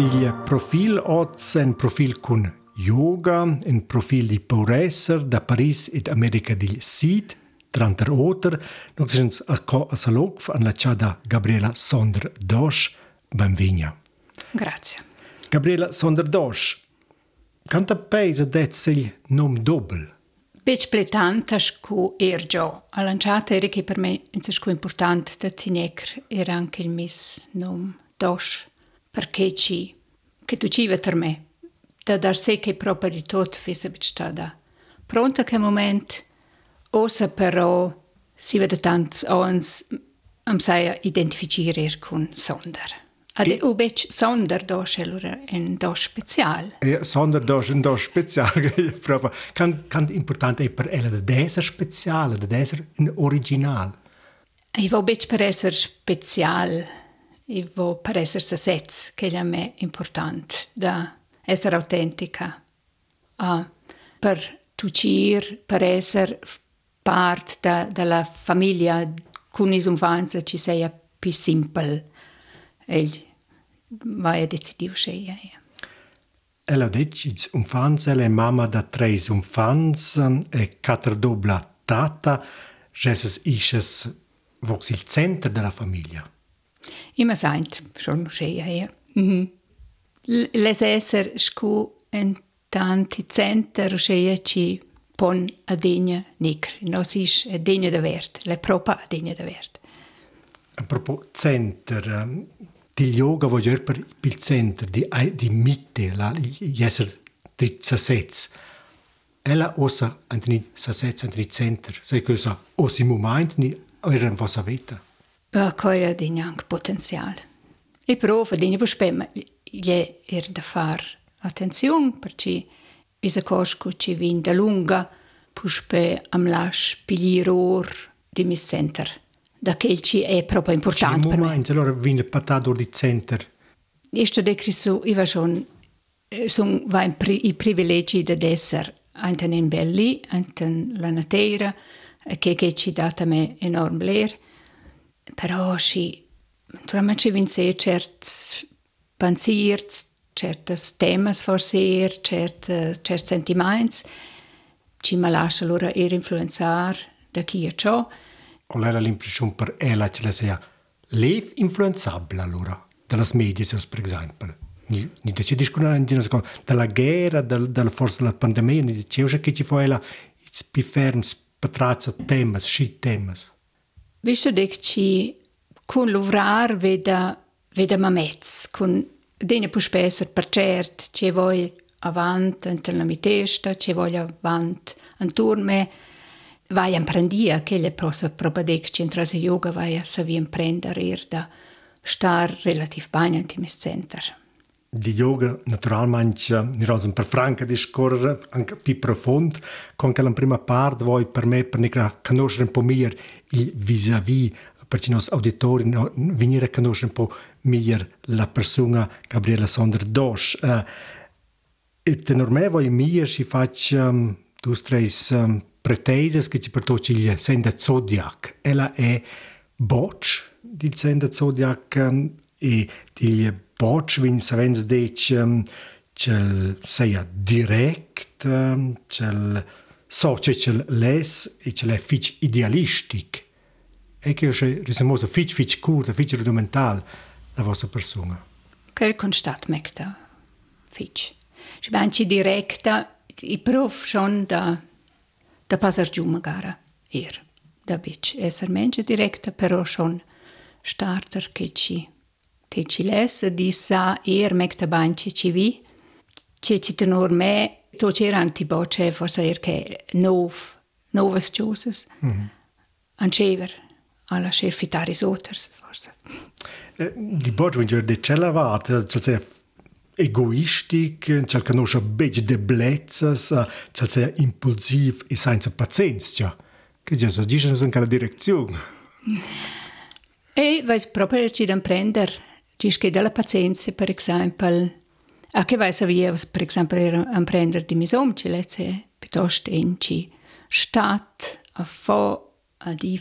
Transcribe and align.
Il 0.00 0.34
profil 0.44 0.96
oz 0.96 1.56
è 1.56 1.62
un 1.62 1.76
profil 1.76 2.20
con 2.20 2.50
yoga, 2.76 3.42
un 3.42 3.84
profil 3.86 4.26
di 4.26 4.40
Pauresser 4.40 5.22
da 5.22 5.42
Paris 5.42 5.90
ed 5.92 6.08
America 6.08 6.54
del 6.54 6.78
Sud, 6.80 7.36
tranter 7.70 8.10
oter, 8.10 8.58
nog 8.96 9.08
sens 9.08 9.42
a 9.46 9.58
co 9.60 9.86
a 9.86 9.96
salog 9.96 10.40
an 10.48 10.62
la 10.62 11.18
Gabriela 11.28 11.72
Sonder 11.74 12.32
Dosch, 12.38 12.96
benvigna. 13.28 13.94
Grazie. 14.52 15.00
Gabriela 15.50 15.92
Sonder 15.92 16.26
Dosch, 16.26 16.80
canta 17.66 17.94
peisa 17.96 18.44
detzel 18.44 19.18
nom 19.26 19.58
doppel? 19.58 20.16
Bec 20.62 20.88
pletanta 20.88 21.58
scu 21.58 22.14
ergio. 22.16 22.86
A 22.90 23.02
lanciata 23.02 23.54
era 23.54 23.68
che 23.68 23.84
per 23.84 23.98
me 23.98 24.22
è 24.30 24.50
scu 24.50 24.70
importante 24.70 25.34
da 25.38 25.50
tinecr 25.50 26.22
era 26.26 26.54
anche 26.54 26.80
il 26.82 26.90
mis 26.90 27.48
nom 27.52 27.94
Dosch, 28.20 28.66
perché 29.10 29.54
ci, 29.54 29.94
che 30.44 30.58
tu 30.58 30.68
ci 30.68 30.86
per 30.98 31.14
me, 31.14 31.44
da 32.04 32.18
dar 32.18 32.36
se 32.36 32.58
che 32.58 32.74
proprio 32.74 33.08
di 33.08 33.22
tot 33.22 33.56
fissa 33.56 33.88
bec 33.88 34.04
stada. 34.04 34.54
Pronta 35.06 35.42
che 35.42 35.56
moment, 35.56 36.24
osa 36.90 37.28
però 37.30 37.90
si 38.36 38.58
vede 38.58 38.76
tanti 38.76 39.24
ons 39.26 39.86
am 40.44 40.58
saia 40.58 40.98
identificare 41.02 41.96
con 41.98 42.28
Sonder. 42.32 43.08
Ade 43.34 43.56
e... 43.56 43.62
ubec 43.62 44.06
Sonder 44.10 44.64
dosch 44.64 44.98
allora 44.98 45.38
un 45.52 45.76
dosch 45.78 46.10
special. 46.10 46.76
Ja, 46.80 47.02
Sonder 47.02 47.40
dosch 47.40 47.70
un 47.70 47.80
dosch 47.80 48.10
special, 48.10 48.50
proprio. 49.00 49.32
Kan 49.52 49.84
kan 49.88 50.08
importante 50.10 50.68
per 50.68 50.88
ella 50.92 51.08
de 51.08 51.24
deser 51.24 51.64
speciale, 51.64 52.36
de 52.36 52.46
deser 52.46 52.86
in 52.96 53.12
original. 53.16 53.96
I 54.76 54.88
vo 54.88 55.02
bec 55.02 55.26
per 55.26 55.40
esser 55.40 55.74
special. 55.74 56.99
I 57.52 57.68
esser 58.16 58.40
sets, 58.42 59.12
che 59.12 59.26
è 59.26 59.42
me 59.42 59.74
important 59.78 60.68
da 60.72 61.16
essere 61.44 61.74
autentica. 61.74 62.62
Ah, 63.36 63.68
per 64.20 64.60
tucir, 64.76 65.60
per 65.66 65.82
esser 65.82 66.38
part 67.02 67.58
da, 67.60 67.88
della 67.90 68.22
famiglia 68.22 69.12
con 69.48 69.72
isunfanza 69.72 70.42
ci 70.44 70.58
sia 70.58 70.96
più 71.18 71.32
simple. 71.32 72.10
E 72.86 73.26
vai 73.88 74.42
a 74.42 74.46
decidir 74.46 74.94
sceia. 74.94 75.36
Ella 76.62 76.88
dice, 76.88 77.34
ella 77.50 78.22
è 78.22 78.28
mamma 78.28 78.66
da 78.66 78.84
tre 78.84 79.20
umfans 79.28 80.24
e 80.50 80.78
quattro 80.80 81.16
dobla 81.16 81.74
tata, 81.84 82.46
isches 82.92 84.16
vox 84.60 84.90
il 84.90 85.02
centro 85.02 85.50
della 85.50 85.72
famiglia. 85.72 86.30
Immer 87.20 87.36
seint, 87.36 87.82
schon 87.98 88.26
sceia, 88.30 88.66
ja. 88.66 88.88
Mhm. 89.14 89.48
Les 90.52 90.80
esser 90.82 91.32
scu 91.36 91.88
en 92.10 92.34
tanti 92.68 93.26
center 93.28 93.98
sceia 93.98 94.38
ci 94.38 94.80
pon 95.16 95.44
a 95.66 95.76
degna 95.76 96.24
nicr. 96.38 96.78
Nos 96.88 97.14
is 97.14 97.46
a 97.52 97.58
degna 97.58 97.90
de 97.90 98.00
vert, 98.00 98.40
le 98.46 98.56
propa 98.56 98.92
a 98.92 99.06
degna 99.08 99.34
de 99.34 99.44
vert. 99.44 99.78
A 100.76 100.82
propos 100.82 101.26
center, 101.32 102.06
di 102.94 103.10
yoga 103.10 103.46
voglio 103.46 103.80
per 103.82 104.04
il 104.20 104.36
centro 104.36 104.86
di 104.90 105.06
di 105.34 105.48
mitte 105.48 106.12
la 106.14 106.34
esser 106.78 107.18
di 107.56 107.78
sasets 107.80 108.50
ella 109.42 109.72
osa 109.78 110.18
antni 110.26 110.70
sasets 110.72 111.22
antni 111.22 111.48
center 111.48 111.98
sai 112.02 112.20
cosa 112.20 112.58
osi 112.74 113.04
moment 113.04 113.56
ni 113.56 113.74
era 114.00 114.28
un 114.28 114.34
vossa 114.34 114.60
vita 114.60 115.00
a 115.50 115.74
coia 115.74 116.14
di 116.14 116.30
neanche 116.30 116.64
potenziale 116.66 117.48
e 118.04 118.16
prova 118.16 118.56
di 118.56 118.68
ne 118.68 118.86
spemma 118.86 119.28
gli 119.62 119.90
er 119.90 120.50
da 120.50 120.62
far 120.62 121.02
attenzione 121.40 122.12
perché 122.18 122.66
visa 123.18 123.42
cosco 123.42 123.92
ci 123.92 124.14
vin 124.14 124.40
da 124.40 124.52
lunga 124.52 125.08
puspe 125.52 126.24
am 126.30 126.48
lash 126.48 127.02
piliror 127.04 127.88
di 128.28 128.44
mis 128.44 128.64
center 128.64 129.20
da 129.58 129.76
che 129.76 130.00
ci 130.00 130.22
è 130.22 130.42
proprio 130.44 130.74
importante 130.74 131.28
per 131.28 131.38
me. 131.38 131.62
Allora 131.68 131.92
viene 131.92 132.24
patato 132.24 132.72
di 132.72 132.90
center. 132.90 133.46
Io 134.12 134.24
sto 134.24 134.40
decrisù, 134.40 135.02
io 135.04 135.24
sono 135.26 135.62
son 136.46 136.84
va 136.86 137.02
in 137.02 137.16
pri, 137.16 137.46
i 137.46 137.54
privilegi 137.54 138.22
di 138.22 138.36
essere 138.40 138.94
anche 139.12 139.44
in 139.44 139.68
belli, 139.68 140.20
anche 140.28 140.86
la 140.94 141.10
natura, 141.10 141.74
che, 142.38 142.54
che 142.54 142.74
ci 142.74 142.92
dà 142.92 143.12
a 143.14 143.24
me 143.24 143.56
enorme 143.58 143.98
bler. 143.98 144.38
Però 145.34 145.76
ci, 145.76 146.26
naturalmente 146.66 147.20
ci 147.20 147.30
vince 147.30 147.76
certi 147.76 148.68
pensieri, 149.16 149.86
certi 150.32 150.74
temi 150.96 151.32
forse, 151.32 152.20
certi, 152.20 152.72
certi 153.02 153.26
sentimenti, 153.26 154.02
ci 154.98 155.16
mi 155.16 155.30
lascia 155.30 155.64
allora 155.64 155.92
er 155.92 156.12
influenzare 156.12 156.98
da 157.30 157.42
chi 157.42 157.66
è 157.66 157.74
ciò, 157.74 158.06
era 158.78 158.98
l'impressione 158.98 159.52
per 159.52 159.74
ella 159.78 160.08
che 160.08 160.22
la 160.22 160.30
sia 160.30 160.60
lev 161.10 161.52
influenzabile 161.54 162.42
allora 162.42 162.86
dalle 163.06 163.26
medie 163.34 163.66
per 163.88 164.00
esempio 164.04 164.56
ni 164.86 165.10
ni 165.22 165.32
dice 165.32 165.54
discutere 165.54 166.04
dalla 166.64 166.86
guerra 166.86 167.40
dal, 167.40 167.70
dalla 167.70 167.90
forza 167.90 168.18
della 168.18 168.32
pandemia 168.32 168.82
ni 168.82 168.92
dice 168.92 169.40
che 169.40 169.52
ci 169.52 169.64
fu 169.64 169.76
ella 169.76 170.00
it's 170.44 170.62
più 170.62 170.82
ferms 170.82 171.34
patrazza 171.58 172.12
temas 172.12 172.64
sci 172.64 172.98
temas 172.98 173.52
visto 174.20 174.52
che 174.52 174.68
ci 174.68 175.36
con 175.84 176.08
l'uvrar 176.10 176.76
veda 176.76 177.36
veda 177.74 177.96
mamets 177.96 178.68
con 178.70 179.04
dene 179.36 179.68
pu 179.68 179.78
spesser 179.78 180.30
per 180.30 180.48
cert 180.48 181.08
ci 181.12 181.30
vuoi 181.30 181.72
avanti 182.00 182.68
in 182.68 182.96
la 182.96 183.04
mitesta 183.04 183.74
ci 183.76 183.92
voglio 183.92 184.26
avanti 184.40 184.94
in 185.18 185.32
turme 185.32 185.90
vai 186.70 186.94
imprendia 186.94 187.62
che 187.62 187.78
le 187.78 187.90
possa 187.90 188.30
probadec 188.30 188.90
centra 188.90 189.24
se 189.24 189.38
yoga 189.38 189.72
vai 189.72 189.96
a 189.96 190.04
savi 190.04 190.34
imprendere 190.34 191.02
ir 191.02 191.26
da 191.28 191.48
star 192.02 192.56
relativ 192.62 193.08
bene 193.10 193.38
in 193.38 193.46
timis 193.46 193.76
center. 193.78 194.38
Di 194.92 195.12
yoga 195.12 195.56
naturalmente 195.66 196.68
ni 196.74 196.84
rosen 196.84 197.12
per 197.12 197.24
franca 197.24 197.64
di 197.64 197.76
scorrere 197.76 198.40
anche 198.50 198.74
più 198.74 198.98
profondo 198.98 199.58
con 199.94 200.12
che 200.12 200.22
la 200.22 200.32
prima 200.32 200.58
parte 200.58 201.04
vuoi 201.04 201.26
per 201.26 201.46
me 201.46 201.62
per 201.62 201.78
nica 201.78 202.18
conoscere 202.20 202.64
un 202.64 202.72
po' 202.72 202.82
meglio 202.82 203.08
il 203.50 203.72
vis-à-vis 203.74 204.52
i 205.06 205.10
nostri 205.10 205.34
auditori 205.34 205.88
no, 205.88 206.10
venire 206.14 206.66
a 206.66 206.70
conoscere 206.70 207.06
un 207.06 207.12
po' 207.12 207.34
meglio 207.62 208.06
la 208.22 208.46
persona 208.48 209.08
Gabriela 209.28 209.66
Sonder 209.66 210.04
Dosch. 210.04 210.58
Uh, 210.62 210.82
e 212.02 212.16
tenor 212.16 212.50
me 212.50 212.68
vuoi 212.68 212.90
meglio 212.90 213.24
si 213.26 213.44
faccia 213.44 214.08
um, 214.08 214.36
tu 214.60 214.74
streis 214.74 215.30
um, 215.30 215.62
preteses 215.80 216.48
che 216.48 216.58
ci 216.58 216.70
portoci 216.70 217.12
il 217.12 217.38
senda 217.38 217.72
Zodiac. 217.76 218.58
Ella 218.62 218.92
è 218.94 219.22
Botch 219.76 220.56
di 220.60 220.90
senda 220.94 221.30
Zodiac 221.30 221.94
um, 221.96 222.34
e 222.58 222.88
di 223.12 223.52
Botch 223.76 224.20
vin 224.20 224.40
savens 224.40 224.84
dec 224.84 225.28
um, 225.30 225.62
cel 226.12 226.78
seia 226.82 227.26
direct, 227.30 228.44
um, 228.44 228.98
cel 229.06 229.64
so 230.12 230.34
che 230.34 230.56
cel 230.56 230.84
les 230.88 231.56
e 231.62 231.72
cel 231.72 231.90
è 231.90 231.98
fic 231.98 232.36
idealistic. 232.40 233.44
E 234.18 234.34
che 234.34 234.46
io 234.46 234.82
risamosa 234.82 235.28
fic 235.28 235.52
fic 235.52 235.78
curta, 235.78 236.12
fic 236.12 236.32
rudimental 236.32 237.02
la 237.54 237.62
vostra 237.62 237.86
persona. 237.86 238.44
Che 238.92 239.14
constat 239.14 239.66
mecta 239.66 240.18
fic. 240.90 241.16
Și 241.78 241.90
banci 241.90 242.26
directa, 242.26 243.20
i 243.40 243.58
prof 243.58 244.04
schon 244.04 244.44
da 244.46 244.78
da 245.66 245.76
passar 245.76 246.10
giù 246.10 246.24
magari 246.24 246.76
er 247.10 247.42
da 247.84 247.96
bic 247.96 248.34
esser 248.36 248.68
menja 248.68 249.02
directa 249.02 249.52
però 249.52 249.84
schon 249.84 250.20
starter 250.82 251.48
che 251.52 251.72
ci 251.72 252.08
che 252.68 252.84
ci 252.84 253.04
lessa 253.04 253.48
di 253.48 253.70
sa 253.72 254.20
er 254.24 254.52
mecta 254.54 254.86
banci 254.86 255.32
ci 255.32 255.50
vi 255.50 255.80
che 256.60 256.78
ci 256.78 256.94
tenor 256.94 257.30
me 257.30 257.78
to 257.96 258.10
c'era 258.12 258.38
antiboce 258.38 259.10
forse 259.10 259.42
er 259.42 259.58
che 259.58 260.04
nov 260.12 260.78
novas 261.10 261.50
gioses 261.50 262.06
mm 262.24 262.30
-hmm. 262.30 262.48
ancever 263.16 263.70
alla 264.26 264.50
chefitari 264.50 265.14
soters 265.14 265.70
forse 265.72 266.14
eh, 266.96 267.12
di 267.16 267.50
boc 267.50 267.76
vinger 267.76 268.04
de 268.04 268.20
cella 268.20 268.50
va 268.50 268.80
cioè 268.82 269.40
egoistic, 270.20 271.44
cel 271.46 271.62
che 271.62 271.72
noscia 271.72 272.00
bec 272.00 272.40
deblezas, 272.40 273.54
cel 273.90 274.08
sia 274.08 274.32
impulsiv 274.36 275.24
e 275.26 275.36
senza 275.36 275.70
pazienza. 275.70 276.56
Che 277.02 277.16
già 277.16 277.28
so 277.28 277.44
dice 277.44 277.68
in 277.68 277.90
quella 277.90 278.06
direzione. 278.06 278.76
E 280.52 280.82
vai 280.84 281.02
proprio 281.10 281.48
ci 281.50 281.64
da 281.64 281.78
prendere, 281.80 282.32
ci 282.76 282.96
che 282.98 283.10
della 283.10 283.30
pazienza, 283.30 283.90
per 283.92 284.10
esempio, 284.10 284.99
anche 285.52 285.76
vai 285.76 285.92
via, 286.06 286.34
per 286.50 286.62
esempio, 286.62 287.20
a 287.20 287.44
prendere 287.44 287.84
di 287.84 287.94
misomci, 287.94 288.48
lezze, 288.48 289.08
piuttosto 289.18 289.70
enci 289.70 290.30
stat, 290.68 291.60
a 291.72 291.84
fo, 291.84 292.52
a 292.78 292.94
di 292.94 293.20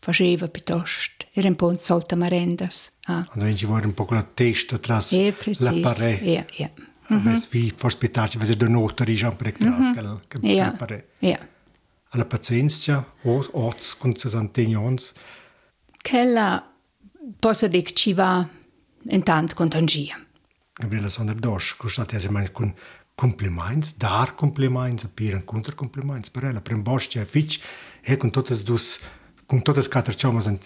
faceva 0.00 0.48
piuttosto, 0.48 1.26
era 1.32 1.48
un 1.48 1.56
po' 1.56 1.68
un 1.68 1.76
solta 1.76 2.16
marendas. 2.16 2.96
Ah. 3.04 3.26
Allora 3.30 3.54
ci 3.54 3.66
vuole 3.66 3.86
un 3.86 3.94
po' 3.94 4.06
la 4.10 4.22
testa 4.22 4.78
tra 4.78 5.02
e, 5.10 5.34
l'apparecchio. 5.58 6.26
Yeah, 6.26 6.46
yeah. 6.56 6.70
Mm 7.10 7.26
-hmm. 7.26 7.48
Wie 7.50 7.72
vorspitarci, 7.74 8.38
wenn 8.38 8.58
der 8.58 8.68
Notar 8.68 9.08
ist, 9.08 9.24
aber 9.24 9.46
ich 9.46 9.54
glaube, 9.54 10.20
ja, 10.42 10.76
ja. 11.20 11.38
Alla 12.10 12.24
pazienza, 12.24 13.04
oz, 13.22 13.96
con 13.98 14.14
60 14.14 14.60
anni. 14.60 14.96
Quella, 16.02 16.62
posso 17.38 17.68
dire, 17.68 17.92
ci 17.94 18.12
va 18.12 18.46
intanto 19.08 19.54
con 19.54 19.68
tangia. 19.68 20.16
gabilas 20.78 21.18
un 21.18 21.32
ir 21.32 21.42
došs, 21.42 21.74
kurš 21.80 22.02
attiecībā 22.04 22.34
man 22.34 22.48
kun 22.54 22.72
kompliments, 23.18 23.96
dar 23.98 24.34
kompliments, 24.38 25.08
apīran 25.08 25.42
kontra 25.46 25.74
kompliments, 25.78 26.30
par 26.30 26.48
ela, 26.52 26.62
prim 26.64 26.84
bošķē 26.86 27.24
fič, 27.26 27.58
e 28.06 28.16
kun 28.20 28.30
totas 28.34 28.62
dus, 28.66 28.98
kun 29.50 29.64
totas 29.66 29.90
katr 29.90 30.14
čomas 30.14 30.46
un 30.50 30.60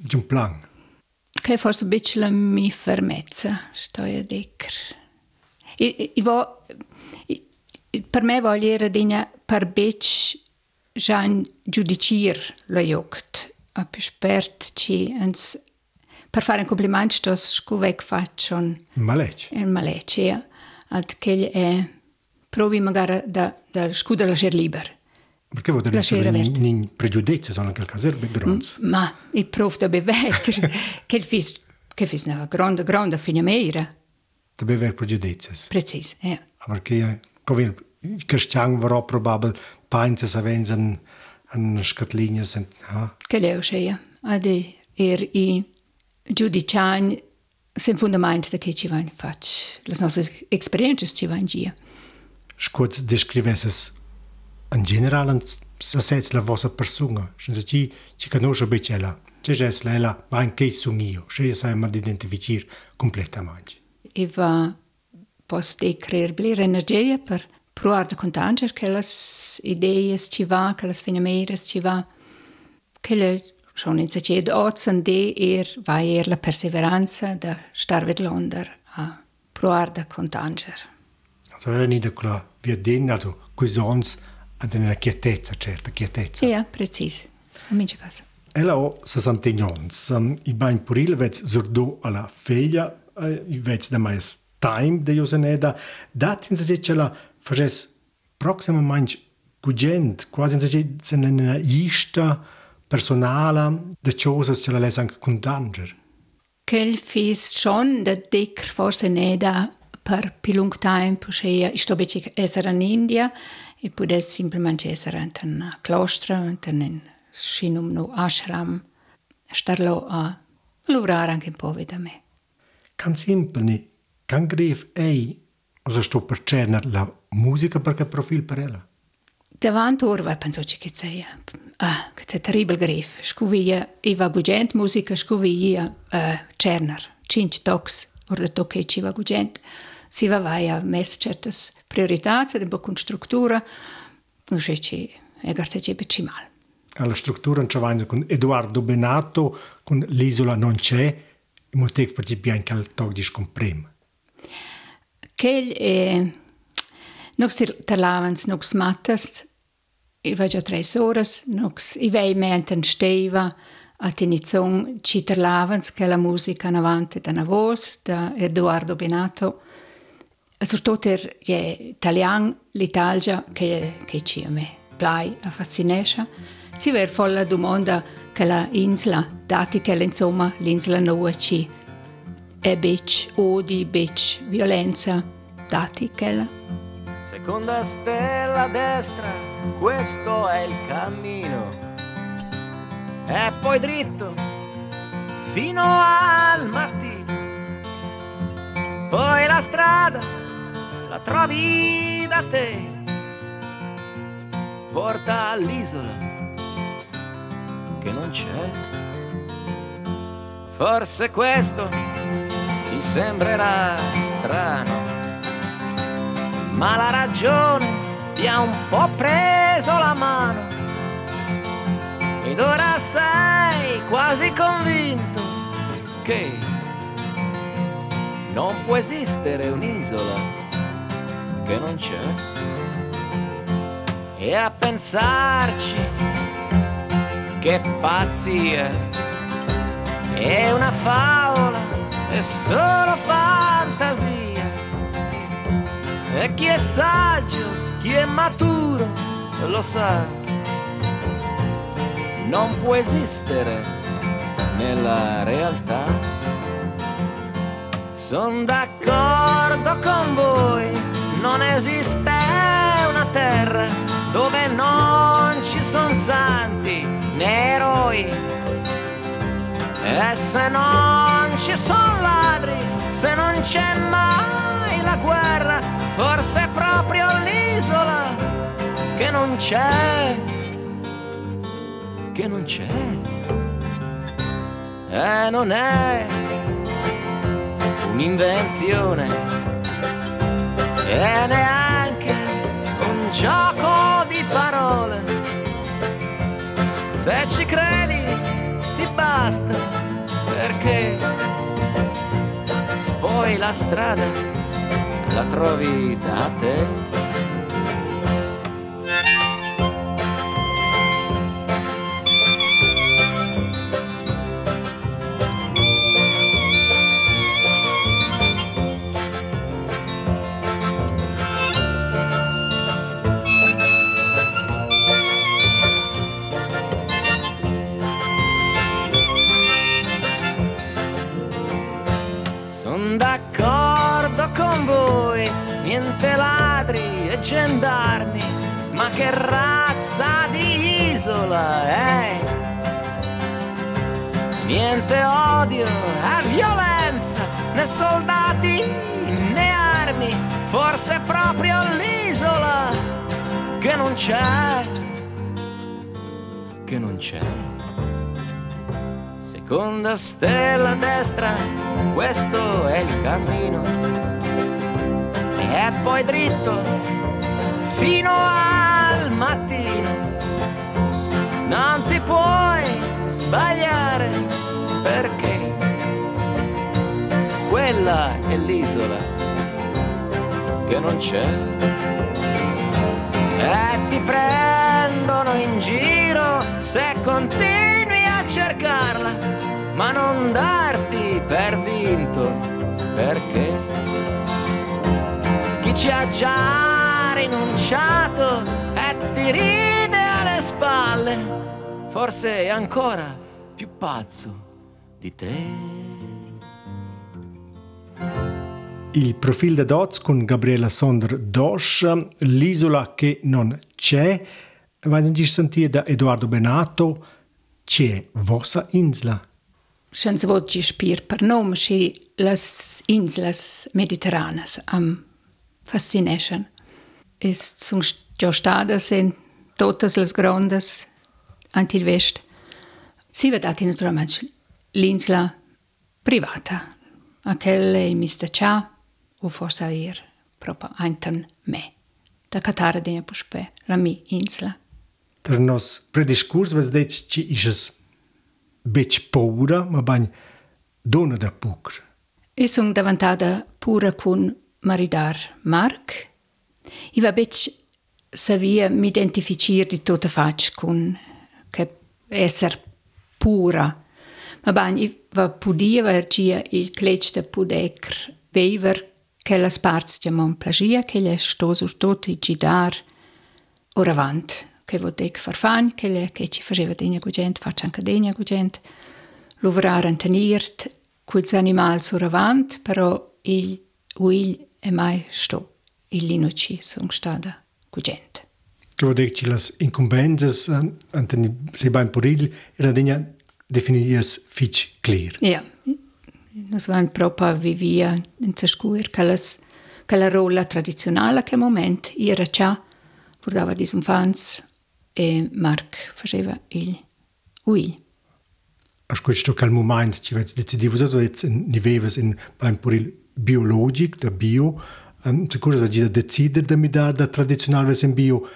džum 0.00 0.26
plan. 0.28 0.58
Kaj 1.40 1.56
forse 1.62 1.88
bici 1.88 2.20
la 2.20 2.28
mi 2.34 2.68
fermezza, 2.74 3.54
sto 3.72 4.04
io 4.04 4.22
dicr. 4.28 4.76
I, 5.80 5.88
i 6.20 6.22
vo, 6.26 6.36
i, 7.32 7.40
per 8.02 8.26
me 8.28 8.40
voglio 8.44 8.74
era 8.74 8.88
dina 8.92 9.24
per 9.24 9.64
bici 9.72 10.40
gian 10.92 11.40
giudicir 11.64 12.38
la 12.74 12.82
jogt, 12.84 13.46
apespert 13.78 14.72
ci 14.76 15.06
ens 15.16 15.54
per 16.30 16.42
fare 16.42 16.60
un 16.60 16.66
complimento 16.66 17.14
sto 17.14 17.36
scuvec 17.36 18.02
faccio 18.02 18.56
un 18.56 18.78
Malec. 18.94 19.48
in 19.50 19.70
Malecia, 19.70 20.46
ad 20.88 21.16
che 21.18 21.50
è 21.50 21.88
provi 22.48 22.80
magari 22.80 23.22
da, 23.26 23.54
da 23.70 23.92
scudo 23.92 24.24
lasciare 24.24 24.56
libero. 24.56 24.98
Perché 25.48 25.72
vuol 25.72 25.82
dire 25.82 26.00
che 26.00 26.28
aperto. 26.28 26.60
in 26.60 26.94
pregiudizi 26.94 27.52
sono 27.52 27.68
anche 27.68 27.80
il 27.80 27.86
caso 27.88 28.06
erbe 28.06 28.28
grons. 28.30 28.78
Ma 28.82 29.12
il 29.32 29.46
prof 29.46 29.76
da 29.78 29.88
bevecker, 29.88 30.70
che 31.06 31.16
il 31.16 31.24
fis, 31.24 31.58
che 31.92 32.06
fis 32.06 32.22
una 32.24 32.46
grande, 32.48 32.84
grande 32.84 33.18
finamera. 33.18 33.92
Da 34.54 34.64
bever 34.64 34.94
pregiudizi. 34.94 35.66
Precis, 35.68 36.14
ja. 36.20 36.38
Perché, 36.64 37.20
come 37.42 37.74
il 38.00 38.24
cristiano 38.26 38.78
vorrà 38.78 39.02
probabile, 39.02 39.54
pensa 39.88 40.26
se 40.28 40.38
an 41.52 41.80
scatlinje 41.82 42.44
sind, 42.44 42.66
ha, 42.88 43.16
Che 43.26 43.38
leu 43.38 43.62
scheia. 43.62 43.98
Ade 44.22 44.74
er 44.94 45.28
i 45.32 45.64
Judy 46.32 46.64
Chan 46.64 47.16
sen 47.72 47.96
fundament 47.96 48.50
da 48.50 48.58
che 48.58 48.74
ci 48.74 48.88
va 48.88 49.02
fac 49.14 49.44
las 49.84 50.00
nostre 50.00 50.46
experiences 50.48 51.12
ci 51.12 51.26
van 51.26 51.44
gia 51.46 51.74
Scoz 52.56 53.02
descriveses 53.02 53.92
an 54.68 54.82
generalen 54.82 55.40
sasets 55.78 56.32
la 56.32 56.40
vostra 56.40 56.68
persona. 56.68 57.32
Schon 57.36 57.54
se 57.54 57.64
ci 57.64 57.92
ci 58.16 58.28
conosce 58.28 58.66
becela 58.66 59.18
c'è 59.40 59.54
ges 59.54 59.82
la 59.82 59.98
la 59.98 60.26
ma 60.28 60.38
anche 60.38 60.64
il 60.64 60.72
suo 60.72 60.92
mio 60.92 61.24
c'è 61.26 61.54
sa 61.54 61.74
ma 61.74 61.88
identificir 61.92 62.64
completamente. 62.96 63.72
E 64.12 64.26
va 64.26 64.76
post 65.46 65.80
de 65.80 65.96
creer 65.96 66.34
blir 66.34 66.60
energia 66.60 67.18
per 67.18 67.46
proar 67.72 68.06
de 68.06 68.14
contanger 68.14 68.72
che 68.72 68.88
las 68.88 69.58
idees 69.62 70.28
ci 70.30 70.44
va 70.44 70.74
che 70.76 70.86
las 70.86 71.00
fenomeres 71.00 71.62
ci 71.66 71.80
va 71.80 72.06
che 73.00 73.14
le 73.14 73.42
1980 73.88 75.34
er 75.36 75.66
war 75.86 76.00
vai 76.00 76.22
la 76.26 76.36
perseveranza 76.36 77.34
der 77.34 77.56
starvet 77.72 78.20
Londra 78.20 78.66
a 78.96 79.22
proar 79.52 79.90
da 79.92 80.04
contanger. 80.04 80.74
Also 81.52 81.70
era 81.70 81.86
nida 81.86 82.10
quella 82.10 82.46
via 82.62 82.76
den, 82.76 83.10
also 83.10 83.36
quisons 83.54 84.18
ad 84.58 84.74
una 84.74 84.94
chietezza, 84.94 85.54
certa 85.58 85.90
chietezza. 85.90 86.46
Ja, 86.46 86.64
precis. 86.64 87.28
Amici 87.70 87.96
casa. 87.96 88.24
Ella 88.52 88.76
ho 88.76 88.98
60 89.04 89.62
ans. 89.62 90.08
Um, 90.10 90.36
I 90.44 90.52
bain 90.54 90.82
puril 90.82 91.16
vez 91.16 91.44
zurdo 91.44 91.98
alla 92.02 92.28
feglia, 92.28 92.94
uh, 93.14 93.38
vez 93.46 93.88
da 93.88 93.98
mais 93.98 94.38
time 94.58 95.02
de 95.02 95.14
Joseneda, 95.14 95.76
dat 96.12 96.50
in 96.50 96.56
se 96.56 96.76
ce 96.76 96.94
la 96.94 97.16
faces 97.38 97.88
proxima 98.36 98.80
manch 98.80 99.18
cugent, 99.60 100.28
quasi 100.30 100.54
in 100.54 100.60
se 100.60 100.76
ne 100.76 100.82
in 100.82 100.98
se 101.02 101.16
nena 101.16 101.58
personala 102.90 103.72
de 104.00 104.12
cosas 104.16 104.64
che 104.64 104.72
la 104.72 104.80
les 104.80 104.98
anche 104.98 105.18
con 105.20 105.38
danger. 105.38 105.96
Quel 106.64 106.96
fis 106.96 107.56
schon 107.56 108.02
da 108.02 108.16
dick 108.16 108.64
forse 108.64 109.08
neda 109.08 109.70
per 110.02 110.34
più 110.40 110.54
lung 110.54 110.76
tempo 110.76 111.28
che 111.30 111.70
sto 111.76 111.94
beci 111.94 112.32
essere 112.34 112.70
in 112.70 112.80
India 112.80 113.32
e 113.80 113.90
pude 113.90 114.20
semplicemente 114.20 114.90
essere 114.90 115.18
in 115.18 115.30
un 115.42 115.76
claustro, 115.80 116.34
in 116.34 116.58
un 116.64 117.00
scinum 117.30 117.92
no 117.92 118.10
ashram, 118.12 118.82
starlo 119.44 120.06
a 120.06 120.36
lavorare 120.86 121.30
anche 121.30 121.48
un 121.48 121.56
po' 121.56 121.76
da 121.84 121.98
me. 121.98 122.22
Can 122.96 123.16
simpel 123.16 123.62
ni, 123.62 123.88
can 124.26 124.46
grif 124.46 124.88
ei, 124.94 125.40
also 125.82 126.02
sto 126.02 126.22
per 126.22 126.42
cerner 126.42 126.86
la 126.86 127.08
musica 127.30 127.78
perché 127.78 128.04
profil 128.04 128.42
per 128.42 128.58
ella. 128.58 128.89
Det 129.60 129.70
var 129.70 129.88
en 129.88 129.98
turvapensutsiket 129.98 130.96
säga. 130.96 131.26
Kad 132.14 132.30
se 132.30 132.38
terribel 132.38 132.76
grif. 132.76 133.20
Skulle 133.22 133.50
vi 133.50 133.82
iva 134.02 134.28
gudjent 134.28 134.74
musika, 134.74 135.16
skulle 135.16 135.40
vi 135.40 135.48
ia 135.48 135.92
černar. 136.56 137.02
Činč 137.28 137.58
toks, 137.58 138.06
orda 138.30 138.48
toke 138.48 138.84
iva 138.96 139.12
gudjent. 139.12 139.60
Siva 140.08 140.38
vaja 140.38 140.80
mesečertas 140.80 141.72
prioritacija, 141.88 142.60
da 142.60 142.66
bo 142.66 142.78
konstruktura. 142.78 143.60
Nu 144.50 144.60
šeči, 144.60 145.02
egar 145.42 145.68
teče 145.68 145.94
beči 145.94 146.22
mal. 146.22 146.48
Alla 146.96 147.14
struttura 147.14 147.62
in 147.62 148.06
con 148.06 148.24
Edoardo 148.28 148.80
Benato, 148.80 149.58
con 149.84 150.04
l'isola 150.08 150.56
non 150.56 150.76
c'è, 150.76 151.04
il 151.70 151.78
motivo 151.78 152.12
per 152.14 152.24
cui 152.24 152.34
abbiamo 152.34 152.80
il 152.80 152.94
tog 152.94 153.12
di 153.12 153.22
scomprema. 153.22 153.92
Che 155.34 155.58
eh, 155.70 156.32
noi 157.36 157.50
parlavamo, 157.84 158.34
noi 158.46 158.58
smattas, 158.60 159.48
i 160.22 160.34
va 160.34 160.46
già 160.46 160.60
tre 160.60 160.82
horas, 160.96 161.44
nox 161.46 161.96
i 161.98 162.10
vei 162.10 162.34
menten 162.34 162.82
steva, 162.82 163.54
a 164.02 164.10
tinizon 164.12 164.98
ci 165.00 165.24
terlavans 165.24 165.92
che 165.92 166.06
la 166.06 166.16
musica 166.16 166.68
in 166.68 166.76
avanti 166.76 167.20
da 167.20 167.30
una 167.30 167.44
voce, 167.44 167.98
da 168.02 168.32
Edoardo 168.34 168.96
Benato, 168.96 169.60
soprattutto 170.58 171.08
er 171.08 171.36
italian, 171.40 172.54
l'Italia 172.72 173.44
che, 173.52 173.94
che 174.04 174.22
ci 174.22 174.44
a 174.44 174.50
me 174.50 174.76
plai 174.96 175.34
a 175.42 175.50
fascinesce. 175.50 176.26
Si 176.76 176.90
ver 176.90 177.08
folla 177.08 177.44
domanda 177.44 178.02
che 178.32 178.44
la 178.44 178.68
insula, 178.72 179.26
dati 179.46 179.80
che 179.80 179.92
insomma 179.92 180.52
l'insula 180.58 181.00
nuova 181.00 181.34
ci 181.34 181.68
è 182.60 182.76
bec, 182.76 183.28
odi, 183.36 183.86
bec, 183.86 184.40
violenza, 184.48 185.24
dati 185.68 186.10
che 186.14 186.32
la... 186.32 186.79
Seconda 187.30 187.84
stella 187.84 188.62
a 188.62 188.66
destra, 188.68 189.28
questo 189.78 190.48
è 190.48 190.62
il 190.62 190.74
cammino. 190.88 191.70
E 193.24 193.52
poi 193.60 193.78
dritto 193.78 194.34
fino 195.52 195.80
al 195.80 196.66
mattino. 196.66 197.32
Poi 199.10 199.46
la 199.46 199.60
strada 199.60 200.18
la 201.08 201.20
trovi 201.20 202.26
da 202.28 202.42
te. 202.50 202.90
Porta 204.90 205.50
all'isola 205.50 206.10
che 208.00 208.10
non 208.10 208.28
c'è. 208.30 208.70
Forse 210.70 211.30
questo 211.30 211.88
ti 212.90 213.00
sembrerà 213.00 213.94
strano 214.20 215.09
ma 216.80 216.96
la 216.96 217.10
ragione 217.10 217.86
ti 218.34 218.48
ha 218.48 218.60
un 218.60 218.74
po' 218.88 219.06
preso 219.14 219.98
la 219.98 220.14
mano. 220.14 220.60
Ed 222.42 222.58
ora 222.58 222.98
sei 222.98 224.00
quasi 224.08 224.50
convinto 224.54 225.42
che 226.22 226.58
non 228.54 228.74
può 228.86 228.96
esistere 228.96 229.68
un'isola 229.68 230.40
che 231.66 231.78
non 231.78 231.96
c'è. 231.96 232.18
E 234.38 234.54
a 234.54 234.70
pensarci 234.70 235.96
che 237.58 237.78
pazzia. 238.00 238.88
È 240.32 240.72
una 240.72 240.90
favola 240.90 241.78
è 242.30 242.40
solo 242.40 243.16
fantasia 243.16 243.49
e 246.40 246.54
chi 246.54 246.64
è 246.64 246.78
saggio, 246.78 247.66
chi 248.00 248.12
è 248.12 248.24
maturo, 248.24 249.06
lo 249.66 249.82
sa. 249.82 250.24
Non 252.46 252.78
può 252.80 252.94
esistere 252.94 253.84
nella 254.78 255.42
realtà. 255.42 256.04
Sono 258.14 258.64
d'accordo 258.64 259.98
con 259.98 260.34
voi, 260.34 260.90
non 261.42 261.60
esiste 261.62 262.32
una 263.08 263.26
terra 263.32 263.84
dove 264.32 264.66
non 264.68 265.62
ci 265.62 265.82
sono 265.82 266.14
santi, 266.14 267.02
né 267.34 267.74
eroi. 267.74 268.32
E 270.04 270.34
se 270.34 270.68
non 270.68 271.50
ci 271.58 271.76
sono 271.76 272.20
ladri, 272.22 272.72
se 273.10 273.34
non 273.34 273.60
c'è 273.60 273.94
mai 274.08 275.02
la 275.02 275.16
guerra, 275.16 275.89
forse 276.20 276.64
è 276.64 276.68
proprio 276.68 277.26
l'isola 277.44 278.24
che 279.16 279.30
non 279.30 279.56
c'è, 279.56 280.36
che 282.32 282.46
non 282.46 282.62
c'è. 282.64 282.86
E 285.08 285.50
non 285.50 285.72
è 285.72 286.26
un'invenzione 288.12 289.28
e 291.08 291.46
neanche 291.46 292.34
un 293.08 293.30
gioco 293.32 294.24
di 294.28 294.44
parole. 294.52 295.22
Se 297.22 297.46
ci 297.46 297.64
credi 297.64 298.22
ti 298.96 299.08
basta 299.14 299.74
perché 300.44 301.16
poi 303.20 303.56
la 303.56 303.72
strada 303.72 304.59
la 305.34 305.44
trovi 305.50 306.16
da 306.16 306.50
te. 306.60 307.29
Stella 360.20 360.94
destra, 360.96 361.48
questo 362.12 362.86
è 362.88 362.98
il 362.98 363.22
cammino. 363.22 363.82
E 365.56 365.92
poi 366.02 366.22
dritto 366.24 366.78
fino 367.96 368.30
al 368.30 369.32
mattino. 369.32 370.10
Non 371.68 372.04
ti 372.06 372.20
puoi 372.20 372.84
sbagliare 373.30 374.28
perché 375.02 375.74
quella 377.70 378.34
è 378.46 378.56
l'isola 378.58 379.16
che 380.86 380.98
non 380.98 381.16
c'è. 381.16 381.48
E 383.58 384.08
ti 384.10 384.20
prendono 384.20 385.54
in 385.54 385.78
giro 385.78 386.62
se 386.82 387.14
continui 387.24 387.89
non 390.40 390.52
darti 390.52 391.40
per 391.46 391.78
vinto 391.82 392.50
perché? 393.14 393.68
Chi 395.82 395.94
ci 395.94 396.08
ha 396.08 396.28
già 396.30 397.32
rinunciato 397.34 398.62
e 398.94 399.16
ti 399.34 399.50
ride 399.50 400.16
alle 400.16 400.60
spalle, 400.62 401.38
forse 402.08 402.62
è 402.62 402.68
ancora 402.68 403.38
più 403.74 403.88
pazzo 403.98 404.58
di 405.18 405.34
te. 405.34 405.98
Il 409.12 409.34
profil 409.34 409.74
da 409.74 409.84
Dots 409.84 410.20
con 410.20 410.44
Gabriela 410.44 410.88
Sonder 410.88 411.36
Dosch, 411.38 412.16
l'isola 412.38 413.12
che 413.14 413.40
non 413.42 413.76
c'è, 413.94 414.42
vanno 415.00 415.28
a 415.28 415.46
sentire 415.46 415.90
da 415.90 416.06
Edoardo 416.06 416.46
Benato, 416.46 417.26
c'è 417.84 418.24
vostra 418.32 418.86
schon 420.12 420.38
so 420.38 420.48
wird 420.48 420.74
ich 420.74 420.88
spiel 420.88 421.20
per 421.20 421.42
nom 421.42 421.74
schi 421.74 422.20
las 422.36 423.02
inslas 423.06 423.88
mediterranas 423.92 424.80
am 424.86 425.24
fascination. 425.84 426.66
Ist 427.38 427.84
zum 427.84 428.02
ja 428.40 428.52
stadas 428.52 429.08
sind 429.08 429.34
todas 429.76 430.16
las 430.16 430.34
grandes 430.34 431.06
antil 431.72 432.04
west 432.04 432.40
si 433.30 433.50
vedati 433.50 433.84
naturalmente 433.84 434.46
l'insla 434.92 435.54
privata. 436.22 436.96
A 437.42 437.56
quelle 437.56 438.06
e 438.06 438.14
mista 438.14 438.48
cha 438.48 438.90
o 439.40 439.48
forse 439.48 439.84
ir 439.84 440.22
proprio 440.58 440.90
anten 440.96 441.46
me. 441.64 441.94
Da 442.48 442.60
katara 442.60 443.00
dinja 443.00 443.22
puspe 443.22 443.72
la 443.86 443.96
mi 443.96 444.22
insla. 444.28 444.76
Per 445.42 445.58
nos 445.58 446.02
prediscurs 446.10 446.72
vas 446.72 446.90
deci 446.90 447.28
ci 447.28 447.50
isches 447.50 447.92
bec 448.82 449.28
paura, 449.30 449.84
ma 449.84 450.02
bagn 450.02 450.28
dona 451.02 451.36
da 451.36 451.50
pucr. 451.50 452.02
E 452.54 452.66
sunt 452.66 452.94
davantada 452.94 453.66
pura 453.78 454.12
con 454.12 454.54
maridar 454.80 455.36
Marc. 455.62 456.28
I 457.12 457.20
va 457.20 457.32
bec 457.32 457.54
savia 458.30 458.88
mi 458.88 459.08
identificir 459.08 459.86
di 459.86 460.02
tota 460.02 460.28
fac 460.28 460.74
con 460.74 461.16
che 461.70 461.96
esser 462.28 462.80
pura. 463.38 464.04
Ma 464.64 464.72
bagn 464.72 464.98
i 464.98 465.20
va 465.32 465.48
pudia 465.48 466.02
vergia 466.02 466.62
il 466.70 466.90
clec 466.90 467.32
de 467.32 467.42
pudecr 467.42 468.34
veiver 468.50 469.08
che 469.42 469.56
las 469.56 469.78
parts 469.78 470.18
de 470.20 470.30
mon 470.30 470.56
plagia 470.56 471.02
che 471.02 471.20
le 471.20 471.36
sto 471.38 471.72
sur 471.72 471.96
tot 471.96 472.26
i 472.26 472.38
gidar 472.38 472.94
oravant 473.94 474.69
che 474.90 474.98
vodec 474.98 475.38
farfagn 475.38 475.94
che 475.94 476.08
le 476.08 476.30
che 476.32 476.48
ci 476.48 476.62
faceva 476.62 476.94
degna 476.94 477.20
gugent 477.20 477.60
faccia 477.60 477.84
anche 477.84 478.02
degna 478.02 478.32
gugent 478.32 478.80
luvrar 479.60 480.04
antenirt 480.04 480.90
quels 481.24 481.52
animals 481.52 482.10
oravant 482.10 482.80
però 482.82 483.38
il 483.42 483.80
uil 484.16 484.66
e 484.80 484.90
mai 484.90 485.24
sto. 485.28 485.76
Il 486.08 486.26
linoci 486.26 486.80
son 486.82 487.08
stada 487.10 487.62
gugent 487.88 488.48
Che 488.96 489.12
dire 489.14 489.30
che 489.30 489.46
las 489.46 489.72
incumbenze 489.78 490.96
anteni 491.12 491.68
se 491.72 491.88
bain 491.90 492.10
poril 492.10 492.52
era 492.74 492.90
degna 492.90 493.24
definias 493.66 494.42
fich 494.48 494.98
clear. 495.00 495.36
Ja, 495.40 495.62
nos 496.50 496.86
van 496.86 497.12
proprio 497.12 497.56
vivia 497.56 498.20
in 498.40 498.54
ciascun 498.54 499.02
che 499.08 499.22
las 499.22 499.60
che 500.04 500.16
la 500.16 500.28
rolla 500.28 500.64
tradizionale 500.64 501.44
che 501.44 501.56
moment 501.56 502.12
era 502.16 502.44
già 502.44 502.82
portava 503.38 503.72
dis 503.72 503.92
infants 503.92 504.68
Marc 505.52 506.12
faceva 506.14 506.58
il 506.68 506.98
uil. 507.64 507.96
A 509.06 509.20
questo 509.20 509.54
che 509.54 509.64
al 509.64 509.72
moment 509.72 510.20
ci 510.20 510.34
vets 510.34 510.54
decidivo 510.54 510.96
so 510.96 511.18
jetzt 511.18 511.42
in 511.42 511.64
niveves 511.66 512.16
in 512.16 512.36
bain 512.56 512.78
poril 512.78 513.12
biologic 513.34 514.18
da 514.18 514.30
bio, 514.30 514.80
um, 515.24 515.48
sicuro 515.48 515.76
sa 515.76 515.86
da 515.86 516.08
decider 516.08 516.62
da 516.62 516.76
mi 516.76 516.88
dar 516.88 517.12
da 517.12 517.26
tradizional 517.26 517.86
ves 517.86 518.02
in 518.02 518.14
bio. 518.14 518.48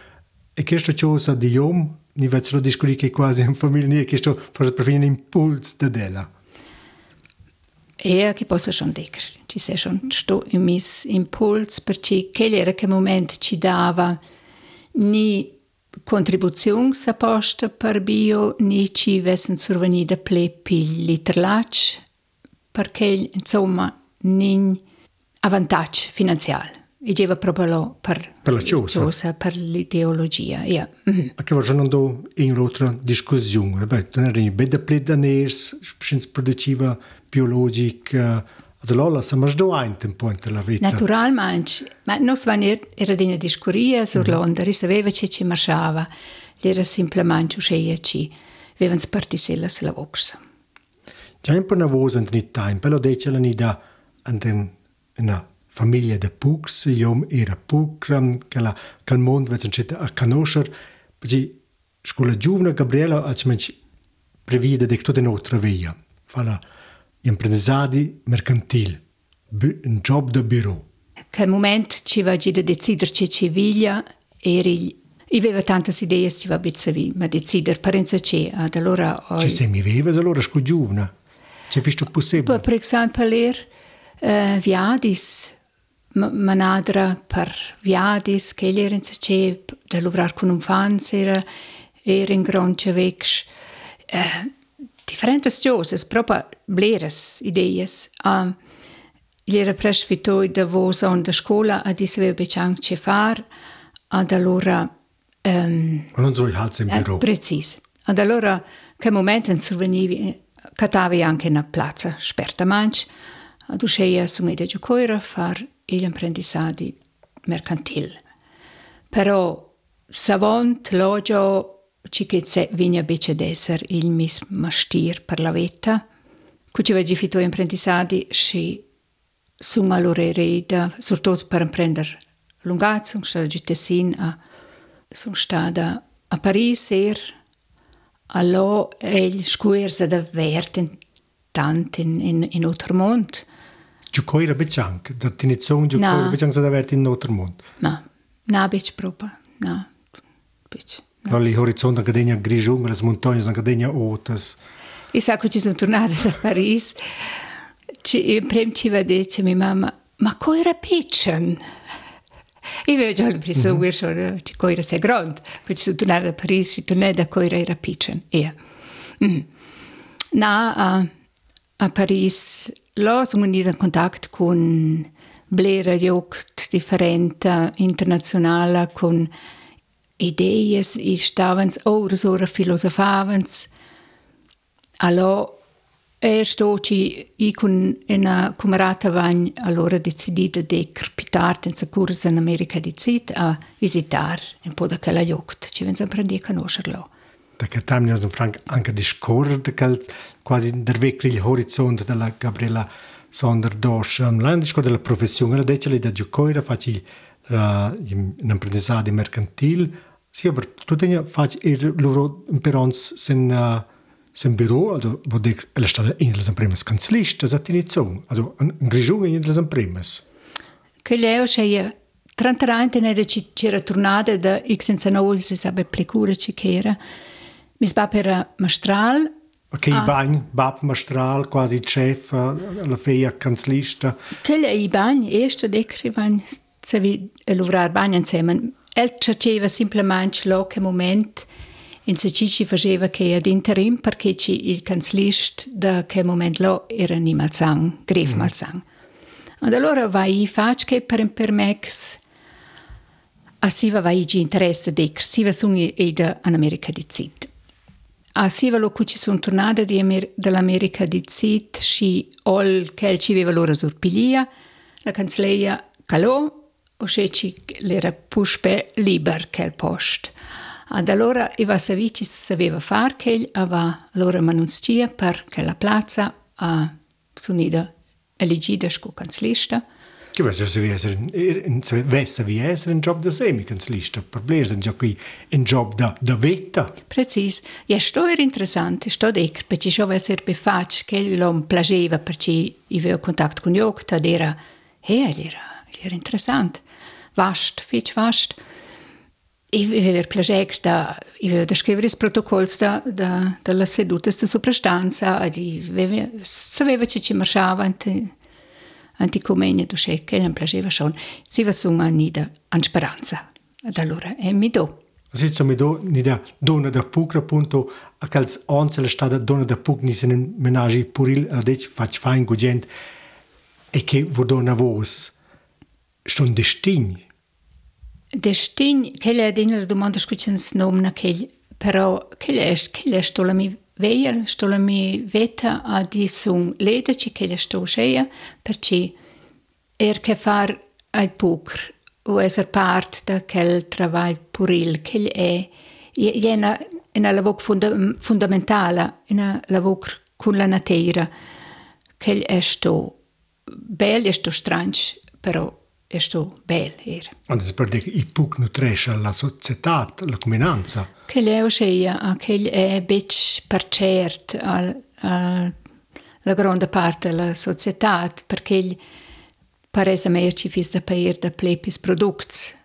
E 0.54 0.62
questo 0.62 0.94
cosa 0.94 1.34
di 1.34 1.48
iom, 1.48 1.96
ni 2.12 2.28
vets 2.28 2.52
lo 2.52 2.60
discutir 2.60 2.94
che 2.94 3.10
quasi 3.10 3.42
in 3.42 3.54
famiglia, 3.54 4.04
questo 4.04 4.40
forse 4.52 4.72
per 4.72 4.86
un 4.88 5.02
impuls 5.02 5.76
da 5.76 5.88
della. 5.88 6.30
E 7.96 8.32
che 8.34 8.44
possa 8.44 8.70
schon 8.70 8.92
decer. 8.92 9.32
Ci 9.46 9.58
sei 9.58 9.76
schon 9.76 10.00
sto 10.10 10.44
in 10.48 10.62
mis 10.62 11.04
impuls 11.04 11.80
perché 11.80 12.28
che 12.30 12.46
era 12.46 12.74
che 12.74 12.86
moment 12.86 13.38
ci 13.38 13.58
dava 13.58 14.18
ni 14.92 15.53
contribuzione 16.02 16.94
sa 16.94 17.14
posta 17.14 17.68
per 17.68 18.00
bio 18.02 18.56
ni 18.58 18.92
ci 18.92 19.20
vessen 19.20 19.56
surveni 19.56 20.04
da 20.04 20.16
ple 20.16 20.50
pil 20.50 21.04
literlac 21.04 22.02
perché 22.70 23.30
insomma 23.32 24.02
ni 24.22 24.80
avantaggio 25.40 26.08
finanziale. 26.10 26.82
E 27.06 27.12
geva 27.12 27.36
proprio 27.36 27.98
per, 28.00 28.32
Per 28.42 28.52
la 28.54 28.62
cosa. 28.62 29.34
per 29.34 29.54
l'ideologia. 29.56 30.64
Ja. 30.64 30.88
Mhm. 31.04 31.32
A 31.34 31.42
che 31.42 31.54
vorrei 31.54 31.76
non 31.76 31.86
do 31.86 32.22
in 32.36 32.52
un'altra 32.52 32.94
discussione. 32.98 33.86
Beh, 33.86 34.08
non 34.14 34.24
era 34.24 34.40
in 34.40 34.54
beda 34.54 34.78
pleda 34.78 35.14
ners, 35.14 35.78
scins 35.98 36.26
produciva 36.26 36.98
biologica. 37.28 38.42
Allora, 38.86 39.22
siamo 39.22 39.46
già 39.46 39.80
ein 39.80 39.96
tempo 39.96 40.28
in 40.28 40.36
la 40.52 40.60
vita. 40.60 40.88
Naturalmente, 40.88 41.86
ma 42.04 42.18
non 42.18 42.36
si 42.36 42.48
era 42.94 43.14
in 43.16 43.38
discuria 43.38 44.04
sur 44.04 44.28
Londra, 44.28 44.64
si 44.64 44.72
sapeva 44.72 45.08
che 45.08 45.28
ci 45.28 45.42
marciava, 45.44 46.06
era 46.60 46.84
semplicemente 46.84 47.56
uscire 47.56 47.98
ci. 48.00 48.30
Avevano 48.74 49.00
partisella 49.08 49.68
la 49.80 49.92
voxa. 49.92 50.38
Già 51.40 51.54
un 51.54 51.64
po' 51.64 51.74
una 51.74 51.86
voce 51.86 52.18
in 52.18 52.28
Italien, 52.30 52.78
però 52.78 52.98
dice 52.98 53.30
la 53.30 53.38
nida 53.38 53.80
in 54.26 54.68
una 55.16 55.46
famiglia 55.66 56.16
di 56.16 56.30
Pux, 56.30 56.84
io 56.86 57.26
era 57.28 57.56
Pux, 57.56 58.06
che 58.48 58.60
la 58.60 58.76
che 59.02 59.14
il 59.14 59.20
mondo 59.20 59.50
vede 59.50 59.96
a 59.96 60.10
conoscere, 60.12 60.74
perché 61.16 61.54
scuola 62.02 62.36
giovane 62.36 62.74
Gabriela 62.74 63.24
ha 63.24 63.34
prevede 64.44 64.84
di 64.86 64.96
tutta 64.98 65.20
un'altra 65.20 65.56
via, 65.56 65.96
fa 66.24 66.60
la 67.24 67.30
imprendisadi 67.30 68.20
mercantil, 68.24 69.00
un 69.84 70.00
job 70.02 70.30
da 70.30 70.42
bureau. 70.42 70.84
Che 71.30 71.46
momento 71.46 71.96
ci 72.02 72.22
va 72.22 72.32
a 72.32 72.36
decidere 72.36 73.10
che 73.10 73.28
ci 73.28 73.48
voglia, 73.48 74.04
eri 74.40 75.02
io 75.26 75.38
avevo 75.38 75.62
tante 75.62 75.92
idee 76.04 76.30
ci 76.30 76.48
va 76.48 76.56
a 76.56 76.58
ma 77.16 77.26
decidere 77.26 77.80
inizio 77.94 78.18
c'è, 78.20 78.50
ad 78.52 78.76
allora... 78.76 79.24
Ci 79.38 79.48
sei 79.48 79.68
mi 79.68 79.80
aveva, 79.80 80.10
allora 80.10 80.40
scu 80.40 80.60
giovane. 80.60 81.14
C'è 81.68 81.80
visto 81.80 82.04
possibile? 82.04 82.60
Per 82.60 82.74
esempio, 82.74 83.24
er, 83.24 83.66
uh, 84.20 84.58
viadis, 84.60 85.50
manadra 86.12 87.20
per 87.26 87.52
viadis, 87.80 88.52
che 88.52 88.66
in 88.66 89.00
c'è, 89.00 89.60
da 89.86 90.00
lavorare 90.00 90.34
con 90.34 90.50
un 90.50 90.60
fan, 90.60 90.98
era, 91.10 91.42
era 92.02 92.32
in 92.32 92.42
gronce 92.42 92.92
vex. 92.92 93.46
Uh, 94.12 94.52
diferentes 95.06 95.60
coisas, 95.60 96.04
probableiras 96.04 97.40
ideias. 97.40 98.10
Um, 98.24 98.30
ähm, 98.30 98.56
Lera 99.46 99.74
presvitoi 99.74 100.48
da 100.48 100.64
vosa 100.64 101.14
da 101.16 101.32
scola 101.32 101.82
a 101.82 101.92
disveu 101.92 102.34
beciang 102.34 102.78
ce 102.78 102.96
far, 102.96 103.44
ad 104.08 104.32
allora... 104.32 104.88
Um, 105.42 105.52
ähm, 105.52 106.04
non 106.16 106.34
so, 106.34 106.46
halt 106.46 106.80
im 106.80 106.88
äh, 106.88 107.02
Büro. 107.02 107.18
Precis. 107.18 107.78
Ad 108.06 108.18
allora, 108.18 108.62
che 108.96 109.10
momento 109.10 109.50
intervenivi, 109.50 110.28
äh, 110.28 110.40
catavi 110.72 111.22
anche 111.22 111.48
una 111.48 111.62
piazza 111.62 112.16
sperta 112.18 112.64
manch, 112.64 113.06
ad 113.66 113.82
usceia 113.82 114.26
su 114.26 114.42
media 114.42 114.64
giocoira 114.64 115.20
far 115.20 115.62
l'imprendissati 115.84 116.96
mercantil. 117.46 118.10
Però, 119.10 119.74
savant, 120.08 120.90
logio, 120.92 121.73
cicchezze 122.10 122.68
vigna 122.72 123.02
becedesser 123.02 123.82
ilmis 123.88 124.40
mastir 124.48 125.22
per 125.24 125.40
la 125.40 125.50
vetta. 125.50 126.06
Kučiva 126.72 127.02
gifito 127.02 127.38
imprentisadi 127.38 128.26
și 128.30 128.80
suma 129.58 130.00
lor 130.00 130.16
reida, 130.16 130.96
surtot 130.98 131.42
per 131.42 131.60
imprender 131.60 132.18
lungazzung, 132.62 133.24
sta 133.24 133.46
gitesin 133.46 134.14
a 134.18 134.38
sun 135.08 135.34
stada 135.34 136.02
a 136.28 136.36
Paris 136.36 136.90
er, 136.90 137.18
allo 138.26 138.90
el 138.98 139.44
scuerza 139.44 140.06
da 140.06 140.26
verten 140.32 140.98
tant 141.52 141.96
in, 141.96 142.20
in, 142.20 142.42
in 142.50 142.64
Ottermont. 142.64 143.46
Giocoira 144.10 144.54
becanc, 144.54 145.12
da 145.18 145.30
tinizon 145.30 145.88
giocoira 145.88 146.30
becanc 146.30 146.52
sa 146.52 146.60
da 146.60 146.70
vert 146.70 146.92
in 146.92 147.06
Ottermont? 147.06 147.62
Na, 147.78 148.02
na 148.50 148.66
bec 148.68 148.94
propa, 148.94 149.30
na 149.58 149.84
bec. 150.68 150.98
ali 151.30 151.54
horizonte 151.54 152.02
cadegna 152.02 152.36
grigiunga, 152.36 152.88
le 152.88 152.96
montagne 153.02 153.40
sono 153.40 153.52
cadegna 153.52 153.90
otas. 153.90 154.56
E 155.10 155.20
sa 155.20 155.36
che 155.36 155.48
ci 155.48 155.60
sono 155.60 155.74
tornata 155.74 156.12
da 156.22 156.36
Paris, 156.40 156.94
ci, 158.00 158.42
prima 158.46 158.72
ci 158.72 158.88
va 158.88 158.98
a 158.98 159.02
dire 159.02 159.26
mia 159.42 159.56
mamma, 159.56 160.00
ma 160.16 160.36
cosa 160.36 160.60
era 160.60 160.74
piccolo? 160.74 161.56
Io 162.86 162.94
avevo 162.94 163.12
già 163.12 163.38
preso 163.38 163.74
mm 163.74 163.80
-hmm. 163.80 164.26
un 164.26 164.40
che 164.42 164.54
cosa 164.56 164.72
era 164.72 164.98
grande, 164.98 165.40
perché 165.64 165.80
sono 165.82 165.96
tornata 165.96 166.24
da 166.24 166.32
Paris, 166.32 166.72
ci 166.72 166.84
tornai 166.84 167.12
da 167.12 167.26
cosa 167.26 167.46
era 167.46 167.76
piccolo. 167.76 168.20
Yeah. 168.30 168.54
Mm 169.24 169.28
-hmm. 169.28 169.44
Na, 170.32 171.00
uh, 171.00 171.08
a 171.76 171.90
Paris, 171.90 172.72
là 172.94 173.24
sono 173.24 173.44
venuta 173.44 173.68
in 173.68 173.76
contatto 173.76 174.28
con 174.30 175.10
Blera 175.46 175.94
Jogt, 175.94 176.68
differente, 176.70 177.72
internazionale, 177.76 178.90
con 178.92 179.28
idees 180.16 180.94
i 180.94 181.16
stavens 181.16 181.78
horas 181.84 182.24
ora 182.24 182.46
filosofavens 182.46 183.68
allora 184.98 185.52
er 186.18 186.46
stoci 186.46 187.32
i 187.36 187.52
con 187.52 187.98
una 188.06 188.54
camerata 188.56 189.10
vagn 189.10 189.52
allora 189.56 189.98
decidida 189.98 190.62
de 190.62 190.88
crepitar 190.92 191.58
in 191.64 191.74
sa 191.74 191.86
cursa 191.88 192.28
in 192.28 192.38
America 192.38 192.78
di 192.78 192.94
Zit 192.96 193.32
a 193.34 193.58
visitar 193.78 194.40
un 194.64 194.72
po' 194.74 194.86
da 194.86 194.98
quella 194.98 195.20
jogt 195.20 195.68
ci 195.68 195.84
vengono 195.84 196.06
a 196.06 196.08
prendere 196.08 196.40
a 196.42 196.46
conoscerlo 196.46 197.08
perché 197.56 197.82
tam 197.82 198.04
non 198.04 198.30
frank 198.30 198.60
anche 198.66 198.92
discorde 198.92 199.74
che 199.74 200.00
quasi 200.42 200.82
der 200.82 200.98
vecchio 200.98 201.28
il 201.28 201.40
orizzonte 201.40 202.04
della 202.04 202.32
Gabriella 202.36 202.88
Sonderdosch, 203.34 204.20
l'anno 204.20 204.64
scorso 204.64 204.88
della 204.88 205.00
professione, 205.00 205.56
la 205.56 205.64
decima 205.64 205.98
da 205.98 206.12
giocare, 206.12 206.62
faccio 206.62 206.92
in 207.48 208.50
apprendizado 208.50 209.12
mercantil, 209.12 209.92
Sì, 210.34 210.48
aber 210.48 210.66
tu 210.66 210.96
tenia 210.96 211.22
fac 211.22 211.54
ir 211.62 211.94
loro 212.02 212.42
imperons 212.50 213.14
sen 213.14 213.52
uh, 213.54 213.78
sen 214.32 214.56
biro, 214.56 214.94
also 214.94 215.20
wo 215.30 215.38
dir 215.38 215.60
ele 215.76 215.86
stade 215.86 216.16
in 216.18 216.32
les 216.34 216.48
impremes 216.48 216.82
kanzlisch, 216.82 217.36
das 217.38 217.52
hat 217.52 217.68
ni 217.68 217.84
zung, 217.86 218.24
also 218.26 218.56
an 218.58 218.72
grijung 218.80 219.24
in 219.24 219.42
les 219.42 219.56
impremes. 219.56 220.24
Che 221.02 221.16
leo 221.16 221.44
c'è 221.44 221.62
je 221.62 221.96
trantarante 222.34 222.98
ne 222.98 223.14
de 223.14 223.24
c'era 223.54 223.78
tornade 223.80 224.38
da 224.38 224.60
x 224.66 224.84
senza 224.84 225.08
noi 225.08 225.38
si 225.38 225.54
sabe 225.54 225.84
plecure 225.84 226.34
ci 226.34 226.52
c'era. 226.52 226.98
Mi 227.76 227.86
sba 227.86 228.08
per 228.08 228.54
mastral 228.56 229.30
Che 229.78 229.90
okay, 229.90 230.02
ah. 230.02 230.04
bagn, 230.04 230.46
bab 230.50 230.78
mastral, 230.82 231.48
quasi 231.48 231.80
chef, 231.80 232.30
la 232.30 232.96
feia 232.96 233.36
kanzlista. 233.36 234.16
Che 234.42 234.56
lei 234.56 234.88
bagn, 234.88 235.26
esta 235.28 235.66
decri 235.66 236.10
bagn, 236.10 236.40
se 236.84 237.00
vi 237.00 237.30
lavorar 237.46 237.90
bagn 237.90 238.14
insieme. 238.14 238.72
El 238.94 239.14
faceva 239.18 239.68
semplicemente 239.68 240.48
lo 240.48 240.66
che 240.66 240.80
moment 240.80 241.46
in 242.04 242.16
se 242.16 242.30
ci 242.30 242.48
ci 242.48 242.64
faceva 242.64 243.08
che 243.08 243.34
ad 243.34 243.46
interim 243.46 243.96
perché 243.96 244.36
ci 244.36 244.70
il 244.70 244.82
canzlist 244.82 245.68
da 245.70 246.04
che 246.04 246.22
moment 246.22 246.58
lo 246.58 246.86
era 246.88 247.16
ni 247.16 247.34
malzang, 247.34 248.04
gref 248.04 248.34
mm. 248.34 248.38
malzang. 248.38 248.82
Und 249.60 249.72
allora 249.72 250.06
vai 250.06 250.46
fac 250.46 250.84
che 250.84 251.00
per 251.00 251.26
per 251.32 251.50
mex 251.50 252.18
a 253.60 253.70
siva 253.70 254.02
vai 254.02 254.24
gi 254.26 254.40
interesse 254.40 254.92
dec, 254.92 255.22
siva 255.22 255.50
sungi 255.50 255.94
eda 255.96 256.40
an 256.42 256.52
America 256.52 256.92
di 256.92 257.06
zit. 257.08 257.48
A 258.36 258.48
siva 258.48 258.78
lo 258.78 258.92
ci 259.04 259.16
sono 259.16 259.38
tornata 259.38 259.84
dall'America 259.84 261.04
di 261.04 261.22
Zit, 261.24 261.78
sci 261.78 262.28
ol 262.44 262.90
che 262.92 263.16
ci 263.16 263.30
aveva 263.30 263.52
loro 263.52 263.74
sorpiglia, 263.74 264.46
la 265.02 265.10
cancelleia 265.12 265.88
calò, 266.04 266.63
o 267.04 267.06
se 267.06 267.28
ci 267.28 267.54
l'era 267.80 268.12
puspe 268.12 268.90
liber 268.94 269.50
che 269.50 269.62
il 269.62 269.74
post. 269.74 270.32
Ad 270.88 271.08
allora 271.08 271.54
Eva 271.54 271.78
Savici 271.78 272.24
sapeva 272.24 272.80
far 272.80 273.16
che 273.16 273.48
aveva 273.52 274.08
allora 274.12 274.40
manunzia 274.40 275.08
per 275.08 275.44
che 275.48 275.62
la 275.62 275.74
piazza 275.74 276.34
a 276.54 276.94
sunida 277.32 277.92
elegida 278.36 278.88
sco 278.88 279.12
canzlista, 279.12 279.84
Che 280.34 280.42
vuoi 280.42 280.52
se 280.52 280.80
vi 280.80 280.90
essere 280.90 281.16
vessa 282.02 282.42
vi 282.42 282.58
essere 282.58 282.92
un 282.92 282.98
job 282.98 283.22
da 283.22 283.30
semicanzlista, 283.30 284.20
per 284.20 284.42
bler 284.42 284.66
sind 284.66 284.82
ja 284.82 284.92
qui 284.92 285.16
un 285.52 285.62
job 285.62 285.94
da 285.94 286.12
da 286.20 286.34
vetta. 286.34 286.92
Precis. 287.06 287.62
Ja, 287.86 288.00
sto 288.00 288.26
era 288.26 288.42
interessante, 288.42 289.10
sto 289.10 289.30
dec, 289.30 289.64
perché 289.68 289.90
ciò 289.90 290.06
va 290.06 290.14
essere 290.14 290.42
befac 290.44 291.04
che 291.04 291.36
lo 291.36 291.62
piaceva 291.62 292.18
perché 292.18 292.50
io 292.50 292.98
avevo 292.98 293.20
contatto 293.20 293.62
con 293.62 293.74
Jok, 293.74 294.04
tad 294.04 294.24
era, 294.24 294.56
eh, 295.00 295.34
era, 295.38 295.84
era 296.02 296.14
interessante. 296.16 296.80
vast, 297.36 297.82
več 297.90 298.14
vast. 298.14 298.54
Ich 299.74 299.88
viver 299.90 300.28
plažekta, 300.30 301.16
i 301.40 301.48
viver 301.48 301.74
scrivere 301.74 302.08
protocolls 302.18 302.78
da, 302.78 303.00
da, 303.04 303.58
da 303.62 303.72
la 303.72 303.86
seduta 303.86 304.30
sta 304.30 304.46
soprastanza, 304.46 305.40
ad 305.40 305.56
i 305.56 305.78
viver, 305.82 306.30
sapeva 306.42 307.04
che 307.04 307.20
ci 307.20 307.34
marciava 307.34 307.82
anti, 307.82 308.32
anti 309.18 309.40
comenia 309.40 309.86
do 309.86 309.96
che 309.96 310.38
non 310.38 310.52
plaževa 310.52 310.90
schon. 310.90 311.14
Si 311.46 311.62
va 311.62 311.72
suma 311.72 312.08
nida 312.08 312.50
an 312.68 312.82
speranza. 312.82 313.50
Ad 313.82 313.96
allora 313.98 314.36
è 314.36 314.52
mi 314.52 314.70
do. 314.70 315.02
Si 315.32 315.52
so 315.52 315.64
mi 315.64 315.74
do 315.74 316.00
nida 316.02 316.40
dona 316.58 316.90
da 316.90 317.02
pucra 317.02 317.42
punto 317.42 317.90
a 318.18 318.28
calz 318.28 318.62
once 318.66 319.00
la 319.00 319.08
stada 319.08 319.36
dona 319.36 319.64
da 319.64 319.76
puc 319.76 320.02
ni 320.02 320.12
se 320.12 320.26
nen 320.26 320.54
menagi 320.58 321.04
puril 321.04 321.48
radec 321.50 321.90
fac 321.90 322.16
fain 322.18 322.44
gugent 322.44 322.86
e 323.90 324.04
che 324.04 324.24
vodona 324.24 324.74
vos. 324.74 325.32
Ston 326.22 326.52
destin. 326.52 327.20
Destin, 328.36 329.12
che 329.16 329.32
le 329.32 329.46
adina 329.46 329.76
la 329.76 329.84
domanda 329.84 330.18
scucens 330.18 330.72
nomna 330.72 331.12
che 331.12 331.48
però 331.76 332.28
che 332.36 332.52
le 332.52 332.76
che 332.90 333.08
le 333.08 333.22
sto 333.22 333.42
la 333.42 333.52
mi 333.52 333.76
veia 333.96 334.42
sto 334.46 334.66
la 334.66 334.78
mi 334.78 335.24
veta 335.26 335.82
a 335.82 336.02
di 336.02 336.26
sun 336.26 336.74
leda 336.78 337.14
ci 337.14 337.30
che 337.30 337.46
le 337.46 337.56
sto 337.56 337.84
scheia 337.86 338.26
perché 338.60 339.12
er 339.96 340.20
che 340.20 340.34
far 340.34 340.80
ai 341.10 341.28
pucr 341.30 341.94
o 342.26 342.40
esser 342.40 342.68
part 342.68 343.22
da 343.24 343.42
quel 343.42 343.88
travail 343.88 344.38
puril. 344.50 345.02
Che 345.02 345.28
è 345.28 345.68
jena 346.12 346.78
una 347.12 347.32
lavoro 347.32 347.58
funda 347.58 347.92
fondamentale, 348.18 349.20
una 349.28 349.60
lavoro 349.66 350.10
con 350.36 350.56
la 350.56 350.66
natura, 350.66 351.28
che 352.16 352.42
è 352.42 352.60
sto 352.60 353.18
bello, 353.64 354.28
è 354.28 354.32
sto 354.32 354.50
strange, 354.50 355.20
però 355.38 355.82
è 356.06 356.18
sto 356.18 356.60
bello. 356.64 356.94
Er. 357.04 357.28
Und 357.48 357.72
per 357.74 357.88
dire 357.88 358.10
i 358.10 358.24
puc 358.24 358.58
nutresce 358.58 359.16
la 359.16 359.32
società, 359.32 360.12
la 360.26 360.38
comunanza. 360.38 361.08
Che 361.26 361.40
è 361.40 361.62
ossia, 361.62 362.36
che 362.38 362.70
è 362.70 363.02
bec 363.02 363.62
per 363.66 363.88
cert 363.88 364.58
al, 364.60 365.02
al, 365.20 365.74
la 366.42 366.54
grande 366.54 366.88
parte 366.88 367.28
della 367.30 367.54
società, 367.54 368.32
perché 368.46 368.96
parece 369.90 370.28
mer 370.28 370.52
ci 370.52 370.68
fis 370.68 370.90
da 370.90 371.00
pair 371.00 371.38
da 371.38 371.50
plepis 371.50 371.98
products. 371.98 372.76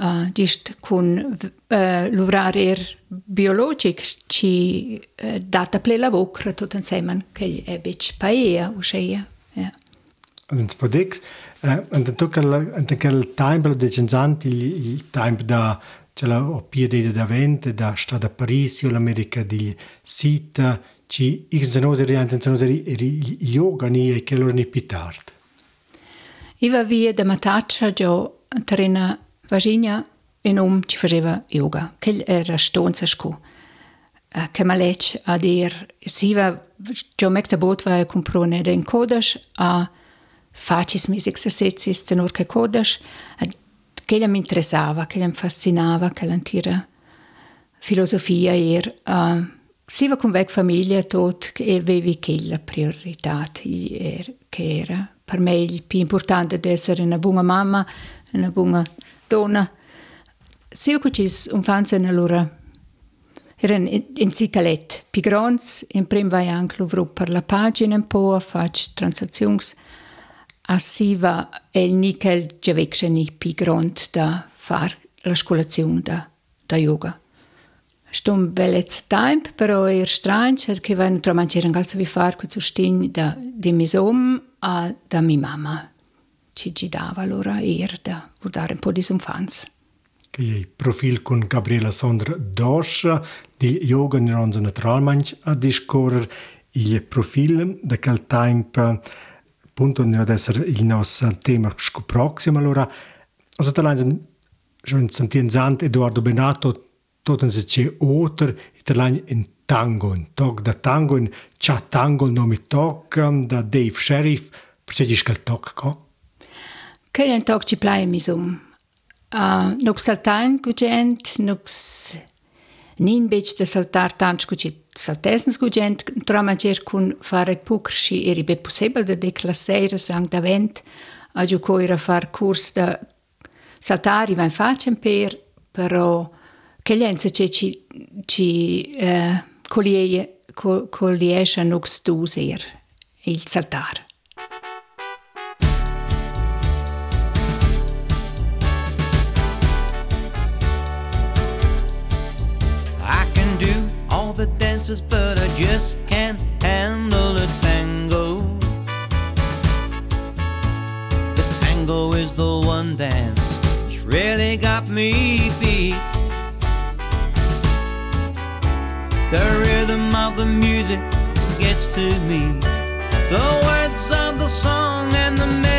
Uh, 0.00 0.30
dist 0.32 0.76
kun 0.80 1.36
uh, 1.68 2.08
l'orarir 2.10 2.78
biologic 3.06 4.16
ci 4.28 4.98
uh, 5.22 5.38
data 5.44 5.78
ple 5.78 5.98
la 5.98 6.08
vocra 6.08 6.52
tot 6.54 6.72
insieme 6.72 7.26
che 7.32 7.62
è 7.66 7.78
bec 7.80 8.14
paia 8.16 8.72
uscia. 8.74 8.96
Ja. 8.98 9.72
Und 10.50 10.74
può 10.76 10.88
dire, 10.88 11.20
eh, 11.62 11.86
und 11.90 12.14
tu 12.14 12.28
che 12.28 12.40
il 12.40 13.34
tempo 13.34 13.74
de 13.74 13.90
cenzanti 13.90 14.48
il, 14.48 14.62
il 14.62 15.10
tempo 15.10 15.42
da 15.42 15.78
c'è 16.12 16.26
la 16.26 16.42
opia 16.48 16.88
de 16.88 17.10
da 17.12 17.24
vente 17.24 17.74
da 17.74 17.94
sta 17.96 18.18
da 18.18 18.28
Parisi 18.28 18.86
o 18.86 18.90
l'America 18.90 19.42
di 19.42 19.74
Sita 20.02 20.80
ci 21.06 21.46
ixenosi 21.48 22.04
riantenosi 22.04 22.66
ri 22.66 23.36
yoga 23.40 23.88
ni 23.88 24.12
e 24.12 24.22
che 24.22 24.36
loro 24.36 24.52
ni 24.52 24.64
pitart. 24.66 25.32
Iva 26.58 26.84
via 26.84 27.12
da 27.12 27.24
Mataccia 27.24 27.92
gio 27.92 28.44
terena 28.64 29.18
Virginia 29.48 30.04
e 30.40 30.52
non 30.52 30.82
ci 30.86 30.96
faceva 30.96 31.42
yoga. 31.48 31.94
Che 31.98 32.22
era 32.26 32.56
stonza 32.56 33.06
scu. 33.06 33.36
Che 34.52 34.64
malec 34.64 35.20
a 35.24 35.36
dir 35.36 35.72
si 35.98 36.32
va 36.32 36.56
gio 37.16 37.28
mecta 37.28 37.56
bot 37.56 37.82
va 37.82 37.98
a 37.98 38.06
comprone 38.06 38.62
den 38.62 38.84
kodash 38.84 39.40
a 39.54 39.90
facis 40.60 41.08
mis 41.08 41.26
exercicis 41.26 42.04
tenor 42.04 42.30
che 42.30 42.46
kodash 42.46 43.00
che 44.04 44.26
mi 44.26 44.38
interessava, 44.38 45.06
che 45.06 45.24
mi 45.24 45.32
fascinava, 45.32 46.10
che 46.10 46.26
l'antira 46.26 46.86
filosofia 47.78 48.52
er 48.52 48.94
uh, 49.06 49.46
si 49.86 50.08
va 50.08 50.16
con 50.16 50.30
vec 50.30 50.50
famiglia 50.50 51.02
tot 51.02 51.52
e 51.56 51.76
avevi 51.76 52.18
che 52.18 52.36
la 52.42 52.58
priorità 52.58 53.48
er, 53.62 54.34
che 54.48 54.80
era 54.80 55.08
per 55.24 55.38
me 55.38 55.54
il 55.54 55.82
più 55.84 56.00
importante 56.00 56.58
è 56.58 56.68
essere 56.68 57.02
una 57.02 57.18
buona 57.18 57.42
mamma, 57.42 57.86
una 58.32 58.50
buona 58.50 58.84
donna. 59.28 59.70
Io 60.86 60.98
facessi 60.98 61.50
un 61.52 61.62
fan 61.62 61.84
allora 62.04 62.58
erano 63.54 63.88
in 63.88 64.32
cicalette, 64.32 65.04
più 65.08 65.20
grandi, 65.20 65.62
in 65.92 66.06
primo 66.08 66.30
vai 66.30 66.48
anche 66.48 66.84
per 67.14 67.28
la 67.28 67.42
pagina 67.42 67.94
un 67.94 68.06
po', 68.08 68.40
faccio 68.40 68.90
transazioni, 68.94 69.58
Asiva 70.70 71.48
el 71.74 71.96
nikel 71.98 72.46
gjeveksheni 72.62 73.24
pi 73.42 73.50
grond 73.58 74.04
da 74.14 74.44
far 74.54 74.94
l'askulazion 75.24 75.98
da, 76.06 76.20
da 76.66 76.78
yoga. 76.78 77.16
Stum 78.10 78.52
belez 78.54 79.04
temp, 79.06 79.52
però 79.54 79.84
er 79.90 80.08
strange, 80.08 80.80
che 80.80 80.94
vanno 80.94 81.20
tra 81.20 81.32
mangiare 81.32 81.66
un 81.66 81.72
calzo 81.72 81.96
vi 81.96 82.06
far 82.06 82.36
con 82.36 82.48
sostin 82.48 83.10
da 83.10 83.36
di 83.38 83.72
misom 83.72 84.40
a 84.60 84.94
da 85.08 85.20
mi 85.20 85.36
mamma. 85.36 85.90
Ci 86.52 86.72
gidava 86.72 87.22
allora 87.22 87.60
er 87.60 87.98
da 88.02 88.30
guardare 88.38 88.74
un 88.74 88.78
po' 88.78 88.92
di 88.92 89.02
sonfanz. 89.02 89.64
Che 90.30 90.42
è 90.42 90.44
il 90.44 90.68
profilo 90.68 91.20
con 91.22 91.44
Gabriela 91.46 91.90
Sondra 91.90 92.36
Doscia 92.36 93.20
di 93.56 93.80
yoga 93.82 94.18
in 94.18 94.32
ronzo 94.32 94.60
naturalmente 94.60 95.36
a 95.42 95.54
discorrere 95.54 96.30
il 96.72 97.02
profilo 97.02 97.76
da 97.82 97.98
quel 97.98 98.26
tempo 98.26 99.00
appunto 99.80 100.02
non 100.02 100.10
deve 100.10 100.34
essere 100.34 100.62
il 100.66 100.84
nostro 100.84 101.34
tema 101.38 101.74
prossimo 102.04 102.58
allora 102.58 102.86
also 103.56 103.70
da 103.72 103.80
lanzen 103.80 104.28
schon 104.82 105.08
sentienzant 105.08 105.82
Eduardo 105.82 106.20
Benato 106.20 106.88
tot 107.22 107.46
se 107.46 107.64
c'è 107.64 107.94
oter 107.98 108.54
italiano 108.78 109.22
in 109.26 109.46
tango, 109.64 110.14
in 110.14 110.34
tog 110.34 110.60
da 110.60 110.74
tango, 110.74 111.16
in 111.16 111.30
cha 111.56 111.80
tango 111.80 112.26
il 112.26 112.32
nome 112.32 112.62
tog 112.62 113.44
da 113.46 113.62
Dave 113.62 113.92
Sheriff, 113.94 114.48
perché 114.84 115.04
dici 115.04 115.22
che 115.22 115.32
il 115.32 115.42
tog 115.42 115.72
co? 115.74 116.08
Che 117.10 117.24
il 117.24 117.42
tog 117.42 117.62
ci 117.62 117.76
plai 117.76 118.06
mi 118.06 118.20
sum. 118.20 118.60
Uh, 119.32 119.76
nox 119.80 120.02
saltain 120.02 120.56
gugent, 120.60 121.38
nox 121.38 122.18
nin 122.96 123.28
bec 123.28 123.54
de 123.56 123.64
saltar 123.64 124.12
tanč 124.12 124.44
gugit 124.46 124.79
saltesens 124.92 125.58
gugent, 125.58 126.04
tra 126.24 126.42
mangier 126.42 126.82
kun 126.82 127.16
fare 127.20 127.56
pucrsci 127.56 128.24
eri 128.30 128.42
be 128.44 128.56
possibile 128.56 129.04
de 129.04 129.18
declasseire 129.18 129.98
sang 129.98 130.28
da 130.28 130.40
vent, 130.40 130.82
a 131.34 131.44
giuco 131.44 131.78
era 131.78 131.96
far 131.96 132.30
curs 132.30 132.72
da 132.72 132.98
saltari 133.78 134.34
va 134.34 134.44
in 134.44 134.50
faccia 134.50 134.92
per, 134.94 135.38
però 135.70 136.28
che 136.82 136.94
lenza 136.94 137.30
ci 137.30 137.50
ci 137.50 137.86
ci 138.24 138.94
eh, 138.96 139.44
colie 139.68 140.40
coliesce 140.90 141.62
nux 141.62 142.02
duser 142.02 142.60
il 143.24 143.46
saltar. 143.46 144.09
The 154.36 154.46
dances, 154.58 155.02
but 155.02 155.38
I 155.38 155.46
just 155.56 155.98
can't 156.08 156.40
handle 156.60 157.34
the 157.34 157.46
tango. 157.60 158.36
The 161.34 161.58
tango 161.60 162.12
is 162.12 162.32
the 162.32 162.60
one 162.64 162.96
dance 162.96 163.40
that's 163.62 163.98
really 164.04 164.56
got 164.56 164.88
me 164.88 165.50
beat. 165.60 165.96
The 169.30 169.44
rhythm 169.64 170.14
of 170.14 170.36
the 170.36 170.46
music 170.46 171.00
gets 171.58 171.86
to 171.94 172.06
me. 172.28 172.58
The 173.30 173.46
words 173.64 174.10
of 174.10 174.38
the 174.38 174.48
song 174.48 175.12
and 175.14 175.38
the 175.38 175.46
melody. 175.46 175.69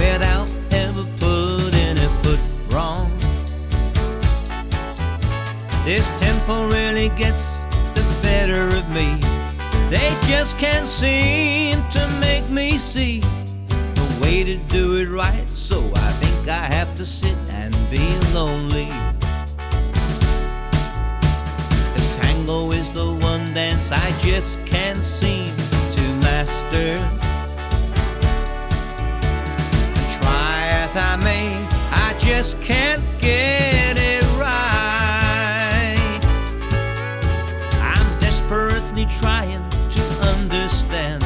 Without 0.00 0.48
ever 0.72 1.04
putting 1.18 1.96
a 1.98 2.10
foot 2.22 2.40
wrong. 2.72 3.10
This 5.84 6.08
tempo 6.20 6.68
really 6.68 7.10
gets 7.10 7.64
the 7.94 8.04
better 8.22 8.64
of 8.78 8.88
me. 8.90 9.08
They 9.90 10.10
just 10.26 10.58
can't 10.58 10.88
seem 10.88 11.76
to 11.90 12.02
make 12.18 12.48
me 12.48 12.78
see 12.78 13.20
the 14.00 14.18
way 14.22 14.42
to 14.44 14.56
do 14.68 14.96
it 14.96 15.08
right. 15.08 15.48
So 15.48 15.78
I 16.06 16.10
think 16.20 16.48
I 16.48 16.64
have 16.76 16.94
to 16.94 17.04
sit 17.04 17.36
and 17.52 17.74
be 17.90 18.06
lonely. 18.32 18.90
The 21.96 22.04
tango 22.22 22.70
is 22.72 22.90
the 22.92 23.12
one 23.30 23.52
dance 23.52 23.92
I 23.92 24.08
just 24.18 24.64
can't 24.64 25.02
seem 25.02 25.52
to 25.96 26.02
master. 26.24 27.29
As 30.90 30.96
I 30.96 31.16
may, 31.22 31.68
I 31.92 32.14
just 32.18 32.60
can't 32.60 33.02
get 33.20 33.96
it 33.96 34.24
right. 34.38 36.20
I'm 37.80 38.20
desperately 38.20 39.06
trying 39.20 39.62
to 39.70 40.02
understand 40.34 41.22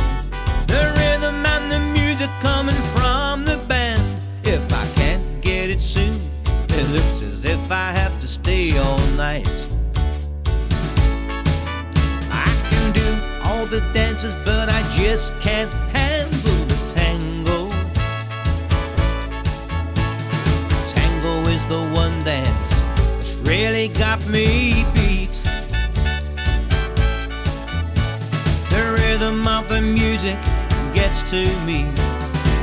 the 0.66 0.92
rhythm 0.98 1.46
and 1.46 1.70
the 1.70 1.80
music 1.80 2.30
coming 2.40 2.74
from 2.94 3.46
the 3.46 3.56
band. 3.66 4.26
If 4.44 4.70
I 4.70 4.86
can't 5.00 5.24
get 5.40 5.70
it 5.70 5.80
soon, 5.80 6.18
it 6.68 6.90
looks 6.90 7.22
as 7.22 7.44
if 7.44 7.70
I 7.70 7.92
have 7.92 8.18
to 8.20 8.28
stay 8.28 8.76
all 8.76 9.06
night. 9.16 9.66
I 12.30 12.50
can 12.68 12.92
do 12.92 13.08
all 13.44 13.64
the 13.64 13.80
dances, 13.94 14.34
but 14.44 14.68
I 14.68 14.82
just 14.92 15.40
can't 15.40 15.72
me 24.28 24.84
beat. 24.94 25.32
The 28.70 28.84
rhythm 28.96 29.46
of 29.46 29.68
the 29.68 29.80
music 29.80 30.36
gets 30.94 31.22
to 31.30 31.44
me. 31.66 31.84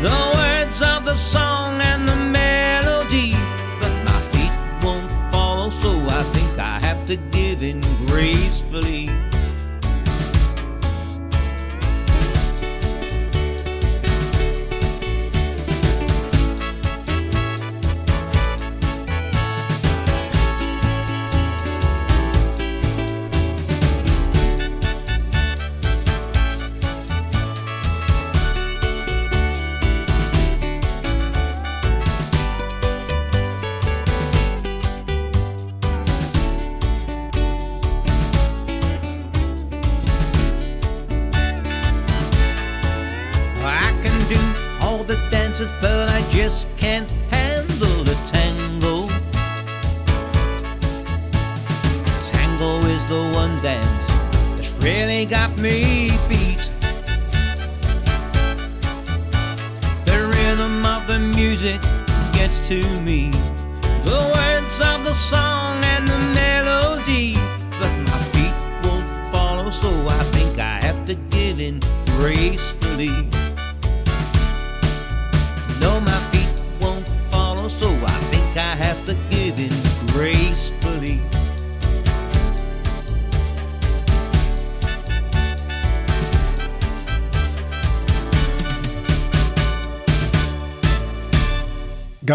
The 0.02 0.32
words 0.36 0.82
of 0.82 1.06
the 1.06 1.16
song 1.16 1.80
and 1.82 2.08
the 2.08 2.16
melody. 2.16 3.34
But 3.80 3.94
my 4.04 4.20
feet 4.32 4.52
won't 4.84 5.12
follow, 5.32 5.70
so 5.70 5.90
I 5.90 6.24
think 6.34 6.60
I 6.60 6.80
have 6.80 7.06
to 7.06 7.16
give 7.16 7.64
in 7.64 7.82
gracefully. 8.08 9.10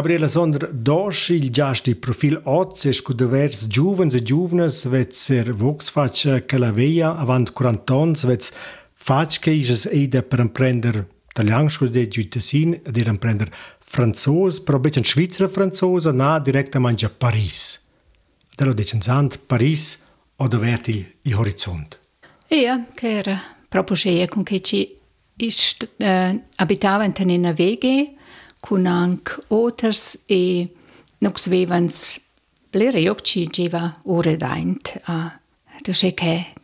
Gabriela 0.06 0.28
Sonder, 0.28 0.72
dosh 0.72 1.30
il 1.30 1.50
giasti 1.50 1.96
profil 1.96 2.40
oz 2.44 2.84
e 2.84 2.92
scudovers 2.92 3.66
giovens 3.66 4.14
e 4.14 4.22
giovnes 4.22 4.86
vetser 4.86 5.52
vox 5.52 5.90
faccia 5.90 6.44
calaveia 6.44 7.16
avant 7.16 7.50
40 7.50 7.94
ans 7.94 8.24
vets 8.24 8.52
facche 8.94 9.50
ises 9.50 9.86
eide 9.86 10.22
per 10.22 10.38
imprender 10.38 11.08
italian 11.32 11.68
scude 11.68 12.06
giutesin 12.06 12.78
ed 12.84 12.96
er 12.96 13.08
imprender 13.08 13.50
franzos, 13.80 14.60
però 14.60 14.78
becen 14.78 15.02
schweizer 15.02 15.48
franzosa 15.50 16.12
na 16.12 16.38
direkt 16.38 16.78
mangia 16.78 17.10
Paris. 17.10 17.80
Dello 18.54 18.74
decen 18.74 19.02
sand 19.02 19.40
Paris 19.48 19.98
odo 20.36 20.60
verti 20.60 21.04
i 21.22 21.34
horizont. 21.34 21.98
Ja, 22.46 22.78
che 22.94 23.10
era 23.10 23.42
proprio 23.68 23.96
sceie 23.96 24.28
con 24.28 24.44
che 24.44 24.60
ci 24.60 24.94
ist, 25.38 25.88
eh, 25.96 26.06
äh, 26.06 26.42
abitavano 26.54 27.12
in 27.16 27.40
una 27.40 27.50
WG 27.50 28.15
kunank 28.60 29.38
oters 29.48 30.18
e 30.26 30.68
nox 31.18 31.48
vevans 31.48 32.20
plereokci 32.70 33.46
geva 33.46 34.00
ore 34.04 34.36
daint 34.36 35.00
a 35.04 35.40
do 35.82 35.90
e 35.90 35.94
che 35.94 36.14
che 36.14 36.54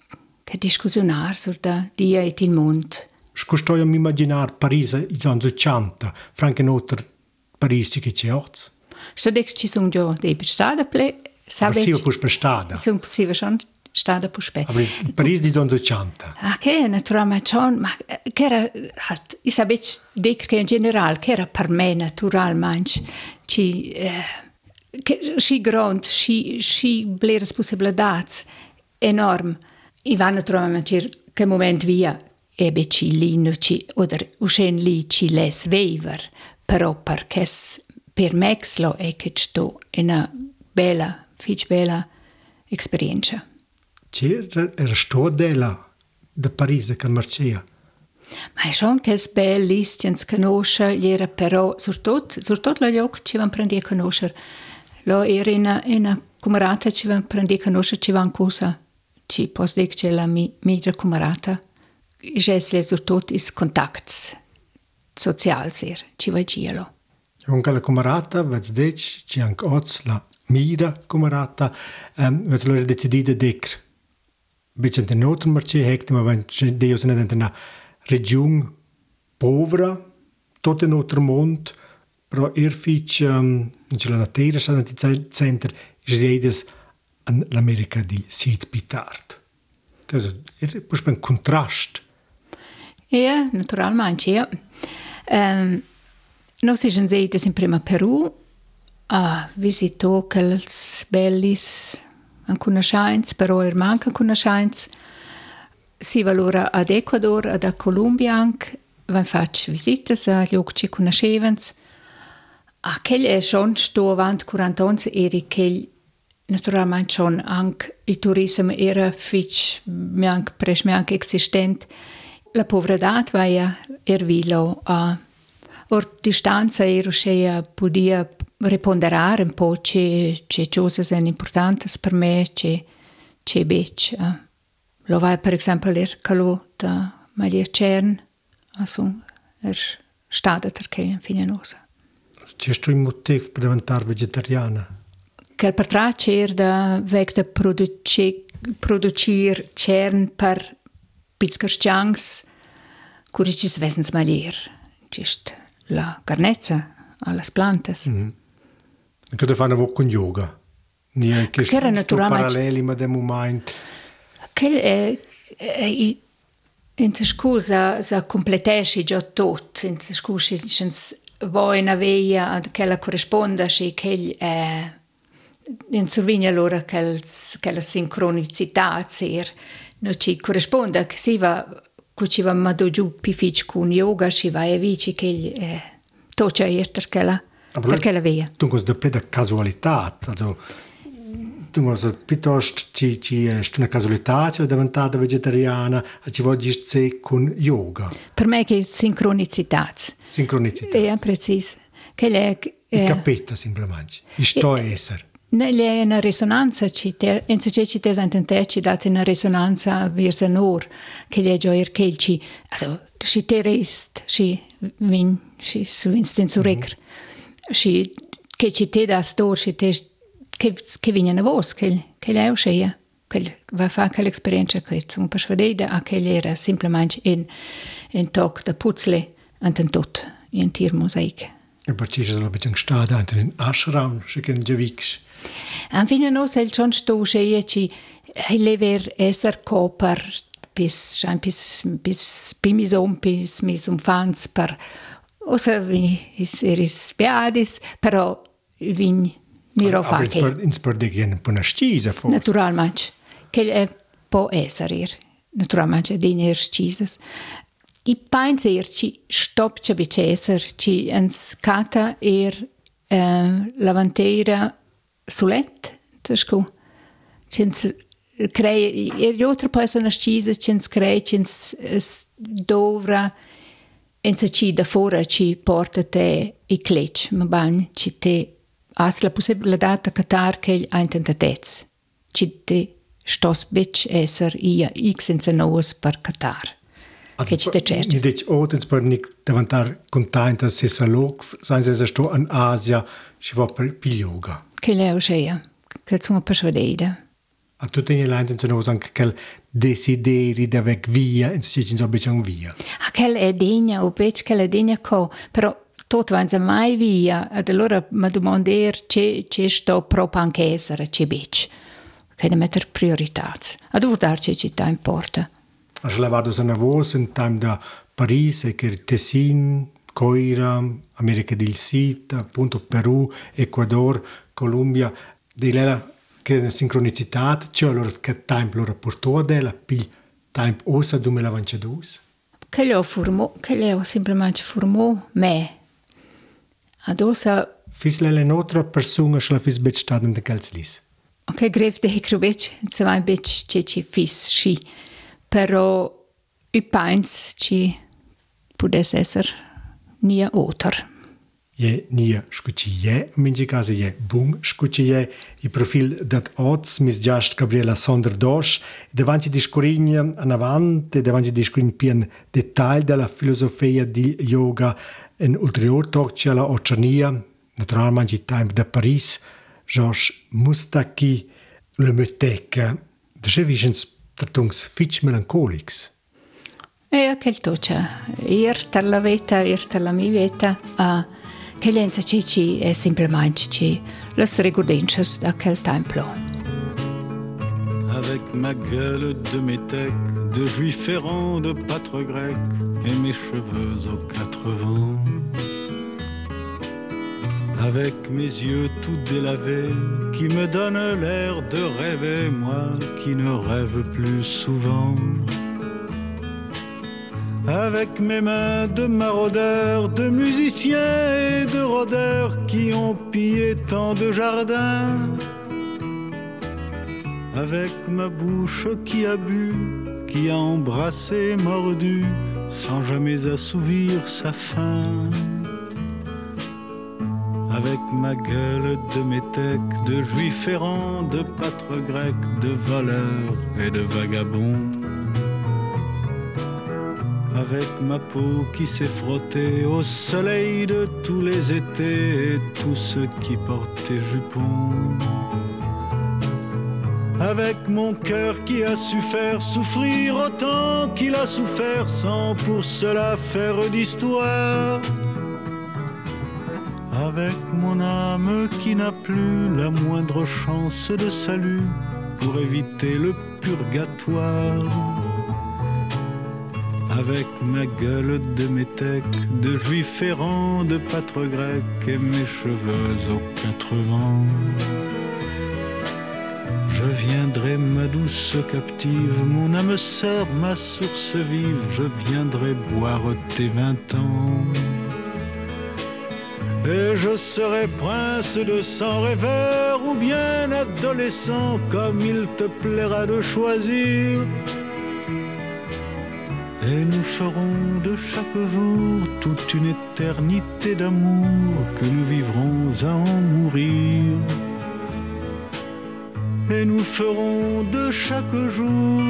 che 0.52 0.58
discussionar 0.58 1.36
sur 1.36 1.56
da 1.58 1.88
dia 1.94 2.20
et 2.20 2.40
il 2.40 2.50
mond. 2.50 3.08
Scustoiam 3.32 3.94
imaginar 3.94 4.52
Parise 4.58 5.06
i 5.08 5.26
ans 5.26 5.44
80, 5.44 6.12
franken 6.32 6.68
oter 6.68 7.06
Parisi 7.58 8.00
che 8.00 8.12
ci 8.12 8.28
oz. 8.28 8.70
Stadec 9.14 9.52
ci 9.52 9.66
sun 9.66 9.88
gio 9.88 10.14
dei 10.20 10.34
bestada 10.34 10.84
ple 10.84 11.16
Sabes. 11.46 11.82
Sia 11.84 11.98
pus 11.98 12.18
bestada. 12.18 12.78
Sun 12.80 12.98
possiva 12.98 13.32
schon 13.32 13.58
schon 13.92 14.00
stada 14.02 14.28
puspe 14.28 14.64
Aber 14.66 14.80
in 14.80 15.14
Paris 15.14 15.40
di 15.40 15.58
anni 15.58 15.74
80. 15.74 16.36
Ah, 16.40 16.58
che 16.58 16.88
naturalmente 16.88 17.50
schon, 17.50 17.78
ma 17.78 17.94
eh, 18.06 18.22
che 18.32 18.44
era, 18.44 18.70
hat, 19.08 19.38
sage 19.44 19.72
jetzt, 19.74 20.08
dic 20.12 20.46
che 20.46 20.56
in 20.56 20.66
general, 20.66 21.18
che 21.18 21.32
era 21.32 21.46
per 21.46 21.68
me 21.68 21.94
naturalmente, 21.94 23.02
ci, 23.44 23.90
eh, 23.90 24.10
che, 25.02 25.34
sci 25.36 25.60
grand, 25.60 26.04
sci, 26.04 26.60
sci 26.60 27.04
bleres 27.04 27.52
possibilitats 27.52 28.44
enorm. 28.98 29.56
I 30.04 30.16
va 30.16 30.30
naturalmente 30.30 30.98
dir 30.98 31.08
che 31.32 31.44
moment 31.44 31.84
via 31.84 32.18
ebe 32.54 32.86
ci 32.86 33.16
lino 33.16 33.54
ci, 33.56 33.86
oder 33.94 34.28
uscen 34.38 34.76
li 34.76 35.08
ci 35.08 35.30
les 35.30 35.68
vever, 35.68 36.28
però 36.64 36.94
perché 36.94 37.46
per 38.12 38.34
mexlo 38.34 38.96
è 38.96 39.16
che 39.16 39.32
sto 39.34 39.78
una 39.96 40.30
bella, 40.72 41.26
fich 41.36 41.66
bella 41.66 42.06
esperienza. 42.68 43.46
c'era, 44.12 44.70
era 44.76 44.94
stode 44.94 45.54
là, 45.54 45.72
da 46.30 46.50
Parisa, 46.50 46.92
e 46.92 46.96
che 46.96 47.08
marcia. 47.08 47.64
Ma 48.54 48.62
è 48.62 48.70
schon 48.70 49.00
che 49.00 49.18
belli, 49.32 49.82
che 49.82 50.12
si 50.16 50.26
conosce, 50.26 50.98
era 51.00 51.26
però, 51.26 51.74
soprattutto, 51.78 52.40
soprattutto 52.42 52.84
la 52.84 52.92
gioc 52.92 53.22
ci 53.22 53.38
vanno 53.38 53.50
prendere 53.50 53.80
a 53.80 53.88
conoscere. 53.88 54.34
Lo 55.04 55.22
era 55.22 55.50
in 55.50 55.80
una 55.84 56.20
camerata 56.38 56.90
ci 56.90 57.06
vanno 57.06 57.24
prendere 57.26 57.60
a 57.60 57.64
conoscere, 57.64 58.00
ci 58.00 58.12
vanno 58.12 58.30
cosa, 58.30 58.78
ci 59.26 59.48
posso 59.48 59.84
che 59.86 60.10
la 60.10 60.26
mi, 60.26 60.54
mi 60.60 60.80
camerata. 60.80 61.60
Že 62.24 62.60
je 62.60 62.82
soprattutto 62.82 63.32
il 63.34 63.52
contatto 63.52 64.12
sociale, 65.12 65.72
ci 66.16 66.30
va 66.30 66.44
giro. 66.44 66.92
Unga 67.46 67.72
la 67.72 67.80
camerata, 67.80 68.44
vedi, 68.44 68.92
c'è 68.92 69.40
anche 69.40 69.66
oggi 69.66 70.02
la 70.04 70.24
mira 70.46 70.92
camerata, 71.06 71.74
um, 72.18 72.24
ehm, 72.24 72.42
vedi, 72.46 72.66
l'ho 72.68 72.84
decidito 72.84 73.32
di 73.32 73.36
dire. 73.36 73.81
ein 74.74 74.82
bisschen 74.82 75.06
den 75.06 75.18
Vicente 75.18 75.26
Notenmarci 75.28 75.84
hektima 75.84 76.24
vai 76.24 76.44
Dievs 76.60 77.04
in 77.04 77.10
einer 77.10 77.52
Region 78.10 78.72
tot 80.62 80.82
in 80.82 80.92
otru 80.92 81.20
mond, 81.20 81.74
pro 82.28 82.52
irfič, 82.54 83.20
um, 83.22 83.28
ähm, 83.28 83.70
ničela 83.90 84.16
na 84.16 84.26
tēra 84.26 84.60
šādanti 84.62 84.94
centri, 85.34 85.74
ir 86.06 86.16
zēdes 86.16 86.62
l'Amerika 87.52 88.02
di 88.06 88.22
sīt 88.30 88.68
pitārt. 88.70 89.40
Tas 90.06 90.30
ir 90.62 90.76
pušpen 90.88 91.18
kontrast. 91.20 92.00
Ja, 93.10 93.42
naturalmente, 93.52 94.30
ja. 94.30 94.46
Um, 95.26 95.82
nos 96.62 96.84
ir 96.86 96.94
zēdes 96.94 97.44
in 97.46 97.52
prima 97.58 97.80
Peru, 97.80 98.30
ah, 99.10 99.42
a 99.42 99.50
visitò 99.60 100.22
quels 100.30 101.04
bellis 101.10 101.66
a 102.46 102.56
conoscenza, 102.56 103.34
però 103.36 103.60
er 103.60 103.74
manca 103.74 104.10
conoscenza. 104.10 104.88
Si 105.96 106.22
va 106.22 106.30
allora 106.30 106.72
ad 106.72 106.90
Ecuador, 106.90 107.46
ad 107.46 107.76
Colombia 107.76 108.34
anche, 108.34 108.78
van 109.06 109.24
fatto 109.24 109.70
visite 109.70 110.14
a 110.30 110.46
luoghi 110.50 110.72
ci 110.74 110.88
conoscevano. 110.88 111.56
A 112.84 113.00
quel 113.00 113.24
è 113.24 113.40
schon 113.40 113.76
sto 113.76 114.10
avanti 114.10 114.44
40 114.44 114.84
anni, 114.84 115.10
eri 115.12 115.46
quel 115.46 115.88
naturalmente 116.46 117.12
schon 117.12 117.40
anche 117.44 118.00
il 118.04 118.18
turismo 118.18 118.72
era 118.72 119.10
fitch, 119.10 119.82
anche 120.22 120.52
presch 120.56 120.86
anche 120.86 121.18
esistente. 121.18 121.86
La 122.52 122.64
povertà 122.64 123.24
va 123.30 123.44
ja 123.44 123.76
ervilo 124.04 124.80
a 124.84 125.16
or 125.88 126.18
distanza 126.20 126.84
ero 126.84 127.10
che 127.10 127.64
podia 127.74 128.28
riponderare 128.68 129.42
un 129.42 129.52
po' 129.54 129.76
c'è 129.80 130.32
c'è 130.46 130.68
cose 130.68 131.02
sono 131.02 131.26
importanti 131.26 131.86
per 132.00 132.12
me 132.12 132.46
c'è 132.52 132.82
c'è 133.42 133.64
bec 133.64 134.16
lo 135.06 135.18
vai 135.18 135.38
per 135.38 135.54
esempio 135.54 135.90
l'er 135.90 136.18
calo 136.20 136.68
da 136.76 137.26
Maria 137.34 137.64
Cern 137.64 138.20
also 138.78 139.12
er 139.60 139.76
stada 140.28 140.70
perché 140.70 141.00
in 141.02 141.20
fine 141.20 141.44
nosa 141.44 141.86
C'è 142.56 142.72
un 142.88 143.02
motivo 143.02 143.48
per 143.50 143.62
diventare 143.62 144.04
vegetariana? 144.04 144.86
che 145.56 145.72
per 145.72 145.86
tra 145.86 146.12
c'era 146.12 146.52
da 146.54 147.00
vec 147.02 147.32
da 147.34 147.44
produce 147.44 148.44
producir 148.78 149.70
cern 149.74 150.30
per 150.34 150.76
pizzcars 151.36 151.76
changs 151.78 152.44
curicis 153.30 153.78
vesens 153.78 154.10
malier 154.12 154.54
c'è 155.08 155.22
la 155.88 156.20
carnezza 156.24 156.94
alle 157.20 157.42
plantes 157.52 158.08
Mm. 158.08 158.28
Che 159.34 159.46
da 159.46 159.54
fanno 159.54 159.86
con 159.88 160.08
yoga. 160.08 160.58
Ni 161.14 161.50
che 161.50 161.62
Che 161.62 161.76
era 161.76 161.90
naturalmente- 161.90 162.46
paralleli 162.46 162.82
ma 162.82 162.94
dem 162.94 163.12
moment. 163.12 163.72
Quel 164.52 164.74
è, 164.74 165.20
è 165.56 165.84
in 166.96 167.14
se 167.14 167.24
scusa 167.24 168.02
sa 168.02 168.22
completesci 168.22 169.02
già 169.02 169.20
tot 169.22 169.82
in 169.84 169.98
se 169.98 170.12
scusa 170.14 170.56
sens 170.66 171.18
voi 171.46 171.82
na 171.82 171.96
veia 171.96 172.50
ad 172.50 172.70
che 172.70 172.84
la 172.84 172.98
corrisponda 172.98 173.66
che 173.66 174.34
è 174.38 174.92
in 175.90 176.08
survegna 176.08 176.50
allora 176.50 176.84
che 176.84 177.18
la 177.72 177.80
sincronicità 177.80 179.04
ser 179.08 179.50
no 180.00 180.12
ci 180.14 180.38
corrisponde 180.38 181.06
che 181.06 181.16
si 181.16 181.38
va 181.38 181.66
che 182.14 182.28
ci 182.28 182.42
va 182.42 182.52
ma 182.52 182.74
giù 182.74 183.16
più 183.18 183.32
fic 183.32 183.64
con 183.64 183.90
yoga 183.90 184.28
ci 184.28 184.50
va 184.50 184.64
e 184.64 184.78
vici 184.78 185.14
che 185.14 185.26
eh, 185.26 185.82
toccia 186.34 186.66
ir 186.66 186.90
perché 186.90 187.22
la 187.22 187.42
perché 187.80 188.12
la 188.12 188.20
via 188.20 188.50
dunque 188.56 188.82
da 188.82 188.92
da 188.92 189.22
casualità 189.28 190.18
also 190.26 190.56
dunque 191.70 192.12
piuttosto 192.24 192.82
ci 192.92 193.20
ci 193.20 193.46
è 193.46 193.60
una 193.76 193.88
casualità 193.88 194.50
ci 194.50 194.62
è 194.62 194.66
diventata 194.66 195.16
vegetariana 195.18 196.04
e 196.24 196.30
ci 196.30 196.42
vuoi 196.42 196.56
dire 196.58 197.20
con 197.20 197.52
yoga. 197.56 198.10
Per 198.34 198.46
me 198.46 198.64
che 198.64 198.82
sincronicità 198.84 199.90
sincronicità 200.22 200.98
è 200.98 201.16
preciso 201.18 201.76
che 202.14 202.28
le 202.28 202.58
eh, 202.88 203.06
capita 203.06 203.56
semplicemente 203.56 204.20
sto 204.38 204.74
a 204.74 204.80
essere. 204.80 205.30
Nelle 205.52 206.02
una 206.02 206.18
risonanza 206.18 206.88
ci 206.88 207.14
te, 207.16 207.44
in 207.46 207.60
se 207.60 207.70
ci 207.70 208.00
te 208.00 208.14
sentente 208.14 208.64
ci 208.66 208.80
date 208.80 209.08
una 209.08 209.22
risonanza 209.22 210.08
verso 210.08 210.48
nor 210.48 210.86
che 211.28 211.42
le 211.42 211.56
gioir 211.58 211.90
che 211.90 212.16
ci. 212.16 212.40
Also 212.68 213.00
ci 213.18 213.44
te 213.44 213.62
rest 213.62 214.24
ci 214.26 214.60
vin 214.98 215.38
ci 215.58 215.84
su 215.84 216.10
instin 216.12 216.48
zu 216.48 216.60
recr 216.60 216.88
ci 216.88 216.96
che 216.96 217.01
și 217.70 218.12
că 218.56 218.68
citeda 218.68 219.22
stor 219.22 219.56
și 219.56 219.72
te 219.72 219.90
că 220.56 220.72
că 221.00 221.10
vine 221.10 221.32
na 221.32 221.42
vos 221.42 221.72
că 221.72 221.86
că 222.18 222.30
leu 222.30 222.54
și 222.54 222.68
ea 222.68 223.00
că 223.26 223.38
va 223.66 223.86
fa 223.86 224.08
că 224.08 224.20
experiența 224.20 224.80
că 224.80 224.96
zum 225.10 225.28
persuadida 225.28 225.86
a 225.86 226.00
că 226.00 226.14
era 226.14 226.54
simplement 226.54 227.12
in 227.22 227.46
in 228.10 228.26
toc 228.26 228.62
de 228.62 228.72
putzle 228.72 229.28
und 229.60 229.74
den 229.74 229.86
tot 229.86 230.26
in 230.50 230.70
tier 230.70 230.92
mosaik. 230.92 231.40
Aber 231.86 232.06
ci 232.06 232.24
soll 232.24 232.42
ein 232.42 232.50
bisschen 232.50 232.74
gestade 232.74 233.14
an 233.14 233.24
den 233.24 233.52
Aschraum 233.56 234.20
schicken 234.26 234.60
gewichs. 234.64 235.20
Am 235.90 236.06
fine 236.06 236.30
no 236.30 236.46
sel 236.46 236.70
schon 236.70 236.90
sto 236.90 237.24
scheje 237.24 237.60
ci 237.60 237.90
lever 238.48 239.12
eser 239.16 239.60
koper 239.62 240.32
bis 240.72 241.22
ein 241.24 241.38
bis 241.38 241.82
bis 242.02 242.54
bimisum 242.60 243.18
bis 243.20 243.60
misum 243.60 243.98
fans 243.98 244.46
per 244.46 244.76
o 245.44 245.56
să 245.56 245.84
vini 245.86 246.34
rispiadis, 246.74 247.78
però 248.00 248.42
vin 248.76 249.32
miro 249.74 250.02
faci. 250.02 250.38
In 250.38 250.70
spordegien 250.70 251.38
puna 251.42 251.60
scisa 251.60 252.12
forse. 252.12 252.36
Naturalmente, 252.36 253.02
che 253.50 253.72
è 253.72 253.88
po 254.28 254.48
esarir. 254.50 255.10
Naturalmente 255.50 256.16
din 256.16 256.38
ir 256.38 256.56
scisas. 256.56 257.18
I 258.04 258.16
pense 258.28 258.68
ir 258.68 258.88
ci 258.88 259.20
stop 259.26 259.78
ce 259.78 259.94
bicesar, 259.94 260.74
ci 260.74 261.06
ens 261.08 261.56
cata 261.60 262.16
ir 262.18 262.68
er, 263.06 263.18
eh, 263.18 263.72
lavantera 263.78 264.78
sulet, 265.24 265.98
tescu. 266.20 266.72
Cins 267.48 267.94
crei, 268.50 269.12
ir 269.16 269.34
jotra 269.36 269.68
po 269.68 269.80
esa 269.80 270.00
nascisa, 270.00 270.52
cins 270.52 270.88
crei, 270.88 271.22
cins 271.22 271.74
dovra, 272.36 273.28
cins 273.28 273.51
en 274.24 274.36
se 274.36 274.50
ci 274.50 274.72
da 274.72 274.84
fora 274.84 275.24
ci 275.24 275.56
porta 275.56 276.02
te 276.02 276.54
i 276.66 276.78
klec, 276.78 277.30
ma 277.32 277.44
ban, 277.44 277.88
ci 277.92 278.18
te 278.18 278.56
has 278.94 279.20
la 279.20 279.30
possibilità 279.30 279.98
de 280.00 280.12
catar 280.12 280.58
che 280.58 280.72
il 280.72 280.88
intentatez, 280.92 281.86
ci 282.30 282.62
te 282.64 282.94
stos 283.24 283.66
bec 283.68 284.06
esser 284.08 284.54
ia 284.54 284.90
x 284.94 285.24
senza 285.24 285.52
noas 285.52 285.94
per 285.94 286.20
catar. 286.20 286.80
Che 287.42 287.56
ci 287.56 287.70
te 287.70 287.82
cerci. 287.82 288.16
Mi 288.16 288.20
dici, 288.20 288.44
otens 288.46 288.86
per 288.86 289.02
nic 289.02 289.26
davantar 289.42 290.04
contenta 290.08 290.68
se 290.68 290.86
sa 290.86 291.06
lok, 291.06 291.42
senza 291.60 291.94
se 291.94 292.06
sto 292.06 292.30
in 292.36 292.46
Asia, 292.48 293.04
ci 293.38 293.54
va 293.56 293.66
per 293.66 293.98
yoga. 294.02 294.64
Che 294.74 294.94
leo 294.94 295.18
scheia, 295.18 295.60
che 296.04 296.18
sono 296.20 296.42
persuadida. 296.42 297.26
A 297.84 297.88
tutti 297.88 298.14
gli 298.14 298.24
lanti 298.24 298.54
se 298.56 298.68
non 298.68 298.80
anche 298.86 299.10
quel 299.12 299.34
desideri 299.68 300.68
di 300.68 300.76
avere 300.76 301.00
via, 301.08 301.50
e 301.50 301.60
se 301.62 301.82
ci 301.82 301.96
sono 301.96 302.08
un 302.26 302.40
via. 302.40 302.72
A 303.00 303.10
quel 303.12 303.34
è 303.34 303.52
degna, 303.54 304.04
o 304.04 304.10
bec 304.10 304.44
che 304.44 304.54
è 304.54 304.68
degna 304.68 304.98
co, 304.98 305.32
però 305.50 305.76
tot 306.06 306.30
vanza 306.30 306.60
mai 306.60 306.94
via, 306.94 307.50
ed 307.50 307.68
allora 307.70 308.06
mi 308.10 308.30
domander 308.30 309.06
c'è 309.06 309.46
c'è 309.48 309.66
sto 309.66 310.02
proprio 310.02 310.42
anche 310.42 310.72
essere, 310.72 311.08
c'è 311.08 311.26
bec. 311.26 311.68
Ne 312.40 312.54
mettere 312.56 312.86
priorità. 312.90 313.52
A 313.90 313.98
dove 313.98 314.16
darci 314.16 314.56
città 314.56 314.86
importa. 314.86 315.50
A 316.02 316.18
levado 316.18 316.52
se 316.52 316.62
ne 316.62 316.74
voce 316.74 317.16
in 317.16 317.32
time 317.32 317.58
da 317.58 317.80
Parigi, 318.14 318.76
che 318.76 319.02
Tessin, 319.04 319.88
Coira, 320.12 320.84
America 321.14 321.56
del 321.56 321.76
Sud, 321.76 322.32
appunto 322.32 322.78
Perù, 322.78 323.28
Ecuador, 323.54 324.22
Colombia, 324.54 325.12
della 325.52 326.10
che 326.42 326.70
sincronicitat 326.70 327.70
c'è 327.70 327.86
allora 327.86 328.10
che 328.20 328.44
tempo 328.44 328.78
loro 328.78 328.94
portò 328.94 329.42
della 329.42 329.72
pi 329.72 330.10
tempo 330.50 330.96
ossa 330.96 331.18
dume 331.18 331.40
la 331.40 331.50
vancedus 331.50 332.20
che 332.68 332.84
le 332.84 332.94
ho 332.94 333.02
formò 333.02 333.52
che 333.60 333.74
le 333.74 333.92
ho 333.94 334.02
semplicemente 334.02 334.62
formò 334.62 335.28
me 335.32 335.78
adossa 337.04 337.82
fis 337.90 338.18
le 338.20 338.30
le 338.32 338.44
notra 338.44 338.84
persona 338.84 339.38
schla 339.38 339.58
fis 339.58 339.78
bet 339.78 339.96
staden 339.96 340.32
de 340.32 340.42
calzlis 340.42 341.02
ok 341.44 341.70
grev 341.70 341.98
de 342.00 342.08
hikrobec 342.08 342.78
se 342.88 343.04
mai 343.04 343.22
bec 343.22 343.46
ce 343.66 343.82
ci 343.82 344.02
fis 344.02 344.48
și 344.48 344.78
però 345.48 346.10
i 346.70 346.82
pants 346.82 347.54
ci 347.56 347.98
pudes 348.76 349.12
esser 349.12 349.46
nia 350.18 350.48
oter 350.52 351.11
je 351.82 352.04
nije 352.10 352.42
škočije, 352.50 353.28
minči 353.36 353.66
kazi 353.66 353.94
je 353.94 354.16
bung 354.18 354.56
škočije 354.62 355.30
i 355.62 355.68
profil 355.68 356.14
dat 356.20 356.50
oc, 356.56 357.00
misđašt 357.00 357.58
Gabriela 357.58 357.96
Sonderdoš, 357.96 358.80
davanti 359.12 359.50
di 359.50 359.60
škorinja 359.60 360.22
navante, 360.44 361.22
davanti 361.22 361.50
di 361.50 361.64
škorin 361.64 361.90
pijen 361.98 362.24
detalj 362.54 363.04
della 363.04 363.28
filozofija 363.28 364.04
di 364.04 364.36
yoga 364.40 364.92
en 365.38 365.56
ulterior 365.60 366.06
tokčjala 366.06 366.66
očanija, 366.66 367.32
naturalman 367.76 368.28
ci 368.28 368.38
time 368.38 368.70
da 368.74 368.84
Paris, 368.84 369.40
Georges 369.94 370.30
Mustaki, 370.50 371.46
le 371.98 372.12
meteke, 372.12 372.92
že 373.44 373.64
višens 373.64 374.06
tartungs 374.34 374.86
fič 374.96 375.22
melankoliks. 375.22 376.10
Ja, 377.12 377.34
e, 377.34 377.36
keltoča, 377.36 377.98
ir 378.48 378.78
tala 378.90 379.18
veta, 379.20 379.60
ir 379.68 379.82
tala 379.90 380.12
mi 380.16 380.30
veta, 380.32 380.76
a 380.96 381.08
uh, 381.18 381.41
che 381.82 381.90
lenza 381.90 382.22
cici 382.22 382.78
è 382.78 382.92
semplicemente 382.92 383.62
ci 383.68 384.00
las 384.36 384.60
ricordences 384.60 385.40
da 385.40 385.52
quel 385.52 385.80
templo. 385.80 386.24
Avec 388.14 388.40
ma 388.54 388.72
gueule 388.72 389.34
de 389.34 389.58
métèque, 389.58 390.12
de 390.54 390.64
juif 390.64 391.08
errant, 391.08 391.60
de 391.60 391.72
pâtre 391.72 392.22
grec, 392.22 392.56
et 393.04 393.16
mes 393.16 393.32
cheveux 393.32 393.98
aux 394.12 394.32
quatre 394.32 394.70
vents. 394.70 395.18
Avec 397.80 398.14
mes 398.30 398.44
yeux 398.62 398.88
tout 399.00 399.18
délavés, 399.28 399.92
qui 400.32 400.44
me 400.54 400.68
donnent 400.68 401.20
l'air 401.20 401.62
de 401.62 401.82
rêver, 401.98 402.48
moi 402.48 402.92
qui 403.24 403.34
ne 403.34 403.50
rêve 403.50 404.04
plus 404.12 404.44
souvent 404.44 405.16
avec 407.66 408.18
mes 408.18 408.40
mains 408.40 408.88
de 408.88 409.06
maraudeurs, 409.06 410.08
de 410.08 410.28
musiciens 410.28 410.98
et 410.98 411.66
de 411.66 411.82
rôdeurs 411.82 412.66
qui 412.66 412.92
ont 412.92 413.14
pillé 413.14 413.76
tant 413.88 414.14
de 414.14 414.32
jardins, 414.32 415.28
avec 417.56 417.92
ma 418.08 418.28
bouche 418.28 418.88
qui 419.04 419.26
a 419.26 419.36
bu, 419.36 419.72
qui 420.26 420.50
a 420.50 420.56
embrassé, 420.56 421.56
mordu, 421.62 422.24
sans 422.70 423.02
jamais 423.02 423.46
assouvir 423.46 424.28
sa 424.28 424.52
faim. 424.52 425.30
Avec 427.74 428.00
ma 428.12 428.34
gueule 428.34 428.98
de 429.14 429.22
métèque, 429.22 430.04
de 430.06 430.20
juif 430.20 430.68
errant, 430.68 431.22
de 431.22 431.42
pâtre 431.42 432.00
grec, 432.06 432.34
de 432.60 432.68
voleur 432.86 433.54
et 433.80 433.90
de 433.90 434.00
vagabond 434.00 435.01
avec 437.56 437.86
ma 438.00 438.18
peau 438.18 438.66
qui 438.74 438.86
s'est 438.86 439.04
frottée 439.04 439.84
au 439.84 440.02
soleil 440.02 440.86
de 440.86 441.06
tous 441.24 441.40
les 441.40 441.72
étés 441.72 442.54
et 442.54 442.60
tous 442.80 442.96
ceux 442.96 443.28
qui 443.40 443.56
portaient 443.56 444.20
jupons. 444.30 445.18
Avec 447.40 447.76
mon 447.88 448.14
cœur 448.14 448.54
qui 448.64 448.84
a 448.84 448.96
su 448.96 449.20
faire 449.20 449.60
souffrir 449.60 450.36
autant 450.36 451.08
qu'il 451.14 451.34
a 451.34 451.46
souffert 451.46 452.08
sans 452.08 452.54
pour 452.54 452.84
cela 452.84 453.36
faire 453.36 453.78
d'histoire. 453.90 455.00
Avec 457.12 457.56
mon 457.74 458.00
âme 458.00 458.68
qui 458.80 458.94
n'a 458.94 459.12
plus 459.12 459.74
la 459.76 459.90
moindre 459.90 460.46
chance 460.46 461.10
de 461.10 461.28
salut 461.28 461.82
pour 462.38 462.58
éviter 462.58 463.18
le 463.18 463.34
purgatoire 463.60 465.21
avec 467.18 467.46
ma 467.62 467.84
gueule 467.86 468.40
de 468.56 468.66
métèque, 468.68 469.24
de 469.60 469.76
juif 469.76 470.22
errant, 470.22 470.84
de 470.84 470.98
pâtre 470.98 471.44
grec 471.46 471.82
et 472.08 472.18
mes 472.18 472.46
cheveux 472.46 473.16
aux 473.30 473.42
quatre 473.60 473.94
vents. 473.94 474.46
Je 476.88 477.04
viendrai 477.04 477.76
ma 477.76 478.06
douce 478.06 478.56
captive, 478.70 479.44
mon 479.46 479.74
âme 479.74 479.96
sœur, 479.96 480.46
ma 480.60 480.76
source 480.76 481.36
vive, 481.36 481.82
je 481.92 482.04
viendrai 482.28 482.74
boire 482.74 483.22
tes 483.56 483.68
vingt 483.68 484.14
ans. 484.14 484.64
Et 486.84 487.16
je 487.16 487.36
serai 487.36 487.86
prince 487.86 488.58
de 488.58 488.80
sang 488.80 489.20
rêveur 489.20 490.00
ou 490.04 490.14
bien 490.16 490.70
adolescent, 490.72 491.78
comme 491.90 492.20
il 492.20 492.46
te 492.56 492.64
plaira 492.64 493.26
de 493.26 493.40
choisir. 493.40 494.40
Et 496.84 497.04
nous 497.04 497.22
ferons 497.22 498.00
de 498.02 498.16
chaque 498.16 498.56
jour 498.72 499.20
toute 499.40 499.72
une 499.74 499.86
éternité 499.86 500.96
d'amour 500.96 501.46
que 501.94 502.04
nous 502.04 502.24
vivrons 502.24 502.90
à 503.02 503.14
en 503.14 503.40
mourir. 503.40 504.24
Et 506.70 506.84
nous 506.84 507.04
ferons 507.04 507.84
de 507.84 508.10
chaque 508.10 508.56
jour 508.76 509.22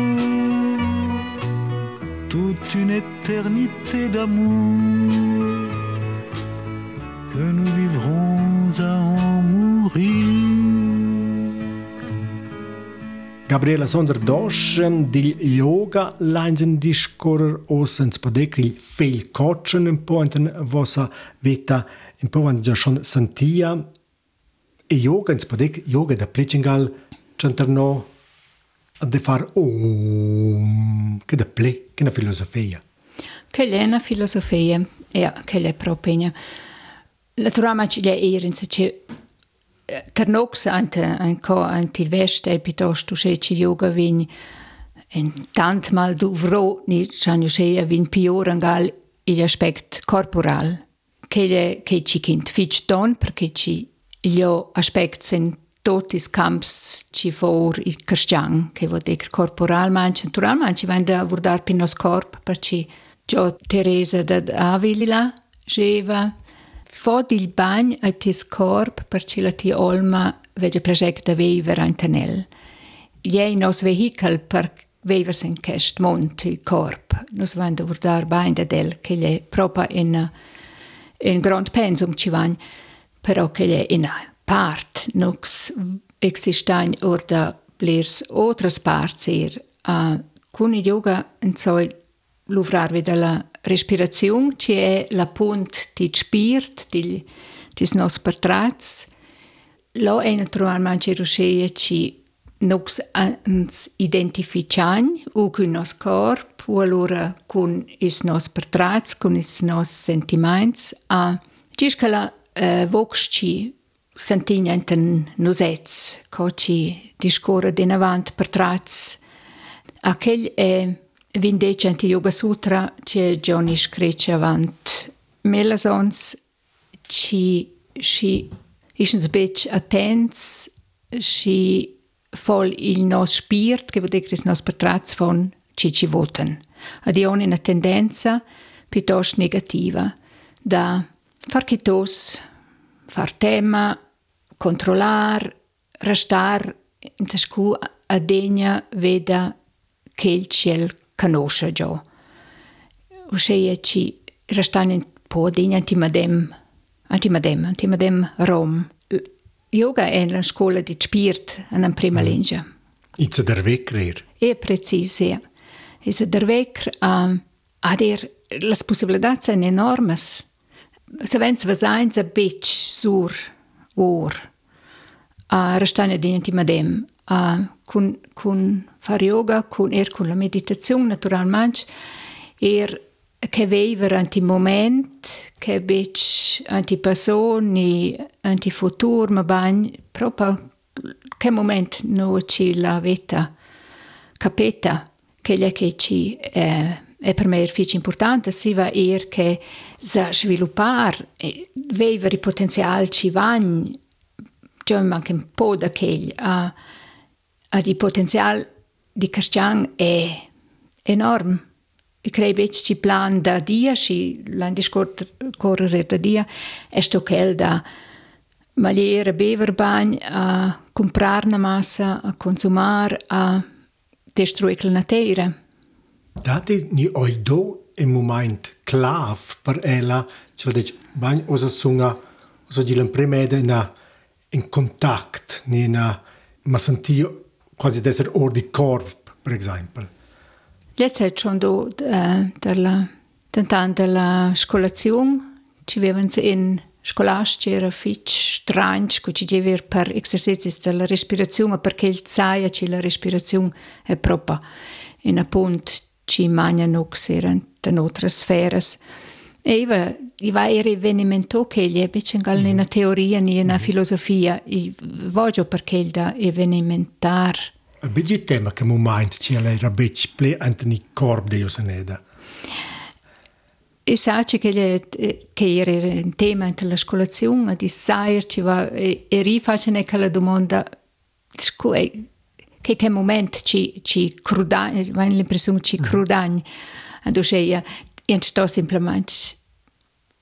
toute 2.31 2.75
une 2.75 2.91
éternité 2.91 4.09
d'amour 4.09 5.69
que 7.35 7.53
nous 7.53 7.71
vivrons 7.77 8.71
à 8.79 8.95
en 8.95 9.43
mourir. 9.43 10.42
Gabriela 13.53 13.87
Sonder-Doschen, 13.87 15.13
die 15.13 15.37
Yoga-Leinsen 15.59 16.81
discorrer 16.81 17.59
osens 17.69 18.17
po 18.19 18.31
dekri 18.33 18.71
feil 18.81 19.27
kotschen 19.29 19.85
in 19.91 19.99
pointen 20.09 20.49
vosa 20.73 21.11
vita 21.45 21.83
in 22.23 22.31
pointen 22.31 22.63
ja 22.65 22.75
schon 22.75 23.05
sentia 23.05 23.75
e 24.89 24.97
yoga 24.97 25.35
ins 25.37 25.45
podek 25.45 25.83
yoga 25.85 26.17
da 26.17 26.27
plechingal 26.27 26.89
centerno 27.37 28.07
a 29.01 29.07
de 29.07 29.21
far 29.21 29.45
om 29.53 31.21
che 31.27 31.37
da 31.37 31.45
ple 31.45 31.93
che 31.95 32.05
na 32.05 32.11
filosofia 32.11 32.81
che 33.51 33.69
è 33.69 33.85
una 33.85 34.01
filosofia 34.01 34.81
e 35.11 35.33
che 35.45 35.61
è 35.61 35.75
propria 35.75 36.33
naturalmente 37.35 38.01
ci 38.01 38.09
è 38.09 38.15
irin 38.15 38.55
se 38.55 38.67
c'è 38.67 38.95
Anco 41.19 41.61
ante 41.61 42.03
il 42.03 42.09
veste 42.09 42.61
piuttosto 42.61 43.15
se 43.15 43.37
ci 43.39 43.55
yoga 43.55 43.89
vin 43.89 44.27
en 45.15 45.33
tant 45.53 45.91
mal 45.91 46.15
du 46.15 46.33
vro 46.33 46.83
ni 46.87 47.07
chanio 47.07 47.49
se 47.49 47.85
vin 47.85 48.09
pior 48.09 48.49
angal 48.49 48.93
il 49.25 49.43
aspect 49.43 50.01
corporal 50.05 50.87
che 51.29 51.47
le 51.47 51.81
che 51.83 52.03
ci 52.03 52.21
kind 52.21 52.49
fitch 52.49 52.85
don 52.87 53.17
perché 53.17 53.53
ci 53.53 53.89
io 54.21 54.71
aspect 54.73 55.23
sen 55.23 55.59
totis 55.83 56.31
camps 56.31 57.07
ci 57.11 57.31
for 57.31 57.79
il 57.85 57.97
cristian 58.05 58.71
che 58.73 58.87
vuol 58.87 59.01
dire 59.01 59.29
corporal 59.31 59.91
manche 59.91 60.25
natural 60.25 60.57
manche 60.57 60.87
van 60.87 61.05
da 61.05 61.25
vurdar 61.25 61.63
pinos 61.63 61.95
corp 61.95 62.41
per 62.43 62.59
ci 62.59 62.89
Gio 63.25 63.57
Teresa 63.67 64.23
da 64.23 64.43
Avila 64.75 65.33
geva 65.65 66.35
Fod 66.93 67.33
il 67.33 67.49
bagn 67.49 67.97
a 68.05 68.13
tis 68.13 68.45
corp 68.47 69.07
per 69.09 69.25
ci 69.25 69.41
la 69.41 69.51
ti 69.53 69.73
olma 69.73 70.29
vege 70.61 70.81
project 70.81 71.25
da 71.25 71.35
veiver 71.35 71.81
antanel. 71.81 72.45
Jei 73.23 73.57
nos 73.57 73.81
vehicle 73.83 74.39
per 74.39 74.71
veiver 75.09 75.35
sen 75.35 75.55
kest 75.57 75.99
mont 75.99 76.45
il 76.45 76.61
corp. 76.63 77.17
Nos 77.33 77.55
van 77.55 77.75
da 77.75 77.85
vurdar 77.85 78.27
bagn 78.27 78.55
da 78.55 78.65
del 78.65 79.01
che 79.01 79.17
le 79.17 79.41
propa 79.49 79.87
in 79.91 80.31
in 81.23 81.39
grand 81.39 81.71
pensum 81.71 82.15
ci 82.15 82.29
van 82.29 82.57
però 83.21 83.51
che 83.51 83.67
le 83.67 83.87
in 83.89 84.09
part 84.45 85.07
nox 85.15 85.73
existain 86.19 86.95
or 87.03 87.23
da 87.25 87.57
blirs 87.77 88.23
otras 88.29 88.79
parts 88.79 89.29
er 89.29 89.63
a 89.83 90.19
kun 90.51 90.75
yoga 90.75 91.27
en 91.41 91.57
soi 91.57 91.89
luvrar 92.47 92.93
wieder 92.93 93.17
la 93.17 93.45
respirazione 93.63 94.55
ci 94.57 94.73
è 94.73 95.07
la 95.11 95.27
punt 95.27 95.91
di 95.95 96.11
spirt 96.13 96.87
di 96.91 97.25
di 97.75 97.89
nos 97.95 98.19
portrats 98.19 99.07
lo 99.93 100.21
è 100.21 100.35
naturalmente 100.35 101.13
riuscire 101.13 101.71
ci 101.71 102.23
nox 102.59 103.01
ans 103.13 103.91
identifican 103.97 105.23
u 105.35 105.51
con 105.51 105.71
nos 105.71 105.97
corp 105.97 106.63
o 106.67 106.81
allora 106.81 107.35
con 107.47 107.85
is 107.99 108.21
nos 108.23 108.49
portrats 108.49 109.17
con 109.17 109.37
is 109.37 109.61
nos 109.61 109.89
sentiments 109.89 110.95
a 111.09 111.41
cisca 111.71 112.09
la 112.09 112.33
uh, 112.61 112.87
vox 112.87 113.29
ci 113.31 113.75
sentigna 114.15 114.73
in 114.73 115.31
nosets 115.37 116.21
co 116.29 116.51
ci 116.51 117.13
discorre 117.17 117.73
din 117.73 117.93
avant 117.93 118.33
portrats 118.35 119.19
aquel 120.01 120.53
è 120.55 121.02
Vindece 121.39 121.89
anti 121.89 122.09
Yoga 122.09 122.31
Sutra 122.31 122.93
c'è 123.03 123.39
Johnny 123.39 123.75
screcce 123.75 124.33
avant 124.33 125.11
melasons 125.43 126.37
ci 127.01 127.73
ci 127.93 128.51
ischens 128.97 129.29
bec 129.29 129.67
attents 129.71 130.71
ci 131.21 131.99
fol 132.29 132.71
il 132.77 133.05
nos 133.05 133.33
spirt 133.35 133.91
che 133.91 134.01
vuol 134.01 134.11
dire 134.11 134.27
che 134.27 134.39
nos 134.45 134.61
patrats 134.61 135.17
von 135.17 135.51
ci 135.73 135.91
ci 135.91 136.05
voten 136.05 136.61
ad 137.05 137.17
ion 137.17 137.41
una 137.41 137.57
tendenza 137.57 138.43
piuttosto 138.87 139.37
negativa 139.39 140.13
da 140.61 141.03
far 141.39 141.65
chitos 141.65 142.39
far 143.07 143.33
tema 143.33 143.99
controllar 144.59 145.57
restar 146.01 146.77
in 147.17 147.27
tascu 147.27 147.73
adegna 148.07 148.85
veda 148.97 149.57
che 150.15 150.29
il 150.29 150.47
ciel 150.47 151.01
conosce 151.23 151.73
già. 151.73 152.03
Uscea 153.31 153.77
ci 153.77 154.19
restane 154.47 154.95
un 154.95 155.03
po' 155.29 155.51
di 155.51 155.73
antimadem, 155.73 156.53
antimadem, 157.09 157.65
antimadem 157.65 158.33
Rom. 158.39 158.89
Yoga 159.71 160.07
è 160.07 160.27
la 160.29 160.43
scuola 160.43 160.81
di 160.81 160.97
spirit 160.99 161.67
in 161.71 161.93
prima 161.95 162.21
mm. 162.21 162.25
lingua. 162.25 162.67
It's 163.17 163.43
der 163.43 163.63
Weg 163.63 163.85
creer. 163.85 164.25
E 164.39 164.57
preciso, 164.57 165.25
ja. 165.25 165.41
Es 166.01 166.19
der 166.19 166.47
Weg 166.47 166.89
um, 167.01 167.41
a 167.81 167.95
der 167.95 168.29
las 168.61 168.83
possibilidades 168.83 169.45
sono 169.45 169.65
enormes. 169.65 170.45
Se 171.25 171.39
vens 171.39 171.65
vas 171.65 171.83
eins 171.83 172.17
a 172.17 172.25
bitch 172.25 172.67
sur 172.67 173.33
or 173.95 174.51
a 175.47 175.79
restane 175.79 176.19
di 176.19 176.35
antimadem 176.35 177.07
uh, 177.31 177.65
con, 177.93 178.19
con 178.33 178.89
fare 179.01 179.27
yoga, 179.27 179.65
con, 179.65 179.93
er 179.93 180.09
con 180.09 180.27
la 180.27 180.35
meditazione 180.35 181.09
naturalmente, 181.09 181.85
er 182.59 183.11
che 183.51 183.67
viver 183.67 184.15
anti 184.15 184.41
moment, 184.41 185.51
che 185.59 185.83
bec 185.83 186.63
anti 186.69 186.97
persone, 186.97 188.29
anti 188.41 188.71
futuro, 188.71 189.35
ma 189.35 189.45
bagn, 189.45 189.91
proprio 190.11 190.71
che 191.37 191.51
moment 191.51 192.01
no 192.05 192.41
ci 192.41 192.77
la 192.77 192.99
vita 192.99 193.55
capita, 194.39 195.11
che 195.43 195.55
è 195.57 195.73
che 195.73 195.95
ci 195.97 196.37
eh, 196.37 196.99
è 197.21 197.35
per 197.35 197.47
me 197.47 197.63
è 197.63 197.73
importante, 197.93 198.53
si 198.53 198.73
va 198.73 198.91
er 198.91 199.29
che 199.29 199.61
sviluppare, 200.01 201.29
vivere 201.91 202.37
il 202.37 202.41
potenziale 202.41 203.11
ci 203.11 203.29
vanno, 203.29 203.91
già 204.83 205.03
manca 205.03 205.35
un 205.35 205.45
po' 205.55 205.77
da 205.77 205.91
che 205.91 206.21
uh, 206.39 206.73
il 207.79 207.97
potenziale 207.97 208.85
di 209.13 209.29
Cristian 209.31 209.93
è 209.97 210.29
enorme. 211.03 211.71
E 212.21 212.31
credo 212.31 212.63
che 212.63 212.71
ci 212.71 212.97
plan 212.97 213.41
da 213.41 213.59
dia, 213.59 213.95
l'anno 214.47 214.77
correre 215.57 216.05
da 216.05 216.17
dia, 216.17 216.47
sto 217.01 217.23
che 217.23 217.55
da 217.55 217.83
magliere 218.75 219.35
beverbagn 219.35 220.19
a 220.23 220.81
comprare 220.93 221.47
una 221.49 221.59
massa, 221.59 222.23
a 222.23 222.35
consumare, 222.35 223.25
a 223.27 223.63
destruire 224.33 224.89
la 224.91 225.03
terra. 225.03 225.53
Dati 226.33 226.89
ni 226.93 227.09
oi 227.13 227.43
do 227.43 227.91
in 227.97 228.11
moment 228.11 228.79
clav 228.85 229.57
per 229.61 229.81
ella, 229.83 230.27
cioè 230.55 230.73
dic 230.73 230.95
bagn 231.13 231.45
osa 231.47 231.69
sunga, 231.69 232.19
osa 232.69 232.83
di 232.83 232.95
l'impremede 232.95 233.61
na 233.61 233.93
in 234.51 234.69
contact, 234.69 235.63
ni 235.67 235.89
na 235.89 236.23
ma 236.63 236.79
sentio 236.79 237.42
quasi 237.83 238.01
d'essere 238.01 238.31
or 238.35 238.53
di 238.53 238.71
corp, 238.71 239.35
per 239.43 239.55
esempio. 239.55 240.09
Jetzt 240.95 241.37
schon 241.37 241.59
do 241.59 241.93
äh, 241.97 242.53
della 242.61 243.09
tentante 243.51 244.05
della 244.05 244.53
scolazione 244.55 245.63
ci 245.85 245.99
avevano 245.99 246.29
in 246.37 246.81
scolastici 247.01 247.73
era 247.73 247.91
fitch 247.91 248.61
strange 248.61 249.21
che 249.21 249.33
ci 249.33 249.45
deve 249.45 249.79
per 249.79 250.13
esercizi 250.15 250.79
della 250.81 251.07
respirazione 251.07 251.79
perché 251.79 252.07
il 252.07 252.21
saia 252.25 252.69
ci 252.69 252.87
la 252.87 253.01
respirazione 253.01 253.73
è 254.05 254.17
proprio 254.17 254.61
in 255.23 255.41
appunto 255.41 255.91
ci 256.25 256.47
mangiano 256.47 257.09
era 257.27 257.51
in 257.51 257.99
altre 257.99 258.29
sfere 258.29 258.79
e 259.61 260.19
io 260.43 260.49
i 260.49 260.51
vari 260.51 260.95
avvenimenti 260.95 261.57
che 261.69 261.87
gli 261.87 262.01
ebbe 262.01 262.21
in 262.33 262.67
una 262.67 262.85
teoria 262.85 263.39
ni 263.39 263.61
una 263.61 263.79
filosofia. 263.79 264.61
I 264.65 264.93
voglio 265.27 265.65
perché 265.65 265.97
il 265.97 266.11
da 266.11 266.29
avvenimentar 266.29 267.57
A 268.01 268.09
bigi 268.09 268.43
tema 268.43 268.73
che 268.73 268.83
moment 268.83 269.37
ci 269.39 269.57
lei 269.61 269.79
rabec 269.79 270.35
ple 270.35 270.57
antoni 270.59 271.01
corp 271.13 271.49
de 271.49 271.57
Iosaneda. 271.59 272.25
e 274.05 274.17
sa 274.17 274.43
che 274.43 274.73
le 274.73 275.09
che 275.53 275.77
era 275.77 275.93
un 275.93 276.35
tema 276.35 276.67
in 276.67 276.75
la 276.89 276.97
scolazione 276.97 277.77
di 277.77 277.87
sair 277.87 278.45
ci 278.47 278.61
va 278.61 278.91
e, 278.91 279.27
e 279.29 280.05
quella 280.05 280.29
domanda 280.29 280.85
scu- 281.57 282.27
che 282.81 282.97
che 282.97 283.09
momento 283.09 283.61
ci 283.63 284.01
ci 284.03 284.35
crudagni 284.43 285.05
l'impressione 285.05 285.81
ci 285.81 285.97
crudagni 285.99 286.65
ad 287.23 287.37
osceia 287.37 287.81
e 288.25 288.39
sto 288.41 288.67
semplicemente 288.67 289.61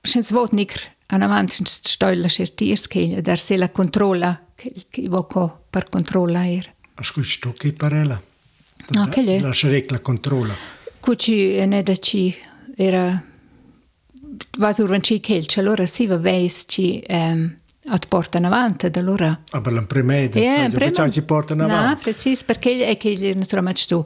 sen 0.03 0.23
svårt 0.23 0.51
nikr 0.51 0.81
han 1.07 1.23
avanti 1.23 1.63
stolla 1.65 2.29
certirskeglia 2.29 3.21
dar 3.21 3.39
se 3.39 3.57
la 3.57 3.69
controlla 3.69 4.39
che 4.55 5.07
voco 5.07 5.65
per 5.69 5.89
controlla 5.89 6.45
er 6.47 6.73
ascolto 6.95 7.53
che 7.53 7.73
parela? 7.73 8.21
No 8.89 9.07
che 9.09 9.21
le 9.21 9.39
la 9.39 9.53
cercla 9.53 9.99
controlla 9.99 10.53
cuci 10.99 11.57
ene 11.57 11.83
da 11.83 11.95
ci 11.95 12.35
era 12.75 13.23
vas 14.57 14.77
urvanci 14.77 15.19
kelch 15.19 15.57
allora 15.57 15.85
si 15.85 16.07
va 16.07 16.17
vesci 16.17 16.99
ehm 16.99 17.59
At 17.83 18.05
portano 18.07 18.45
avanti, 18.45 18.91
allora... 18.93 19.41
Ah, 19.49 19.59
per 19.59 19.73
l'impremede, 19.73 20.39
yeah, 20.39 20.67
ja, 20.67 20.91
cioè, 20.91 21.09
ci 21.09 21.23
portano 21.23 21.63
avanti. 21.63 21.95
No, 21.95 21.99
preciso, 21.99 22.43
perché 22.45 22.85
è 22.85 22.89
e, 22.91 22.97
che 22.97 23.33
naturalmente 23.33 23.85
tu... 23.87 24.05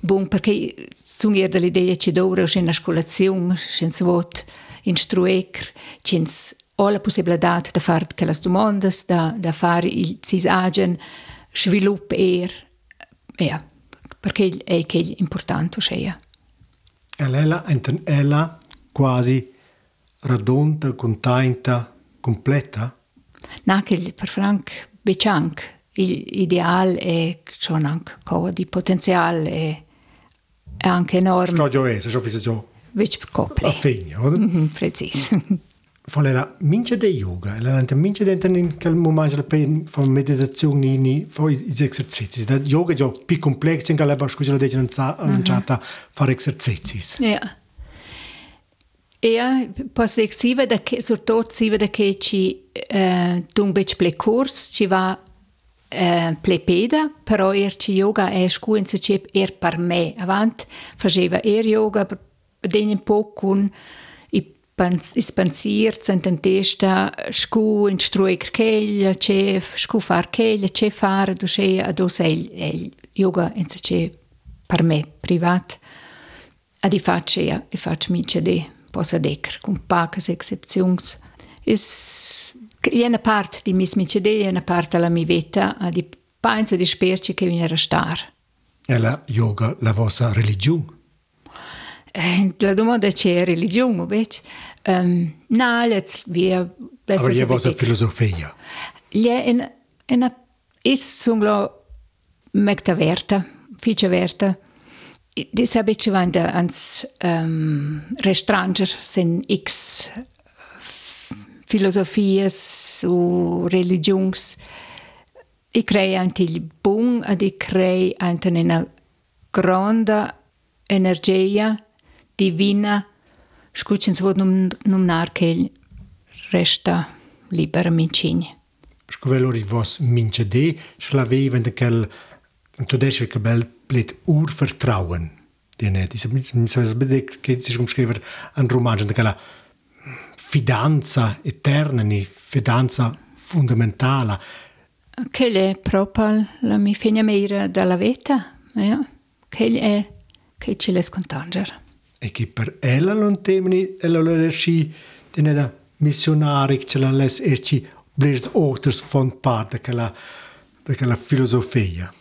Bom, 0.00 0.26
perché 0.26 0.74
sono 1.18 1.34
io 1.34 1.48
dell'idea 1.48 1.94
che 1.94 2.12
d'ora 2.12 2.44
c'è 2.44 2.60
una 2.60 2.74
scolazione, 2.74 3.54
c'è 3.54 3.88
vot 4.00 4.44
instruer, 4.82 5.48
c'è 6.02 6.22
la 6.74 7.00
possibilità 7.00 7.58
di 7.60 7.80
fare 7.80 8.06
quelle 8.14 8.36
domande, 8.38 8.90
da, 9.06 9.34
da 9.38 9.52
fare 9.52 9.88
il 9.88 10.18
sisagen, 10.20 10.98
sviluppo 11.50 12.14
er, 12.14 12.52
ja, 13.36 13.66
perché 14.20 14.58
è 14.62 14.84
è 14.84 15.14
importante, 15.16 15.80
enten 17.66 18.02
ella 18.04 18.58
quasi 18.92 19.50
radonta, 20.20 20.92
contenta, 20.92 21.94
completa. 22.20 22.94
Na 23.62 23.82
che 23.82 24.12
per 24.14 24.28
Frank 24.28 24.90
Becianc 25.00 25.80
il 25.92 26.42
ideal 26.42 26.94
è 26.96 27.40
c'è 27.42 27.72
anche 27.72 28.52
di 28.52 28.66
potenziale 28.66 29.50
è, 29.50 29.84
è 30.76 30.88
anche 30.88 31.18
enorme. 31.18 31.54
Sto 31.56 31.68
già 31.68 31.88
è, 31.88 32.00
se 32.00 32.10
fosse 32.10 32.38
già 32.38 32.62
Već 32.92 33.18
a 33.22 33.26
kople. 33.30 33.72
fine, 33.72 34.16
oder? 34.16 34.38
Mhm, 34.38 34.68
Precis. 34.72 35.28
Fa 36.08 36.22
la 36.22 36.54
mince 36.60 36.96
de 36.96 37.08
yoga, 37.08 37.56
la 37.60 37.74
ante 37.74 37.96
mince 37.96 38.24
dentro 38.24 38.48
in 38.54 38.78
quel 38.78 38.94
momento 38.94 39.44
fa 39.86 40.06
meditazione 40.06 40.96
ni 40.96 41.26
fa 41.28 41.50
i 41.50 41.64
esercizi. 41.68 42.44
Da 42.44 42.60
yoga 42.62 42.94
già 42.94 43.10
più 43.10 43.38
complesso, 43.40 43.90
in 43.90 43.96
quella 43.96 44.16
scusa 44.28 44.52
la 44.52 44.58
dice 44.58 44.76
non 44.76 44.88
sa 44.88 45.16
lanciata 45.18 45.80
fare 45.82 46.36
esercizi. 46.36 47.24
ja. 47.24 47.40
Ja, 49.18 49.66
posso 49.92 50.20
dire 50.20 50.32
si 50.32 50.54
vede 50.54 50.82
che, 50.84 51.02
soprattutto 51.02 51.52
si 51.52 51.68
vede 51.68 51.90
che 51.90 52.16
ci 52.18 52.62
eh, 52.72 53.44
un 53.60 53.72
bec 53.72 53.96
ple 53.96 54.14
curs, 54.14 54.70
ci 54.72 54.86
va 54.86 55.18
Äh, 55.88 56.28
eh, 56.28 56.36
plebeda, 56.40 57.10
però 57.22 57.54
erci 57.54 57.92
yoga 57.92 58.30
è 58.30 58.48
scu 58.48 58.74
in 58.74 58.86
se 58.86 58.98
cep 58.98 59.28
er 59.32 59.52
par 59.52 59.78
me. 59.78 60.14
Avant 60.18 60.66
faceva 60.96 61.40
er 61.42 61.64
yoga 61.64 62.06
den 62.60 62.88
un 62.88 63.02
po 63.04 63.32
con 63.32 63.70
i 64.30 64.42
pens 64.74 65.14
is 65.14 65.30
pensiert 65.30 66.04
sent 66.04 66.26
en 66.26 66.40
testa 66.40 67.12
scu 67.30 67.86
in 67.86 67.98
struig 67.98 68.50
cheglia, 68.50 69.14
ce 69.14 69.60
scu 69.60 70.00
far 70.00 70.28
cheglia, 70.30 70.68
ce 70.68 70.90
fare 70.90 71.34
du 71.34 71.46
ce 71.46 71.80
ad 71.80 72.00
os 72.00 72.18
el, 72.18 72.50
el 72.52 72.92
yoga 73.12 73.52
in 73.54 73.68
se 73.68 73.78
cep 73.78 74.18
per 74.66 74.82
me 74.82 75.04
privat. 75.20 75.78
Ad 76.80 76.92
i 76.92 76.98
faccia, 76.98 77.62
i 77.68 77.76
faccia 77.76 78.12
mince 78.12 78.42
de 78.42 78.64
posa 78.90 79.18
decker, 79.18 79.60
con 79.60 79.78
pacas 79.86 80.28
excepzions. 80.28 81.18
Es 81.64 82.45
è 82.90 83.06
una 83.06 83.18
parte 83.18 83.60
di 83.62 83.72
mis 83.72 83.94
mince 83.94 84.20
de, 84.20 84.40
è 84.40 84.48
una 84.48 84.62
parte 84.62 84.96
della 84.96 85.08
mia 85.08 85.24
vita, 85.24 85.76
ad 85.78 85.96
i 85.96 86.08
penso 86.38 86.76
di 86.76 86.86
sperci 86.86 87.34
che 87.34 87.46
viene 87.46 87.64
a 87.64 87.68
restar. 87.68 88.32
E 88.86 88.98
la 88.98 89.22
yoga, 89.26 89.76
la 89.80 89.92
vostra 89.92 90.32
religione. 90.32 90.84
Eh, 92.12 92.54
La 92.58 92.72
domanda 92.72 93.10
c'è 93.10 93.44
religione, 93.44 94.06
vedi? 94.06 94.36
Um, 94.86 95.34
no, 95.48 95.86
let's 95.86 96.22
via. 96.26 96.60
Aber 97.04 97.30
je 97.30 97.44
vostra 97.44 97.72
filosofia. 97.72 98.54
È 99.08 99.16
in, 99.18 99.70
in 100.06 100.22
a, 100.22 100.34
is 100.82 101.22
sunglo 101.22 101.84
mekta 102.52 102.94
verta, 102.94 103.44
fice 103.78 104.08
verta. 104.08 104.58
Di 105.50 105.66
sabe 105.66 105.96
ci 105.96 106.08
vanda 106.08 106.52
ans 106.54 107.06
um, 107.22 108.02
restranger 108.20 108.88
sen 108.88 109.42
x 109.46 110.10
Philosophies 111.66 113.02
u 113.06 113.66
religions. 113.68 114.56
Ich 115.70 115.84
crei 115.84 116.16
anche 116.16 116.42
il 116.42 116.62
bun 116.80 117.22
ed 117.26 117.42
ich 117.42 117.56
crei 117.56 118.12
anche 118.16 118.48
una 118.48 118.86
grande 119.50 120.34
energia 120.86 121.76
divina 122.34 123.06
Scucins 123.76 124.20
vod 124.20 124.38
num, 124.38 124.68
numnar 124.84 125.32
che 125.32 125.44
il 125.44 125.70
resta 126.50 127.06
libera 127.48 127.90
mincini. 127.90 128.48
Scuvelori 129.06 129.62
vos 129.64 129.98
mincede, 129.98 130.74
schlaveven 130.96 131.60
de 131.60 131.74
quel 131.74 132.08
tu 132.86 132.96
desce 132.96 133.26
che 133.26 133.38
bel 133.38 133.66
plet 133.66 134.16
ur 134.24 134.50
vertrauen. 134.50 135.30
Dine, 135.76 136.06
dis 136.06 136.24
mi 136.24 136.42
mis 136.54 136.94
bede 136.94 137.24
che 137.40 137.60
si 137.60 137.72
scumscriver 137.72 138.22
un 138.56 138.66
romangen 138.66 139.06
de 139.06 139.12
quella 139.12 139.38
fidanza 140.48 141.40
eterna, 141.42 142.02
ni 142.02 142.24
fidanza 142.24 143.18
fondamentale. 143.34 144.38
Che 145.28 145.70
è 145.70 145.76
proprio 145.76 146.46
la 146.60 146.76
mia 146.76 146.94
figlia 146.94 147.22
mera 147.22 147.66
della 147.66 147.96
vita, 147.96 148.56
ja? 148.74 149.04
che 149.48 149.80
è 149.80 150.08
che 150.56 150.76
ci 150.76 150.92
le 150.92 151.02
scontanger. 151.02 151.82
E 152.18 152.30
che 152.30 152.46
per 152.46 152.76
ella 152.80 153.12
non 153.12 153.42
temeni, 153.42 153.96
ella 154.00 154.20
lo 154.20 154.36
resci, 154.36 154.94
di 155.32 155.42
neda 155.42 155.74
missionari, 155.96 156.78
che 156.78 156.98
la 156.98 157.10
les 157.10 157.40
erci 157.40 157.86
blirs 158.14 158.48
otters 158.52 159.02
von 159.10 159.40
part 159.40 159.72
de 159.72 159.80
quella, 159.80 161.16
filosofia. 161.16 162.12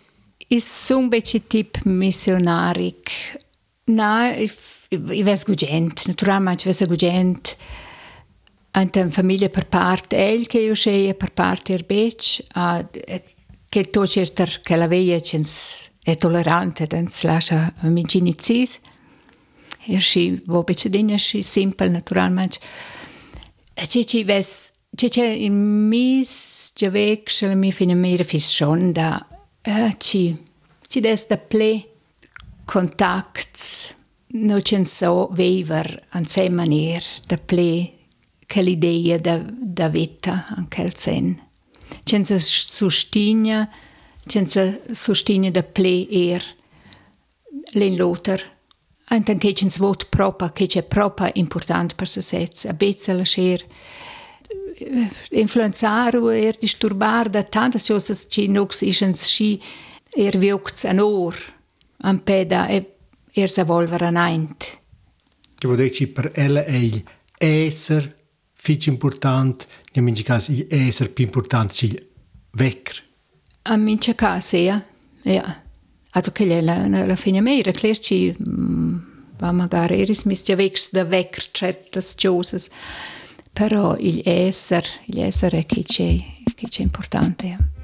Is 0.47 0.65
sun 0.65 1.09
beci 1.09 1.45
tip 1.45 1.83
missionaric. 1.83 3.39
Na, 3.85 4.33
i 4.33 5.23
ves 5.23 5.43
gugent, 5.43 6.07
naturalmente 6.07 6.63
ves 6.65 6.83
gugent. 6.87 7.55
Ante 8.77 8.99
una 8.99 9.09
famiglia 9.09 9.47
per 9.47 9.67
parte 9.67 10.17
el 10.17 10.47
che 10.47 10.59
io 10.59 10.73
sceia 10.73 11.13
per 11.13 11.31
parte 11.31 11.73
er 11.73 11.85
bec, 11.85 12.43
a 12.53 12.85
che 13.69 13.83
to 13.85 14.05
certer 14.05 14.59
che 14.61 14.75
la 14.75 14.87
veia 14.87 15.19
cens 15.21 15.91
è 16.03 16.17
tollerante, 16.17 16.85
dens 16.85 17.23
lascia 17.23 17.73
amicini 17.81 18.37
cis. 18.37 18.79
Er 19.87 20.01
schi 20.01 20.41
vo 20.45 20.63
bece 20.63 20.89
digna 20.89 21.17
schi 21.17 21.41
simpel 21.41 21.89
naturalmente. 21.89 22.59
E 23.73 23.87
ci 23.87 24.05
ci 24.05 24.25
ves 24.25 24.71
ci 24.95 25.09
c'è 25.09 25.25
in 25.25 25.87
mis 25.87 26.71
giavec 26.75 27.29
se 27.29 27.47
la 27.47 27.55
mi 27.55 27.71
fine 27.71 27.95
mira 27.95 28.23
fis 28.23 28.49
schon 28.49 28.91
da 28.91 29.25
eh, 29.61 29.95
ci 29.97 30.35
ci 30.87 30.99
des 31.01 31.27
da 31.27 31.37
ple 31.37 31.87
contacts 32.65 33.93
no 34.27 34.59
c'en 34.61 34.85
so 34.85 35.27
vever 35.31 36.05
an 36.11 36.25
se 36.25 36.49
manier 36.49 37.03
da 37.27 37.37
ple 37.37 38.04
che 38.45 38.61
l'idea 38.61 39.17
da, 39.17 39.37
da 39.37 39.89
vita 39.89 40.47
anche 40.55 40.81
al 40.81 40.95
sen. 40.95 41.39
Senza 42.03 42.37
sostegno, 42.39 43.69
senza 44.25 44.79
sostegno 44.91 45.51
da 45.51 45.63
ple 45.63 46.07
er, 46.09 46.43
l'enloter. 47.73 48.53
Anche 49.07 49.37
che 49.37 49.53
c'è 49.53 49.67
un 49.79 49.95
propa, 50.09 50.51
che 50.51 50.65
c'è 50.65 50.83
propa 50.83 51.29
importante 51.33 51.93
per 51.95 52.07
se 52.07 52.21
stessa, 52.21 52.69
a 52.69 52.73
bezza 52.73 53.13
la 53.13 53.23
scer, 53.23 53.65
influenzare 55.31 56.17
o 56.17 56.31
er 56.31 56.57
disturbare 56.57 57.29
da 57.29 57.43
tante 57.43 57.79
cose 57.85 58.15
che 58.27 58.47
non 58.47 58.67
si 58.69 59.61
er 60.15 60.37
viogt 60.37 60.85
an 60.85 60.99
or, 60.99 61.35
an 62.01 62.23
peda 62.23 62.67
e 62.67 62.95
er 63.31 63.49
sa 63.49 63.63
volver 63.63 64.01
an 64.01 64.17
eint. 64.17 64.79
Che 65.57 65.67
vodeci 65.67 66.07
per 66.07 66.31
elle 66.33 66.65
eil 66.65 67.03
esser 67.37 68.15
essere 68.65 68.73
fic 68.73 68.87
important, 68.87 69.67
in 69.93 70.03
minci 70.03 70.23
caso 70.23 70.51
il 70.51 70.65
essere 70.69 71.09
più 71.09 71.25
importante, 71.25 71.85
il 71.85 72.07
vecchio. 72.51 73.03
A 73.63 73.77
mince 73.77 74.15
casa, 74.15 74.57
ja. 74.57 74.83
Ja. 75.23 75.63
Also 76.11 76.31
che 76.31 76.45
la, 76.45 76.87
la, 76.87 77.05
la 77.05 77.15
fine 77.15 77.41
ci 77.99 78.33
mm, 78.37 78.97
va 79.37 79.51
magari 79.51 80.01
eris 80.01 80.23
mis 80.23 80.41
già 80.43 80.55
vex 80.55 80.91
da 80.91 81.03
vecr 81.03 81.49
certas 81.51 82.15
cosas, 82.15 82.69
però 83.53 83.95
il 83.97 84.21
esser, 84.23 84.85
il 85.07 85.19
esser 85.19 85.53
è 85.53 85.65
che 85.65 85.83
c'è, 85.83 86.17
che 86.55 86.67
c'è 86.69 86.81
importante. 86.81 87.47
Ja. 87.47 87.74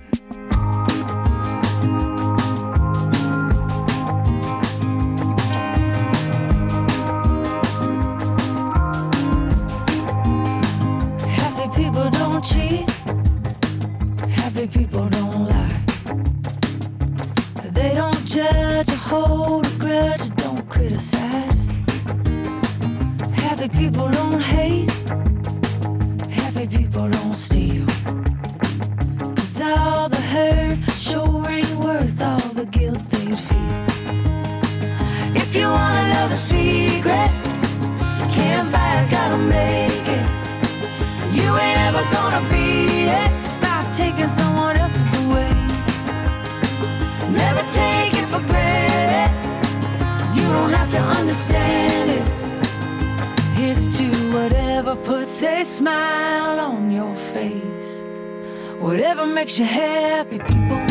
Don't. 21.01 21.71
Happy 23.33 23.67
people 23.69 24.07
don't 24.11 24.39
hate. 24.39 24.91
Happy 26.29 26.67
people 26.67 27.09
don't 27.09 27.33
steal. 27.33 27.87
Cause 29.35 29.61
all 29.61 30.07
the 30.09 30.21
hurt 30.33 30.77
sure 30.93 31.49
ain't 31.49 31.73
worth 31.77 32.21
all 32.21 32.37
the 32.53 32.65
guilt 32.65 33.01
they'd 33.09 33.39
feel. 33.49 33.85
If 35.35 35.55
you 35.55 35.67
wanna 35.67 36.13
know 36.13 36.27
the 36.27 36.37
secret, 36.37 37.31
can't 38.35 38.71
buy 38.71 39.01
it, 39.01 39.09
gotta 39.09 39.37
make 39.37 40.07
it. 40.17 40.25
You 41.33 41.47
ain't 41.65 41.79
ever 41.87 42.03
gonna 42.13 42.43
be 42.53 43.09
it 43.19 43.31
by 43.59 43.89
taking 43.91 44.29
someone 44.29 44.75
else's 44.77 45.13
away. 45.25 45.51
Never 47.31 47.63
take 47.67 48.13
it 48.13 48.20
don't 50.51 50.73
have 50.73 50.89
to 50.89 50.99
understand 50.99 52.09
it. 52.17 52.25
Here's 53.57 53.87
to 53.97 54.05
whatever 54.33 54.95
puts 54.95 55.43
a 55.43 55.63
smile 55.63 56.59
on 56.59 56.91
your 56.91 57.15
face. 57.33 58.03
Whatever 58.79 59.25
makes 59.25 59.59
you 59.59 59.65
happy, 59.65 60.39
people. 60.39 60.81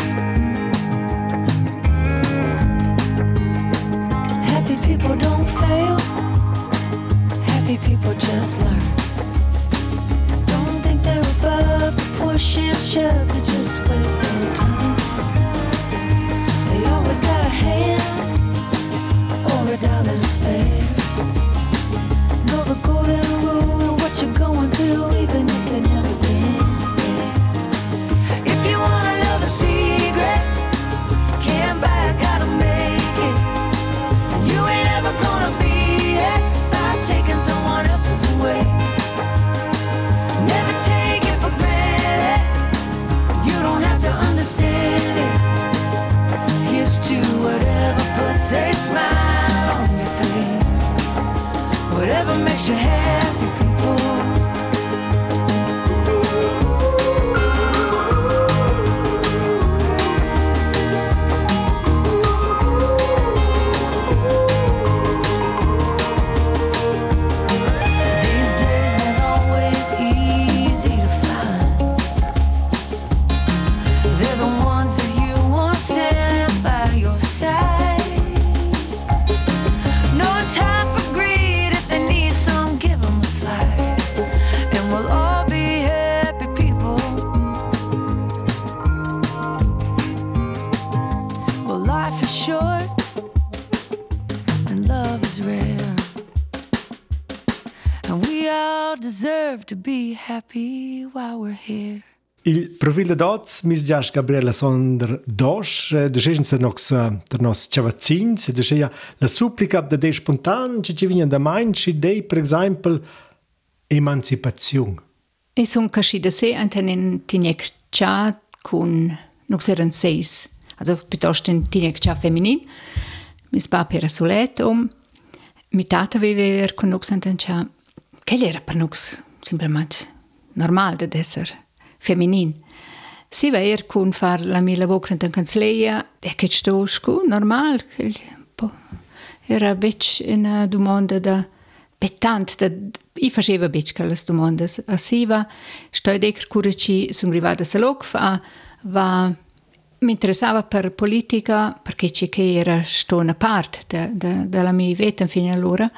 Happy 4.53 4.75
people 4.87 5.15
don't 5.17 5.47
fail. 5.61 5.99
Happy 7.51 7.77
people 7.77 8.13
just 8.15 8.61
learn. 8.61 8.85
Don't 10.53 10.79
think 10.85 11.03
they're 11.03 11.29
above 11.37 11.95
the 11.97 12.07
push 12.19 12.57
and 12.57 12.77
shove. 12.77 13.27
They 13.33 13.41
just 13.41 13.81
wait 13.87 14.09
their 14.21 14.55
turn. 14.55 14.95
They 16.69 16.85
always 16.85 17.21
got 17.21 17.41
a 17.45 17.53
hand 17.63 18.10
a 19.73 19.77
dollar 19.77 20.19
to 20.19 20.27
spare. 20.27 20.83
Know 22.47 22.61
the 22.65 22.77
golden 22.83 23.23
rule, 23.41 23.95
what 24.01 24.21
you're 24.21 24.33
going 24.33 24.69
through, 24.71 25.15
even 25.15 25.49
if 25.49 25.69
they've 25.69 25.89
never 25.95 26.15
been 26.25 26.57
there. 26.99 27.31
If 28.53 28.59
you 28.69 28.77
wanna 28.77 29.15
know 29.23 29.37
the 29.39 29.47
secret, 29.47 30.41
can't 31.47 31.79
buy 31.79 32.09
it, 32.09 32.19
gotta 32.19 32.47
make 32.67 33.17
it. 33.27 33.35
You 34.51 34.59
ain't 34.73 34.89
ever 34.97 35.13
gonna 35.23 35.51
beat 35.61 36.19
it 36.31 36.41
by 36.73 36.91
taking 37.05 37.39
someone 37.39 37.85
else's 37.85 38.23
away. 38.33 38.63
Never 40.51 40.73
take 40.91 41.23
it 41.31 41.37
for 41.39 41.51
granted. 41.61 42.43
You 43.47 43.57
don't 43.67 43.83
have 43.83 44.01
to 44.01 44.11
understand 44.29 45.15
it. 45.27 45.37
Here's 46.69 46.99
to 47.07 47.15
whatever 47.45 48.03
puts 48.17 48.51
a 48.51 48.73
smile 48.73 49.20
makes 52.39 52.67
your 52.67 52.77
hair 52.77 53.40
be 100.11 100.17
happy 100.27 101.05
while 101.13 101.39
we're 101.39 101.57
here. 101.67 102.03
Il 102.43 102.69
profil 102.77 103.07
de 103.07 103.15
dots 103.15 103.63
mis 103.63 103.85
gias 103.85 104.11
Gabriela 104.11 104.51
Sonder 104.51 105.21
dos, 105.25 105.89
de 105.91 106.19
gens 106.19 106.49
de 106.49 106.57
nox 106.57 106.89
de 106.89 107.37
nos 107.39 107.67
chavazzins, 107.69 108.51
de 108.51 108.63
sia 108.63 108.91
la 109.19 109.27
supplica 109.27 109.81
de 109.81 109.97
de 109.97 110.11
spontan, 110.11 110.81
che 110.81 110.93
ci 110.93 111.05
vigna 111.05 111.25
da 111.25 111.37
main, 111.37 111.71
ci 111.73 111.99
dei 111.99 112.23
per 112.23 112.39
esempio 112.39 113.01
emancipazione. 113.87 114.95
E 115.53 115.65
son 115.65 115.89
casci 115.89 116.19
da 116.19 116.29
se 116.29 116.55
anten 116.55 117.25
tinec 117.25 117.73
cha 117.89 118.39
con 118.61 119.17
nux 119.45 119.67
eran 119.67 119.91
seis, 119.91 120.49
also 120.77 120.97
piuttosto 121.07 121.51
in 121.51 121.61
tinec 121.69 121.99
cha 121.99 122.15
feminin. 122.15 122.59
Mis 123.51 123.67
papa 123.67 123.95
era 123.95 124.07
solet 124.07 124.59
om, 124.59 124.79
um, 124.79 124.89
mi 125.69 125.85
tata 125.85 126.17
viver 126.17 126.73
con 126.73 126.89
nux 126.89 127.11
anten 127.11 127.35
cha, 127.37 127.67
che 128.23 128.35
era 128.35 128.61
per 128.61 128.75
nux 128.75 129.29
simplement 129.45 130.07
normal 130.53 130.97
de 130.97 131.07
desser 131.07 131.51
feminin. 131.99 132.53
Si 133.31 133.49
va 133.51 133.61
er 133.63 133.85
kun 133.87 134.11
far 134.11 134.43
la 134.43 134.59
mila 134.61 134.87
vokren 134.87 135.19
den 135.19 135.31
kansleia, 135.31 136.01
e 136.19 136.33
ket 136.35 136.51
stosku 136.53 137.21
normal. 137.27 137.79
Era 139.47 139.75
bitch 139.75 140.21
in 140.21 140.45
a 140.45 140.67
domanda 140.67 141.19
da. 141.19 141.41
Betant 142.01 142.55
da 142.57 142.67
i 143.21 143.29
faceva 143.29 143.69
bitch 143.69 143.93
che 143.93 144.03
las 144.03 144.23
domandas 144.25 144.81
a 144.87 144.97
siva 144.97 145.47
sto 145.91 146.17
de 146.17 146.33
curici 146.47 147.13
sun 147.13 147.29
rivada 147.29 147.63
se 147.63 147.77
lok 147.77 148.03
fa 148.03 148.41
va 148.83 149.31
mi 149.99 150.11
interessava 150.11 150.63
per 150.63 150.93
politica 150.93 151.79
perché 151.79 152.09
ci 152.09 152.27
che 152.29 152.55
era 152.55 152.81
sto 152.83 153.17
una 153.17 153.35
parte 153.35 153.81
de, 153.85 154.09
de, 154.13 154.49
della 154.49 154.71
mia 154.71 154.95
vita 154.95 155.27
fino 155.27 155.53
allora 155.53 155.91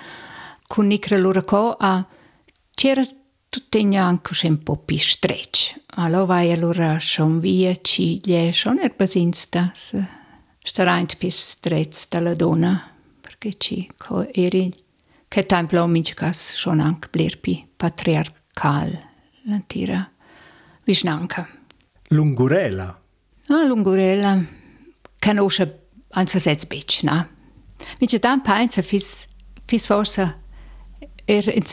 con 0.67 0.87
nicra 0.87 1.17
loro 1.17 1.43
co 1.43 1.75
a 1.79 2.05
c'era 2.73 3.03
tutto 3.53 3.77
anche 3.77 4.47
un 4.47 4.63
po' 4.63 4.77
più 4.77 4.97
stretch 4.97 5.79
allora 5.97 6.25
vai 6.25 6.51
allora 6.51 6.97
schon 6.97 7.39
via 7.39 7.75
ci 7.75 8.19
gli 8.23 8.51
schon 8.51 8.79
er 8.79 8.95
basinsta 8.95 9.71
starà 10.59 10.97
un 10.97 11.05
più 11.05 11.29
stretch 11.29 12.07
dalla 12.09 12.33
donna 12.33 12.89
perché 13.21 13.53
ci 13.57 13.87
eri 14.31 14.73
che 15.27 15.45
tempo 15.45 15.85
mince 15.85 16.15
cas 16.15 16.55
schon 16.55 16.79
anche 16.79 17.09
blir 17.11 17.39
pi 17.39 17.63
patriarcal 17.77 18.89
l'antira 19.43 20.09
visnanca 20.83 21.47
Lungurela. 22.07 23.01
Ah, 23.47 23.63
Lungurella 23.65 24.43
conosce 25.19 25.87
anche 26.09 26.39
se 26.39 26.57
bec, 26.67 27.01
no? 27.03 27.27
Mince 27.99 28.19
dan 28.19 28.41
pensa 28.41 28.81
fis 28.81 29.25
fis 29.65 29.85
forse 29.85 30.41
er 31.25 31.47
in 31.55 31.63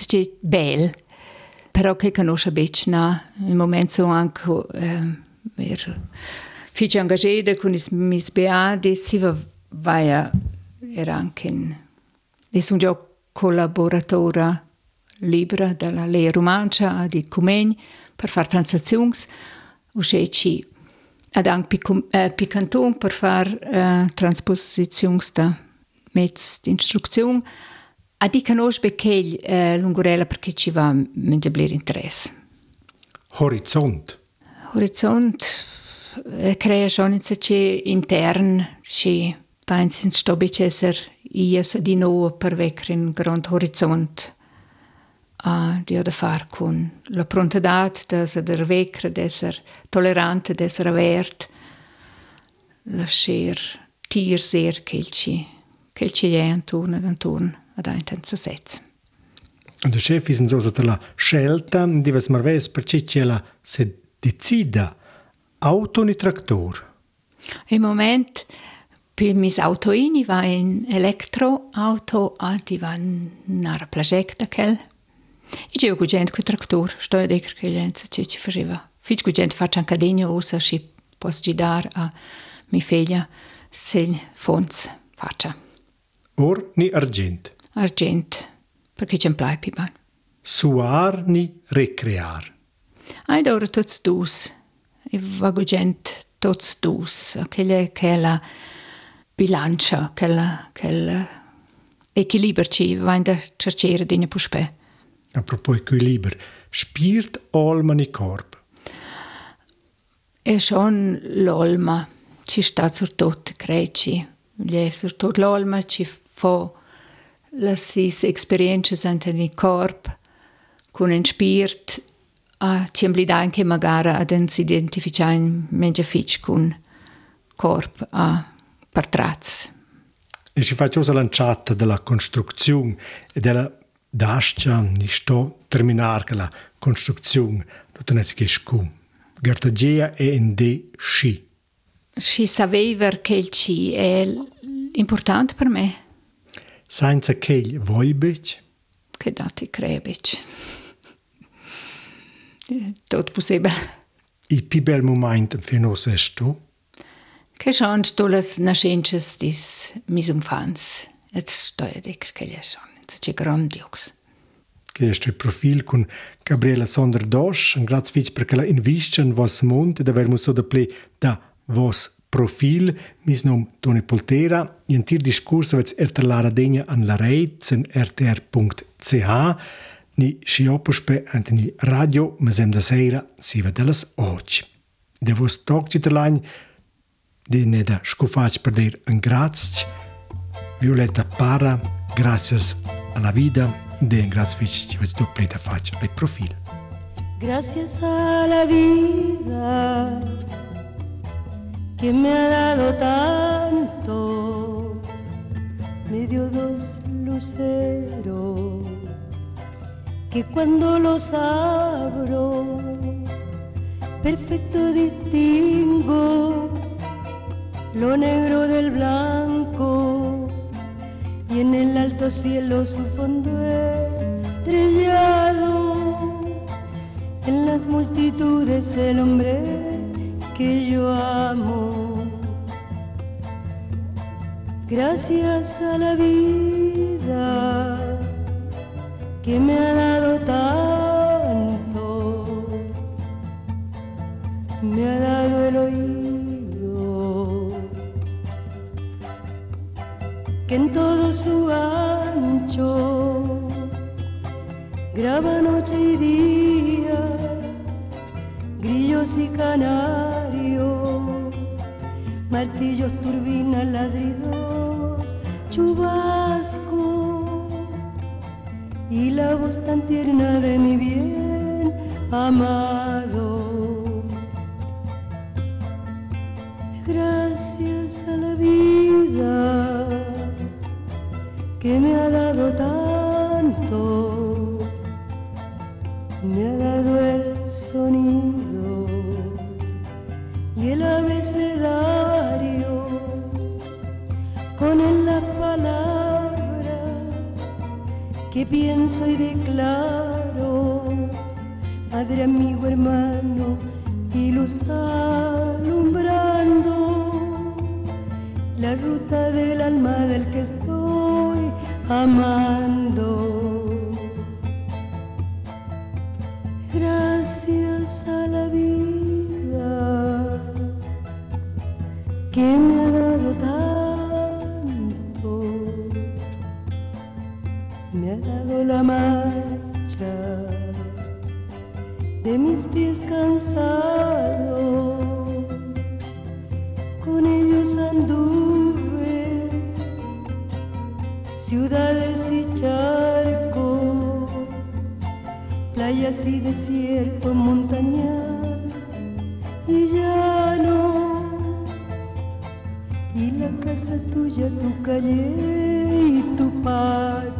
bel 0.41 0.91
però 1.71 1.97
che 1.97 2.11
conosce 2.13 2.53
bec, 2.53 2.87
no? 2.87 3.23
In 3.47 3.57
momento 3.57 4.05
anche 4.05 4.67
eh, 4.73 5.29
fice 6.73 6.99
engagata 6.99 7.55
con 7.57 7.75
is 7.75 7.89
mis 7.89 8.31
beadi 8.31 8.97
si 8.97 9.19
va 9.19 9.37
vai 9.69 10.31
era 10.95 11.15
anche 11.15 11.49
in 11.49 11.75
sono 12.61 12.79
già 12.79 12.99
collaboratora 13.33 14.67
libera 15.19 15.73
della 15.75 16.07
Lea 16.07 16.31
Romancia 16.31 17.07
di 17.07 17.29
Comegni 17.29 17.79
per 18.17 18.29
fare 18.29 18.49
transazioni 18.49 19.13
usceci 19.93 20.67
ad 21.33 21.47
anche 21.47 21.79
eh, 22.11 22.33
pi 22.33 22.47
canton 22.47 22.97
per 22.97 23.13
fare 23.13 23.59
eh, 23.61 24.11
transposizioni 24.15 25.19
da 25.33 25.57
mezz 26.13 26.61
di 26.63 26.75
istruzione 26.77 27.43
a 28.23 28.29
di 28.29 28.43
conosce 28.43 28.81
perché 28.81 29.39
eh, 29.39 29.79
Lungurella 29.79 30.27
perché 30.27 30.53
ci 30.53 30.71
va 30.71 30.95
mentre 31.15 31.51
blir 31.51 31.73
interesse 31.73 32.41
Horizont. 33.39 34.19
Horizont 34.73 35.67
eh, 36.39 36.57
crea 36.57 36.89
schon 36.89 37.13
in 37.13 37.21
se 37.21 37.55
intern 37.85 38.79
ci 38.83 39.35
pensin 39.65 40.11
sto 40.11 40.37
bic 40.37 40.61
esser 40.61 40.97
ies 41.23 41.79
di 41.79 41.95
nou 41.95 42.37
per 42.37 42.55
vecre 42.55 42.93
in 42.93 43.13
grand 43.13 43.47
horizont. 43.47 44.35
A 45.43 45.81
dio 45.85 46.03
da 46.03 46.11
far 46.11 46.47
con 46.49 47.03
la 47.05 47.25
prontedat 47.25 48.05
da 48.07 48.27
se 48.27 48.43
der 48.43 48.65
vecre 48.65 49.13
d'esser 49.13 49.63
tolerante 49.89 50.55
d'esser 50.55 50.87
avert. 50.87 51.49
La 52.83 53.07
scher 53.07 53.59
tier 54.09 54.41
ser 54.41 54.83
kelci 54.83 55.47
kelci 55.93 56.35
è 56.35 56.43
intorno 56.43 56.99
ad 57.77 57.87
aintent 57.87 58.27
se 58.27 58.37
sez. 58.37 58.81
Und 59.83 59.95
der 59.95 60.01
Chef 60.01 60.29
ist 60.29 60.49
so 60.49 60.61
so 60.61 60.73
la 60.83 61.01
scelta 61.17 61.87
di 61.87 62.13
was 62.13 62.29
mar 62.29 62.43
ves 62.43 62.69
perché 62.69 63.03
c'è 63.03 63.25
la 63.25 63.43
se 63.63 63.99
decida 64.19 64.95
auto 65.59 66.03
ni 66.03 66.15
traktor. 66.15 66.89
Im 67.69 67.83
Moment 67.83 68.47
per 69.15 69.35
mis 69.35 69.59
auto 69.59 69.93
ini 69.93 70.25
va 70.25 70.45
in 70.45 70.85
elektroauto 70.89 72.35
ad 72.37 72.71
ivan 72.71 73.31
nar 73.45 73.89
projekt 73.89 74.43
akel. 74.43 74.79
I 75.73 75.79
c'è 75.79 75.91
un 75.91 76.07
gente 76.07 76.31
che 76.31 76.43
traktor, 76.43 76.95
sto 76.99 77.19
e 77.19 77.23
a 77.23 77.27
dire 77.27 77.53
che 77.55 77.69
l'enza 77.69 78.07
c'è 78.07 78.25
ci 78.25 78.39
faceva. 78.39 78.89
Fic 78.97 79.23
cu 79.23 79.31
gente 79.31 79.57
faccia 79.57 79.79
anche 79.79 79.97
degno 79.97 80.31
usa 80.31 80.59
și 80.59 80.91
posso 81.19 81.41
gidar 81.43 81.89
a 81.93 82.13
mi 82.69 82.81
figlia 82.81 83.29
se 83.69 84.09
fonds 84.33 84.95
faccia. 85.15 85.57
Or 86.35 86.71
ni 86.75 86.91
argent. 86.93 87.53
Argent, 87.75 88.51
perché 88.95 89.17
c'è 89.17 89.29
un 89.29 89.35
plai 89.35 89.59
pi 89.59 89.71
ban. 89.71 89.93
Suar 90.43 91.27
ni 91.27 91.61
recrear. 91.69 92.53
Ai 93.27 93.43
d'ora 93.43 93.69
tots 93.69 94.01
dus. 94.01 94.51
E 95.11 95.19
va 95.19 95.51
gu 95.51 95.63
gent 95.63 96.27
tots 96.39 96.79
dus. 96.81 97.39
Che 97.49 97.93
è 97.93 98.17
la 98.17 98.41
bilancia, 99.35 100.13
quella, 100.15 100.71
quella 100.73 101.27
equilibrio 102.13 102.67
ci 102.67 102.97
va 102.97 103.15
in 103.15 103.23
da 103.23 103.39
cercere 103.57 104.05
di 104.05 104.19
ne 104.19 104.27
puspè. 104.27 104.75
Apropos 105.33 105.77
equilibrio. 105.77 106.39
Spiert 106.71 107.41
olma 107.51 107.95
ni 107.95 108.11
corp. 108.11 108.59
E 110.43 110.59
schon 110.59 111.21
l'olma 111.23 112.09
ci 112.45 112.63
sta 112.63 112.89
sur 112.89 113.15
tot, 113.15 113.53
creci. 113.57 114.27
Gli 114.55 114.91
sur 114.91 115.15
tot 115.15 115.37
l'olma 115.37 115.83
ci 115.85 116.05
fa 116.05 116.73
la 117.55 117.77
sis 117.77 118.23
esperienze 118.25 119.07
ante 119.07 119.33
ni 119.33 119.53
corp 119.55 120.19
con 120.91 121.11
un 121.11 121.25
spirit 121.25 122.03
a 122.59 122.87
ci 122.91 123.07
emblida 123.07 123.37
anche 123.37 123.65
magari 123.65 124.09
ad 124.09 124.31
ens 124.31 124.59
identificare 124.59 125.35
in 125.35 125.67
menja 125.71 126.03
fitch 126.03 126.41
con 126.41 126.79
corp 127.57 128.07
a 128.11 128.53
partraz. 128.91 129.73
E 130.53 130.63
si 130.63 130.75
faccio 130.75 131.01
la 131.01 131.13
lanciata 131.13 131.75
della 131.75 132.01
costruzione 132.01 132.97
e 133.33 133.41
della 133.41 133.71
dascia 134.09 134.81
ni 134.81 135.07
sto 135.07 135.61
terminar 135.69 136.25
che 136.25 136.35
la 136.35 136.51
costruzione 136.79 137.65
lo 137.93 138.05
tenets 138.05 138.35
che 138.35 138.47
scu. 138.47 138.87
Gartagea 139.41 140.15
e 140.15 140.35
in 140.35 140.55
de 140.55 140.91
sci. 140.97 141.49
Si 142.13 142.47
sapeva 142.47 143.09
che 143.09 143.35
il 143.35 143.49
ci 143.49 143.93
è 143.93 144.29
importante 144.93 145.55
per 145.55 145.69
me, 145.69 145.95
Senza 146.91 147.37
kej 147.39 147.79
vuoi 147.87 148.15
biti? 148.19 148.59
Kaj 149.19 149.33
da 149.39 149.47
ti 149.55 149.69
krebič? 149.71 150.35
Tot 153.11 153.31
posebej. 153.35 153.73
I 154.51 154.59
pibel 154.69 155.03
moment 155.07 155.55
fino 155.63 155.95
se 155.97 156.17
što? 156.19 156.55
Kaj 157.63 157.77
šon 157.79 158.05
štolas 158.05 158.57
našenčes 158.59 159.37
tis 159.39 159.93
mizumfans. 160.07 161.07
Et 161.35 161.51
što 161.51 161.85
je 161.85 162.01
dekr 162.05 162.33
kaj 162.35 162.49
je 162.57 162.63
šon. 162.73 162.89
Et 163.03 163.19
če 163.23 163.37
grandioks. 163.39 164.11
Kaj 164.97 165.13
je 165.13 165.19
še 165.21 165.33
profil 165.39 165.85
kun 165.87 166.09
Gabriela 166.49 166.89
Sonderdosch, 166.91 167.77
in 167.79 167.87
grad 167.87 168.11
svič 168.11 168.33
prekala 168.35 168.67
in 168.67 168.83
viščen 168.83 169.31
vas 169.39 169.61
mund, 169.63 170.03
da 170.03 170.13
vermu 170.17 170.39
so 170.39 170.57
da 170.57 170.67
ple 170.67 170.89
da 171.23 171.37
vas 171.71 172.09
profil, 172.31 172.95
mis 173.27 173.45
nom 173.45 173.67
Toni 173.81 174.03
Poltera, 174.03 174.63
in 174.87 175.05
tir 175.05 175.23
discurs 175.23 175.75
avets 175.75 175.97
ertalara 175.99 176.51
degna 176.51 176.87
an 176.89 177.05
la 177.07 177.19
reit, 177.21 177.67
en 177.75 177.85
rtr.ch, 177.91 179.39
ni 180.21 180.31
sciopuspe 180.45 181.25
ante 181.35 181.55
ni 181.55 181.69
radio, 181.91 182.37
mesem 182.41 182.71
da 182.71 182.81
seira, 182.81 183.25
siva 183.39 183.71
delas 183.71 184.05
oggi. 184.17 184.65
De 185.21 185.35
vos 185.37 185.59
tog 185.65 185.91
citterlain, 185.91 186.41
de 187.51 187.65
ne 187.67 187.83
da 187.85 188.01
scufac 188.05 188.61
per 188.63 188.77
dir 188.79 188.97
un 189.11 189.21
grazie, 189.21 189.87
Violetta 190.81 191.27
Parra, 191.37 191.79
gracias 192.17 192.77
a 193.15 193.21
la 193.21 193.33
vida, 193.33 193.69
de 194.01 194.23
un 194.23 194.29
grazie 194.29 194.59
fitch 194.59 194.89
ci 194.89 194.97
vets 194.97 195.15
doppli 195.15 195.47
da 195.47 195.59
fac 195.59 195.91
ai 196.01 196.09
profil. 196.15 196.57
Gracias 197.41 198.03
a 198.03 198.47
la 198.47 198.65
vida 198.65 200.70
que 202.01 202.13
me 202.13 202.33
ha 202.33 202.49
dado 202.49 202.95
tanto, 202.95 204.97
me 206.11 206.27
dio 206.27 206.49
dos 206.49 206.99
luceros 207.25 208.87
que 210.31 210.45
cuando 210.45 210.99
los 210.99 211.33
abro, 211.35 212.79
perfecto 214.23 214.93
distingo 214.93 216.71
lo 217.95 218.17
negro 218.17 218.69
del 218.69 218.93
blanco. 218.93 220.47
Y 221.51 221.61
en 221.61 221.75
el 221.75 221.97
alto 221.97 222.31
cielo 222.31 222.85
su 222.85 223.05
fondo 223.17 223.51
estrellado. 224.41 226.41
En 227.47 227.67
las 227.67 227.87
multitudes 227.87 228.97
el 228.97 229.19
hombre 229.19 229.59
que 230.61 230.91
yo 230.91 231.03
amo. 231.09 231.91
Gracias 234.87 235.81
a 235.81 235.97
la 235.97 236.15
vida 236.17 237.97
que 239.43 239.59
me 239.59 239.75
ha 239.79 239.95
dado 239.95 240.31
tanto, 240.41 242.03
me 244.83 245.03
ha 245.09 245.19
dado 245.29 245.57
el 245.69 245.77
oído 245.87 247.69
que 250.69 250.75
en 250.77 250.93
todo 250.93 251.33
su 251.33 251.71
ancho 251.71 252.91
graba 255.15 255.63
noche 255.63 255.97
y 256.13 256.17
día, 256.17 257.21
grillos 258.79 259.39
y 259.39 259.49
canarios, 259.49 260.30
martillos, 262.61 263.11
turbinas, 263.23 263.87
ladridos, 263.87 265.25
chubasco 265.71 267.07
y 269.09 269.31
la 269.31 269.55
voz 269.55 269.83
tan 269.83 270.03
tierna 270.03 270.61
de 270.61 270.79
mi 270.79 270.95
bien 270.99 271.95
amado. 272.31 273.47
Gracias 277.07 278.29
a 278.29 278.37
la 278.45 278.55
vida 278.57 280.07
que 281.81 281.99
me 281.99 282.15
ha 282.15 282.29
dado 282.29 282.65
tanto, 282.75 284.30
pienso 298.71 299.27
y 299.27 299.37
declaro, 299.37 301.03
Padre, 302.11 302.45
amigo, 302.45 302.87
hermano 302.87 303.77
y 304.33 304.53
luz 304.53 304.81
alumbrando 304.89 306.15
la 308.79 308.95
ruta 308.95 309.51
del 309.51 309.83
alma 309.83 310.15
del 310.27 310.47
que 310.51 310.61
estoy 310.61 311.73
amando. 312.09 312.80
la 328.85 329.03
marcha 329.03 330.33
de 332.45 332.59
mis 332.59 332.87
pies 332.87 333.21
cansados, 333.29 335.19
con 337.25 337.47
ellos 337.47 337.97
anduve 337.97 339.69
ciudades 341.59 342.49
y 342.51 342.65
charcos, 342.75 344.51
playas 345.95 346.47
y 346.47 346.61
desierto, 346.61 347.55
montañas 347.55 348.95
y 349.87 350.07
llano, 350.13 351.57
y 353.35 353.51
la 353.53 353.71
casa 353.81 354.19
tuya, 354.33 354.69
tu 354.69 355.03
calle 355.03 355.55
y 356.23 356.43
tu 356.57 356.71
patio. 356.83 357.60